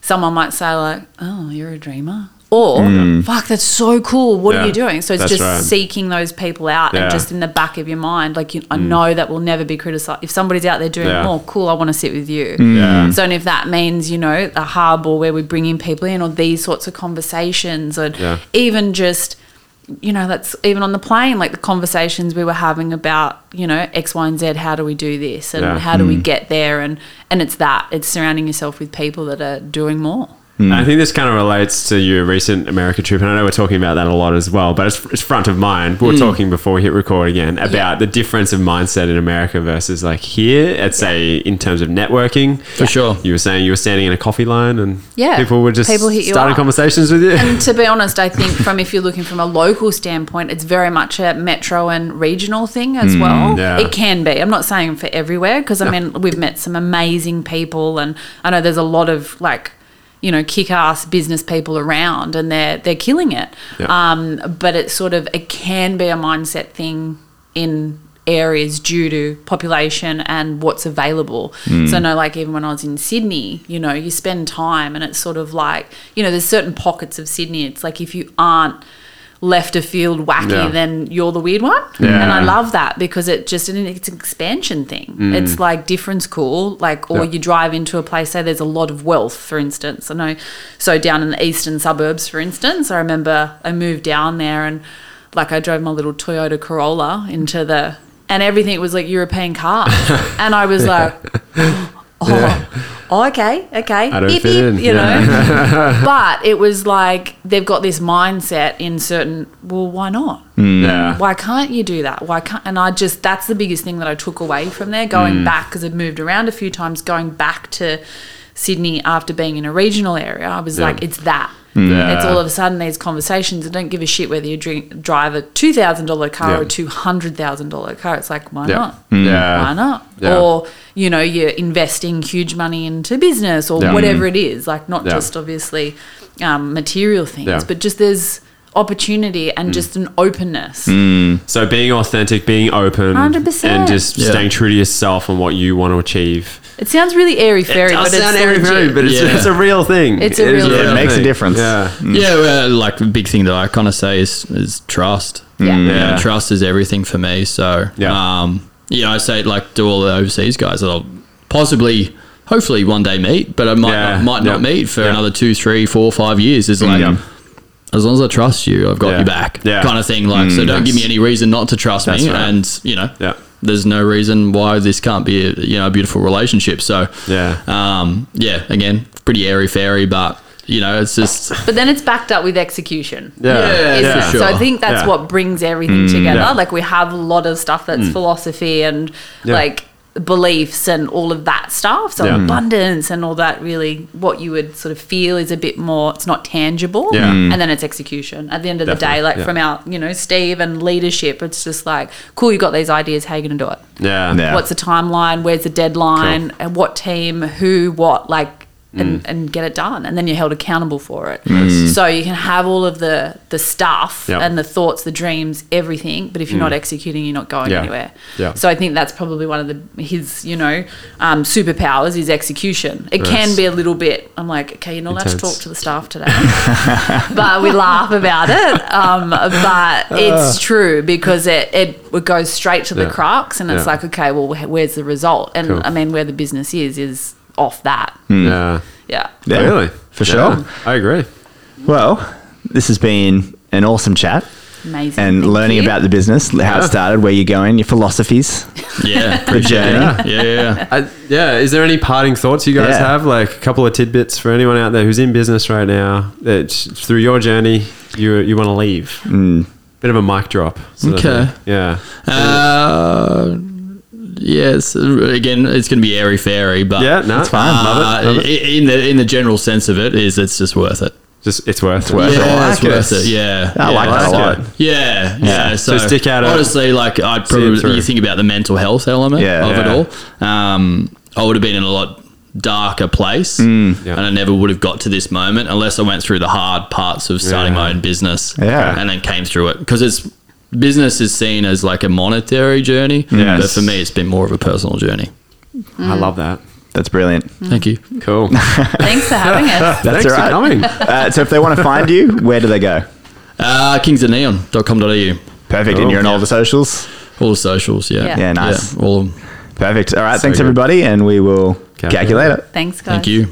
someone 0.01 0.35
might 0.35 0.53
say 0.53 0.73
like 0.73 1.03
oh 1.19 1.51
you're 1.51 1.73
a 1.73 1.79
dreamer 1.79 2.31
or 2.51 2.79
mm. 2.81 3.25
fuck 3.25 3.49
that's 3.49 3.63
so 3.63 4.01
cool. 4.01 4.39
What 4.39 4.55
Yeah, 4.55 4.63
are 4.63 4.67
you 4.67 4.73
doing? 4.73 5.03
So 5.03 5.15
it's 5.15 5.23
that's 5.23 5.31
just 5.31 5.43
right. 5.43 5.61
seeking 5.61 6.09
those 6.11 6.33
people 6.33 6.69
out 6.69 6.95
Yeah. 6.95 7.03
and 7.03 7.11
just 7.11 7.33
in 7.33 7.41
the 7.41 7.49
back 7.49 7.77
of 7.77 7.89
your 7.89 7.97
mind 7.97 8.37
like 8.37 8.55
you, 8.55 8.63
i 8.71 8.77
mm. 8.77 8.83
know 8.87 9.15
that 9.15 9.29
will 9.29 9.41
never 9.41 9.65
be 9.65 9.77
criticized. 9.77 10.23
If 10.23 10.31
somebody's 10.31 10.65
out 10.65 10.79
there 10.79 10.89
doing 10.89 11.09
Yeah. 11.09 11.25
more 11.25 11.41
cool 11.47 11.69
i 11.69 11.73
want 11.73 11.89
to 11.89 11.95
sit 11.95 12.13
with 12.13 12.31
you. 12.31 12.57
Mm. 12.57 12.77
Yeah. 12.77 13.11
so 13.11 13.25
and 13.25 13.33
if 13.33 13.45
that 13.45 13.67
means 13.69 14.11
you 14.11 14.19
know 14.19 14.51
a 14.55 14.63
hub 14.63 15.07
or 15.07 15.19
where 15.19 15.33
we 15.33 15.43
bring 15.43 15.67
in 15.67 15.79
people 15.79 16.07
in 16.07 16.23
or 16.23 16.29
these 16.29 16.63
sorts 16.63 16.87
of 16.87 16.95
conversations 16.95 17.99
or 17.99 18.13
even 18.53 18.93
just 18.93 19.37
you 20.01 20.13
know 20.13 20.27
that's 20.27 20.57
even 20.65 20.83
on 20.83 20.93
the 20.93 20.99
plane 20.99 21.39
like 21.39 21.53
the 21.53 21.57
conversations 21.57 22.35
we 22.35 22.45
were 22.45 22.53
having 22.53 22.93
about 22.93 23.41
you 23.53 23.67
know 23.67 23.89
x 23.93 24.15
y 24.15 24.27
and 24.27 24.39
z 24.41 24.53
how 24.55 24.75
do 24.75 24.85
we 24.85 24.95
do 24.95 25.19
this? 25.19 25.55
And 25.55 25.79
how 25.79 25.97
do 25.97 26.07
we 26.07 26.17
get 26.17 26.49
there? 26.49 26.81
And 26.81 26.99
and 27.31 27.43
it's 27.43 27.57
that 27.57 27.89
it's 27.91 28.09
surrounding 28.09 28.47
yourself 28.47 28.79
with 28.79 28.93
people 28.93 29.25
that 29.27 29.41
are 29.41 29.61
doing 29.61 29.99
more 29.99 30.29
And 30.59 30.73
I 30.73 30.87
think 30.87 30.99
this 30.99 31.13
kind 31.13 31.29
of 31.29 31.35
relates 31.35 31.91
to 31.91 31.99
your 31.99 32.25
recent 32.25 32.67
America 32.67 33.03
trip, 33.03 33.21
and 33.21 33.29
I 33.31 33.35
know 33.37 33.45
we're 33.45 33.51
talking 33.51 33.77
about 33.77 33.95
that 33.95 34.07
a 34.07 34.15
lot 34.15 34.35
as 34.35 34.51
well. 34.51 34.73
But 34.73 34.87
it's, 34.87 35.05
it's 35.07 35.21
front 35.21 35.49
of 35.49 35.59
mind. 35.59 36.01
We 36.01 36.09
were 36.09 36.17
talking 36.17 36.49
before 36.49 36.73
we 36.73 36.81
hit 36.83 36.95
record 36.95 37.29
again 37.29 37.59
about 37.59 37.99
the 37.99 38.07
difference 38.07 38.55
of 38.55 38.61
mindset 38.61 39.11
in 39.11 39.19
America 39.19 39.61
versus 39.61 40.03
like 40.03 40.21
here. 40.21 40.75
At 40.77 40.95
say 40.95 41.37
in 41.37 41.59
terms 41.59 41.83
of 41.83 41.91
networking, 41.91 42.61
For 42.63 42.87
sure. 42.87 43.19
You 43.23 43.33
were 43.33 43.39
saying 43.39 43.67
you 43.67 43.73
were 43.73 43.77
standing 43.77 44.07
in 44.07 44.13
a 44.15 44.17
coffee 44.17 44.47
line, 44.47 44.79
and 44.79 45.03
Yeah. 45.15 45.37
people 45.37 45.63
were 45.63 45.73
just 45.73 45.91
People 45.91 46.09
hit 46.09 46.25
you 46.25 46.33
starting 46.33 46.53
up. 46.53 46.57
conversations 46.57 47.13
with 47.13 47.23
you. 47.23 47.33
And 47.33 47.61
to 47.61 47.75
be 47.75 47.85
honest, 47.95 48.19
I 48.19 48.31
think 48.31 48.51
from 48.53 48.81
if 48.81 48.95
you're 48.95 49.03
looking 49.03 49.25
from 49.25 49.41
a 49.41 49.47
local 49.47 49.93
standpoint, 49.93 50.51
it's 50.51 50.65
very 50.65 50.89
much 50.91 51.21
a 51.21 51.35
metro 51.35 51.91
and 51.91 52.19
regional 52.19 52.67
thing 52.67 52.97
as 52.97 53.15
well. 53.15 53.55
Mm, 53.55 53.59
yeah. 53.59 53.79
It 53.79 53.93
can 53.93 54.25
be. 54.25 54.31
I'm 54.41 54.49
not 54.51 54.65
saying 54.65 54.97
for 54.97 55.09
everywhere 55.13 55.61
because 55.61 55.83
I 55.83 55.91
mean 55.91 56.15
we've 56.15 56.39
met 56.39 56.59
some 56.59 56.75
amazing 56.75 57.43
people, 57.45 57.99
and 57.99 58.17
I 58.43 58.49
know 58.49 58.63
there's 58.63 58.79
a 58.79 58.83
lot 58.83 59.11
of 59.11 59.39
like 59.39 59.73
you 60.21 60.33
know 60.33 60.43
kick-ass 60.43 61.05
business 61.05 61.43
people 61.43 61.79
around, 61.79 62.35
and 62.35 62.51
they're 62.51 62.79
they're 62.79 62.97
killing 62.97 63.33
it. 63.33 63.49
Yeah. 63.79 63.87
Um, 63.89 64.57
but 64.59 64.75
it's 64.75 64.93
sort 64.93 65.15
of 65.15 65.29
it 65.33 65.49
can 65.49 65.97
be 65.97 66.09
a 66.09 66.17
mindset 66.17 66.69
thing 66.69 67.19
in 67.55 68.01
areas 68.27 68.81
due 68.81 69.09
to 69.09 69.37
population 69.47 70.21
and 70.23 70.61
what's 70.61 70.85
available. 70.85 71.53
So 71.87 72.01
no, 72.01 72.17
like 72.17 72.37
even 72.37 72.53
when 72.53 72.65
I 72.65 72.73
was 72.73 72.83
in 72.83 72.99
Sydney, 72.99 73.63
you 73.69 73.79
know, 73.79 73.93
you 73.93 74.11
spend 74.11 74.49
time 74.49 74.97
and 74.97 75.05
it's 75.05 75.17
sort 75.17 75.37
of 75.37 75.55
like, 75.55 75.87
you 76.17 76.25
know, 76.25 76.31
there's 76.33 76.45
certain 76.45 76.75
pockets 76.75 77.21
of 77.21 77.29
Sydney. 77.29 77.67
It's 77.67 77.85
like 77.85 78.01
if 78.01 78.17
you 78.17 78.33
aren't 78.37 78.83
left 79.43 79.77
of 79.77 79.85
field 79.85 80.27
wacky, 80.27 80.51
Yeah. 80.53 80.69
then 80.69 81.07
you're 81.11 81.31
the 81.31 81.41
weird 81.41 81.61
one. 81.63 81.83
Yeah. 82.01 82.23
And 82.23 82.33
I 82.33 82.43
love 82.43 82.73
that 82.73 82.99
because 82.99 83.29
it 83.29 83.47
just 83.47 83.69
it's 83.69 84.09
an 84.09 84.15
expansion 84.15 84.85
thing. 84.87 85.15
It's 85.35 85.59
like 85.59 85.87
difference 85.87 86.27
cool. 86.27 86.77
Like 86.81 87.11
or 87.11 87.19
Mm. 87.19 87.25
Yeah. 87.27 87.31
you 87.33 87.39
drive 87.39 87.75
into 87.75 87.99
a 87.99 88.03
place, 88.03 88.31
say 88.31 88.43
there's 88.43 88.61
a 88.61 88.65
lot 88.65 88.91
of 88.91 89.05
wealth, 89.05 89.37
for 89.37 89.59
instance. 89.59 90.11
I 90.11 90.15
know 90.15 90.37
so 90.79 90.99
down 90.99 91.23
in 91.23 91.31
the 91.31 91.45
eastern 91.45 91.79
suburbs, 91.79 92.29
for 92.29 92.41
instance, 92.41 92.91
I 92.91 92.97
remember 92.99 93.53
I 93.63 93.73
moved 93.73 94.03
down 94.05 94.39
there 94.39 94.65
and 94.65 94.81
like 95.35 95.53
I 95.53 95.61
drove 95.61 95.83
my 95.83 95.91
little 95.91 96.15
Toyota 96.15 96.59
Corolla 96.59 97.27
into 97.31 97.65
the 97.65 97.97
and 98.29 98.43
everything 98.43 98.81
was 98.81 98.95
like 98.95 99.07
European 99.07 99.53
cars. 99.55 99.93
and 100.39 100.55
I 100.55 100.65
was 100.67 100.87
like 100.87 101.15
Oh, 102.19 103.07
oh, 103.11 103.29
okay, 103.29 103.69
okay. 103.73 104.11
I 104.11 104.21
don't 104.21 104.29
Beep, 104.29 104.43
fit 104.43 104.53
beep, 104.53 104.65
in, 104.65 104.77
You 104.79 104.95
yeah. 104.95 105.21
know, 105.21 106.01
but 106.05 106.45
it 106.45 106.59
was 106.59 106.87
like 106.87 107.37
they've 107.45 107.65
got 107.65 107.83
this 107.83 108.01
mindset 108.01 108.77
in 108.79 108.99
certain. 108.99 109.47
Well, 109.63 109.91
why 109.91 110.09
not? 110.09 110.43
Mm. 110.57 110.83
yeah, 110.83 111.19
Why 111.19 111.35
can't 111.35 111.71
you 111.71 111.83
do 111.83 112.03
that? 112.03 112.23
Why 112.23 112.41
can't? 112.41 112.63
And 112.65 112.79
I 112.79 112.91
just 112.91 113.23
that's 113.23 113.47
the 113.47 113.55
biggest 113.55 113.85
thing 113.85 113.99
that 113.99 114.09
I 114.09 114.15
took 114.15 114.41
away 114.41 114.71
from 114.71 114.91
there. 114.93 115.07
Going 115.07 115.35
mm. 115.35 115.45
back 115.45 115.69
because 115.69 115.85
I've 115.85 115.95
moved 115.95 116.19
around 116.19 116.49
a 116.49 116.53
few 116.53 116.71
times. 116.71 117.03
Going 117.03 117.31
back 117.31 117.71
to 117.73 118.03
Sydney 118.55 119.03
after 119.05 119.35
being 119.35 119.57
in 119.59 119.67
a 119.67 119.73
regional 119.73 120.17
area, 120.17 120.49
I 120.49 120.61
was 120.61 120.79
Yeah. 120.79 120.87
like, 120.87 121.03
it's 121.03 121.19
that. 121.19 121.53
Yeah. 121.77 122.17
It's 122.17 122.25
all 122.25 122.39
of 122.39 122.47
a 122.47 122.51
sudden 122.51 122.79
these 122.79 122.97
conversations. 122.97 123.67
I 123.67 123.71
don't 123.71 123.89
give 123.89 124.01
a 124.03 124.07
shit 124.07 124.31
whether 124.31 124.47
you 124.47 124.57
drink, 124.57 125.03
drive 125.03 125.35
a 125.35 125.43
two 125.43 125.73
thousand 125.73 126.07
dollar 126.07 126.29
car 126.29 126.53
Yeah. 126.53 126.59
or 126.59 126.63
a 126.63 126.67
two 126.67 126.87
hundred 126.87 127.37
thousand 127.37 127.69
dollar 127.69 127.95
car. 127.95 128.17
It's 128.17 128.31
like 128.31 128.53
why 128.53 128.67
yeah, 128.69 128.75
not? 128.75 129.05
yeah. 129.11 129.63
Why 129.63 129.73
not? 129.75 130.07
Yeah. 130.19 130.39
Or 130.41 130.67
you 130.95 131.11
know, 131.11 131.21
you're 131.21 131.51
investing 131.51 132.23
huge 132.23 132.55
money 132.55 132.87
into 132.87 133.19
business 133.19 133.71
or 133.71 133.83
Yeah. 133.83 133.93
whatever 133.93 134.27
it 134.27 134.37
is. 134.37 134.67
Like 134.67 134.89
not 134.89 135.05
Yeah. 135.05 135.13
just 135.13 135.37
obviously 135.37 135.95
um, 136.41 136.73
material 136.73 137.27
things, 137.27 137.47
Yeah. 137.49 137.61
but 137.69 137.79
just 137.79 137.99
there's 137.99 138.41
opportunity 138.77 139.51
and 139.57 139.69
hmm. 139.69 139.73
just 139.73 139.97
an 139.97 140.09
openness. 140.19 140.87
Hmm. 140.87 141.37
So 141.47 141.67
being 141.67 141.91
authentic, 141.93 142.47
being 142.47 142.73
open, 142.73 143.15
100%. 143.15 143.65
and 143.65 143.89
just 143.89 144.19
Yeah. 144.19 144.31
staying 144.31 144.51
true 144.51 144.69
to 144.69 144.75
yourself 144.75 145.29
and 145.29 145.39
what 145.39 145.55
you 145.55 145.75
want 145.75 145.93
to 145.93 145.99
achieve. 145.99 146.61
It 146.79 146.89
sounds 146.89 147.15
really 147.17 147.39
airy 147.39 147.65
fairy, 147.65 147.95
but 147.95 148.07
it's 148.13 148.15
legit. 148.15 148.95
but 148.95 149.05
it's, 149.07 149.15
Yeah. 149.15 149.35
it's 149.35 149.47
a 149.47 149.53
real 149.53 149.83
thing. 149.83 150.21
It's 150.21 150.39
a 150.39 150.43
It 150.43 150.55
is 150.55 150.65
real 150.65 150.71
real 150.71 150.79
thing. 150.85 150.91
It 150.91 150.95
makes 150.95 151.17
a 151.17 151.23
difference. 151.23 151.57
Yeah. 151.59 151.89
Hmm. 151.89 152.15
Yeah, 152.15 152.35
well, 152.35 152.69
like 152.69 152.99
the 152.99 153.07
big 153.07 153.29
thing 153.29 153.45
that 153.45 153.55
I 153.55 153.67
kind 153.67 153.89
of 153.89 153.95
say 153.95 154.21
is 154.21 154.45
is 154.51 154.83
trust. 154.87 155.43
Yeah. 155.59 155.77
You 155.77 155.85
know, 155.87 155.95
Yeah. 155.95 156.17
trust 156.19 156.53
is 156.53 156.63
everything 156.63 157.05
for 157.05 157.17
me. 157.19 157.47
So, 157.47 157.89
Yeah. 157.97 158.13
um, 158.43 158.61
you 158.91 159.03
know, 159.03 159.11
I 159.13 159.19
say 159.19 159.43
like 159.43 159.73
to 159.75 159.83
all 159.89 160.03
the 160.03 160.13
overseas 160.13 160.59
guys 160.59 160.81
that 160.81 160.91
I'll 160.91 161.07
possibly, 161.49 162.15
hopefully, 162.47 162.85
one 162.85 163.03
day 163.03 163.17
meet, 163.19 163.57
but 163.57 163.69
I 163.69 163.75
might 163.75 163.93
Yeah. 163.93 164.17
not, 164.17 164.25
might 164.25 164.45
Yeah. 164.45 164.53
not 164.53 164.61
meet 164.61 164.89
for 164.91 165.01
Yeah. 165.01 165.11
another 165.11 165.31
two, 165.31 165.55
three, 165.55 165.87
four, 165.87 166.13
five 166.13 166.39
years. 166.39 166.69
Is 166.69 166.83
like. 166.83 167.01
Yeah. 167.01 167.17
As 167.93 168.05
long 168.05 168.15
as 168.15 168.21
I 168.21 168.27
trust 168.27 168.67
you, 168.67 168.91
I've 168.91 168.99
got 168.99 169.11
Yeah. 169.11 169.17
your 169.19 169.25
back, 169.27 169.61
Yeah. 169.63 169.83
kind 169.83 169.99
of 169.99 170.07
thing. 170.07 170.29
Like, 170.29 170.49
mm. 170.49 170.57
so 170.57 170.65
don't 170.65 170.85
give 170.85 170.95
me 170.95 171.05
any 171.05 171.19
reason 171.19 171.51
not 171.51 171.69
to 171.69 171.77
trust 171.77 172.07
me, 172.09 172.29
right. 172.29 172.49
and 172.49 172.81
you 172.83 172.97
know, 172.97 173.11
Yeah. 173.21 173.35
there's 173.63 173.87
no 173.87 174.03
reason 174.03 174.53
why 174.53 174.79
this 174.81 175.01
can't 175.01 175.25
be, 175.25 175.47
a, 175.47 175.53
you 175.53 175.79
know, 175.79 175.87
a 175.87 175.91
beautiful 175.91 176.21
relationship. 176.21 176.83
So, 176.83 177.09
Yeah. 177.29 177.57
um, 177.69 178.27
yeah, 178.35 178.63
again, 178.69 179.07
pretty 179.25 179.47
airy 179.49 179.69
fairy, 179.69 180.05
but 180.07 180.39
you 180.67 180.81
know, 180.81 181.01
it's 181.01 181.15
just 181.15 181.53
But 181.65 181.77
then 181.77 181.89
it's 181.89 182.03
backed 182.03 182.33
up 182.33 182.43
with 182.43 182.57
execution. 182.57 183.33
Yeah. 183.41 183.55
Yeah, 183.61 183.95
Isn't 183.99 184.23
for 184.23 184.31
sure. 184.33 184.41
So 184.41 184.47
I 184.47 184.59
think 184.59 184.81
that's 184.81 185.03
Yeah. 185.03 185.07
what 185.07 185.29
brings 185.29 185.63
everything 185.63 186.07
mm. 186.07 186.11
together. 186.11 186.41
yeah. 186.41 186.51
Like 186.53 186.73
we 186.73 186.81
have 186.81 187.13
a 187.13 187.17
lot 187.17 187.47
of 187.47 187.57
stuff 187.57 187.87
that's 187.87 188.03
mm. 188.09 188.13
philosophy 188.13 188.83
and 188.83 189.13
Yeah. 189.45 189.55
like 189.55 189.85
beliefs 190.25 190.89
and 190.89 191.09
all 191.09 191.33
of 191.33 191.45
that 191.45 191.71
stuff. 191.73 192.13
So 192.13 192.25
Yeah. 192.25 192.43
abundance 192.43 193.11
and 193.11 193.25
all 193.25 193.35
that 193.37 193.61
really 193.61 194.09
what 194.13 194.41
you 194.41 194.51
would 194.53 194.77
sort 194.77 194.93
of 194.93 194.99
feel 194.99 195.37
is 195.37 195.51
a 195.51 195.57
bit 195.57 195.79
more 195.79 196.13
it's 196.15 196.27
not 196.27 196.45
tangible. 196.45 197.11
Yeah. 197.13 197.31
Mm. 197.33 197.53
And 197.53 197.61
then 197.61 197.71
it's 197.71 197.85
execution. 197.85 198.49
At 198.51 198.63
the 198.63 198.71
end 198.71 198.81
of 198.81 198.87
the 198.87 198.95
day, 198.95 199.23
like 199.23 199.37
yeah. 199.37 199.45
from 199.45 199.57
our, 199.57 199.83
you 199.87 199.99
know, 199.99 200.13
Steve 200.13 200.61
and 200.61 200.83
leadership, 200.83 201.43
it's 201.43 201.65
just 201.65 201.87
like, 201.87 202.11
cool, 202.35 202.53
you 202.53 202.59
got 202.59 202.73
these 202.73 202.91
ideas, 202.91 203.25
how 203.27 203.35
are 203.35 203.39
you 203.39 203.49
gonna 203.49 203.59
do 203.59 203.69
it? 203.71 203.79
Yeah. 203.99 204.35
Yeah. 204.35 204.55
What's 204.55 204.69
the 204.69 204.75
timeline? 204.75 205.43
Where's 205.43 205.65
the 205.65 205.71
deadline? 205.71 206.53
And 206.59 206.77
what 206.77 206.97
team? 206.97 207.43
Who? 207.43 207.93
What? 207.93 208.31
Like, 208.31 208.66
and, 208.99 209.27
and 209.27 209.53
get 209.53 209.65
it 209.65 209.75
done. 209.75 210.07
And 210.07 210.17
then 210.17 210.27
you're 210.27 210.37
held 210.37 210.53
accountable 210.53 210.99
for 210.99 211.31
it. 211.33 211.43
So 211.95 212.07
you 212.07 212.23
can 212.25 212.35
have 212.35 212.67
all 212.67 212.85
of 212.85 212.99
the 212.99 213.37
the 213.51 213.59
stuff 213.59 214.27
Yep. 214.29 214.41
and 214.43 214.59
the 214.59 214.65
thoughts, 214.65 215.05
the 215.05 215.13
dreams, 215.13 215.65
everything. 215.71 216.29
But 216.29 216.43
if 216.43 216.51
you're 216.51 216.61
not 216.61 216.73
executing, 216.73 217.25
you're 217.25 217.35
not 217.35 217.49
going 217.49 217.71
Yeah. 217.71 217.81
anywhere. 217.81 218.11
Yeah. 218.39 218.55
So 218.55 218.69
I 218.69 218.75
think 218.75 218.95
that's 218.95 219.13
probably 219.13 219.47
one 219.47 219.61
of 219.61 219.69
the 219.69 220.03
his 220.03 220.45
you 220.45 220.57
know 220.57 220.85
um, 221.21 221.43
superpowers 221.45 222.17
is 222.17 222.29
execution. 222.31 223.09
It 223.13 223.21
Yes. 223.21 223.29
can 223.31 223.57
be 223.57 223.65
a 223.67 223.73
little 223.73 223.95
bit. 223.95 224.31
I'm 224.37 224.49
like, 224.49 224.73
okay, 224.77 224.95
you're 224.95 225.05
not 225.05 225.13
allowed 225.13 225.29
to 225.29 225.37
talk 225.39 225.57
to 225.63 225.69
the 225.69 225.75
staff 225.75 226.09
today, 226.09 226.27
but 227.35 227.63
we 227.63 227.71
laugh 227.73 228.11
about 228.11 228.49
it. 228.51 228.93
Um, 228.93 229.31
but 229.31 230.07
it's 230.11 230.59
true 230.61 231.03
because 231.03 231.47
it, 231.47 231.73
it 231.75 232.01
it 232.13 232.25
goes 232.25 232.51
straight 232.51 232.85
to 232.87 232.95
the 232.95 233.03
Yeah. 233.05 233.11
crux, 233.11 233.61
and 233.61 233.71
it's 233.71 233.87
like, 233.87 234.05
okay, 234.05 234.33
well, 234.33 234.55
wh- 234.55 234.69
where's 234.71 234.95
the 234.95 235.05
result? 235.05 235.53
And 235.55 235.69
Cool. 235.69 235.83
I 235.85 235.91
mean, 235.91 236.13
where 236.13 236.25
the 236.25 236.33
business 236.33 236.73
is 236.75 236.99
is 236.99 237.35
off 237.59 237.83
that. 237.85 238.19
Yeah. 238.29 238.81
Yeah. 239.09 239.29
Yeah, 239.47 239.59
Really? 239.61 239.89
For 240.11 240.25
Yeah. 240.25 240.33
sure. 240.57 240.65
I 240.85 240.95
agree. 240.95 241.25
Well, 241.87 242.19
this 242.69 242.89
has 242.89 242.99
been 242.99 243.55
an 243.73 243.85
awesome 243.85 244.15
chat 244.15 244.45
Amazing. 244.85 245.23
and 245.25 245.43
Thank 245.43 245.53
learning 245.53 245.77
you. 245.79 245.83
about 245.85 246.03
the 246.03 246.09
business, 246.09 246.49
how 246.51 246.59
Yeah. 246.59 246.79
it 246.79 246.83
started, 246.89 247.23
where 247.23 247.33
you're 247.33 247.45
going, 247.45 247.79
your 247.79 247.85
philosophies. 247.85 248.67
yeah, 249.05 249.45
The 249.53 249.61
journey. 249.61 250.31
yeah, 250.31 250.43
yeah, 250.43 250.63
yeah. 250.63 250.87
I, 250.91 251.07
yeah. 251.29 251.59
Is 251.59 251.71
there 251.71 251.85
any 251.85 251.99
parting 251.99 252.35
thoughts 252.35 252.67
you 252.67 252.75
guys 252.75 252.91
Yeah. 252.99 252.99
have? 253.07 253.25
Like 253.27 253.51
a 253.51 253.61
couple 253.61 253.87
of 253.87 253.93
tidbits 253.93 254.39
for 254.39 254.51
anyone 254.51 254.77
out 254.77 254.93
there 254.93 255.05
who's 255.05 255.19
in 255.19 255.33
business 255.33 255.69
right 255.71 255.87
now 255.87 256.33
that 256.43 256.71
through 256.73 257.19
your 257.19 257.39
journey 257.39 257.85
you 258.17 258.37
you 258.39 258.57
want 258.57 258.67
to 258.69 258.73
leave. 258.73 259.21
Bit 260.01 260.11
of 260.11 260.17
a 260.17 260.23
mic 260.23 260.49
drop. 260.49 260.79
sort 260.95 261.15
of 261.15 261.19
Okay. 261.25 261.45
thing. 261.47 261.55
Yeah. 261.67 261.99
Uh, 262.27 263.57
yes. 264.39 264.95
Again, 264.95 265.67
it's 265.67 265.89
going 265.89 265.99
to 265.99 266.03
be 266.09 266.17
airy 266.19 266.37
fairy, 266.37 266.83
but 266.85 267.03
Yeah. 267.03 267.21
No. 267.21 267.41
It's 267.41 267.49
fine. 267.49 267.73
Love 267.85 267.97
it. 267.97 268.27
Love 268.27 268.37
Uh, 268.39 268.41
it. 268.41 268.47
in 268.63 268.87
the 268.87 269.09
in 269.09 269.17
the 269.17 269.25
general 269.25 269.59
sense 269.59 269.89
of 269.89 269.99
it, 269.99 270.15
is 270.15 270.39
it's 270.39 270.59
just 270.59 270.77
worth 270.77 271.03
it. 271.03 271.15
Just 271.43 271.69
it's 271.69 271.83
worth 271.83 272.11
worth 272.11 272.33
it. 272.33 272.41
it. 272.41 272.47
Yeah, 272.47 272.55
I 272.67 272.71
it's 272.73 272.83
like 272.83 272.93
worth 272.93 273.13
it. 273.13 273.17
it. 273.19 273.27
Yeah, 273.27 273.73
I 273.77 273.93
like 273.93 274.09
yeah. 274.09 274.19
that 274.19 274.29
a 274.29 274.31
lot. 274.31 274.59
Yeah, 274.79 275.39
yeah. 275.41 275.77
So 275.77 275.97
stick 275.99 276.27
out. 276.27 276.43
Honestly, 276.45 276.93
like 276.93 277.21
I'd 277.21 277.47
probably 277.49 277.79
through. 277.79 277.93
you 277.95 278.03
think 278.03 278.19
about 278.19 278.37
the 278.37 278.43
mental 278.43 278.77
health 278.77 279.07
element 279.07 279.43
Yeah. 279.43 279.65
of 279.65 279.77
Yeah. 279.77 279.81
it 279.81 280.09
all. 280.43 280.47
Um, 280.49 281.11
I 281.37 281.45
would 281.45 281.55
have 281.55 281.63
been 281.63 281.77
in 281.77 281.83
a 281.85 281.89
lot 281.89 282.23
darker 282.59 283.07
place, 283.07 283.59
Mm. 283.61 284.05
Yeah. 284.05 284.13
and 284.17 284.23
I 284.23 284.31
never 284.31 284.53
would 284.53 284.71
have 284.71 284.81
got 284.81 285.01
to 285.03 285.09
this 285.11 285.31
moment 285.31 285.69
unless 285.69 285.99
I 285.99 286.03
went 286.03 286.23
through 286.23 286.39
the 286.39 286.49
hard 286.49 286.89
parts 286.91 287.29
of 287.31 287.41
starting 287.43 287.75
Yeah. 287.75 287.79
my 287.81 287.91
own 287.91 288.01
business. 288.01 288.55
Yeah. 288.59 288.99
and 288.99 289.09
then 289.11 289.21
came 289.21 289.45
through 289.45 289.69
it 289.69 289.79
because 289.79 290.01
it's 290.03 290.27
business 290.77 291.21
is 291.21 291.35
seen 291.35 291.65
as 291.65 291.83
like 291.85 292.03
a 292.03 292.09
monetary 292.09 292.83
journey, 292.83 293.27
Yes. 293.31 293.61
but 293.63 293.71
for 293.71 293.83
me, 293.87 294.01
it's 294.01 294.11
been 294.11 294.27
more 294.27 294.45
of 294.47 294.53
a 294.53 294.59
personal 294.59 294.97
journey. 294.97 295.31
I 295.99 296.15
love 296.15 296.37
that. 296.37 296.61
That's 296.93 297.09
brilliant. 297.11 297.51
Thank 297.51 297.85
you. 297.85 297.99
Cool. 298.21 298.49
Thanks 298.53 299.29
for 299.29 299.35
having 299.35 299.67
us. 299.67 300.03
That's 300.03 300.25
Thanks 300.25 300.25
all 300.27 300.31
right. 300.33 300.45
for 300.45 300.51
coming. 300.51 300.85
Uh, 300.85 301.31
so 301.31 301.43
if 301.43 301.51
they 301.51 301.59
want 301.59 301.77
to 301.77 301.83
find 301.83 302.09
you, 302.09 302.39
where 302.39 302.59
do 302.61 302.67
they 302.69 302.79
go? 302.79 303.03
Uh, 303.59 303.99
kingsofneon.com.au. 304.03 305.39
Perfect. 305.69 305.97
Cool. 305.97 306.03
And 306.03 306.11
you're 306.11 306.21
on 306.21 306.27
all 306.27 306.39
the 306.39 306.47
socials. 306.47 307.07
All 307.41 307.51
the 307.51 307.57
socials, 307.57 308.11
yeah. 308.11 308.25
Yeah. 308.25 308.39
Yeah, 308.39 308.53
nice. 308.55 308.97
all 308.97 309.21
of 309.21 309.33
them. 309.35 309.43
Perfect. 309.75 310.15
All 310.15 310.23
right. 310.23 310.37
So 310.37 310.43
thanks, 310.43 310.57
good. 310.59 310.65
everybody. 310.65 311.03
And 311.05 311.27
we 311.27 311.39
will 311.41 311.75
Catch 311.99 312.13
catch 312.13 312.23
you 312.25 312.31
you 312.31 312.37
later. 312.37 312.67
Thanks, 312.73 313.03
guys. 313.03 313.15
Thank 313.17 313.27
you. 313.27 313.49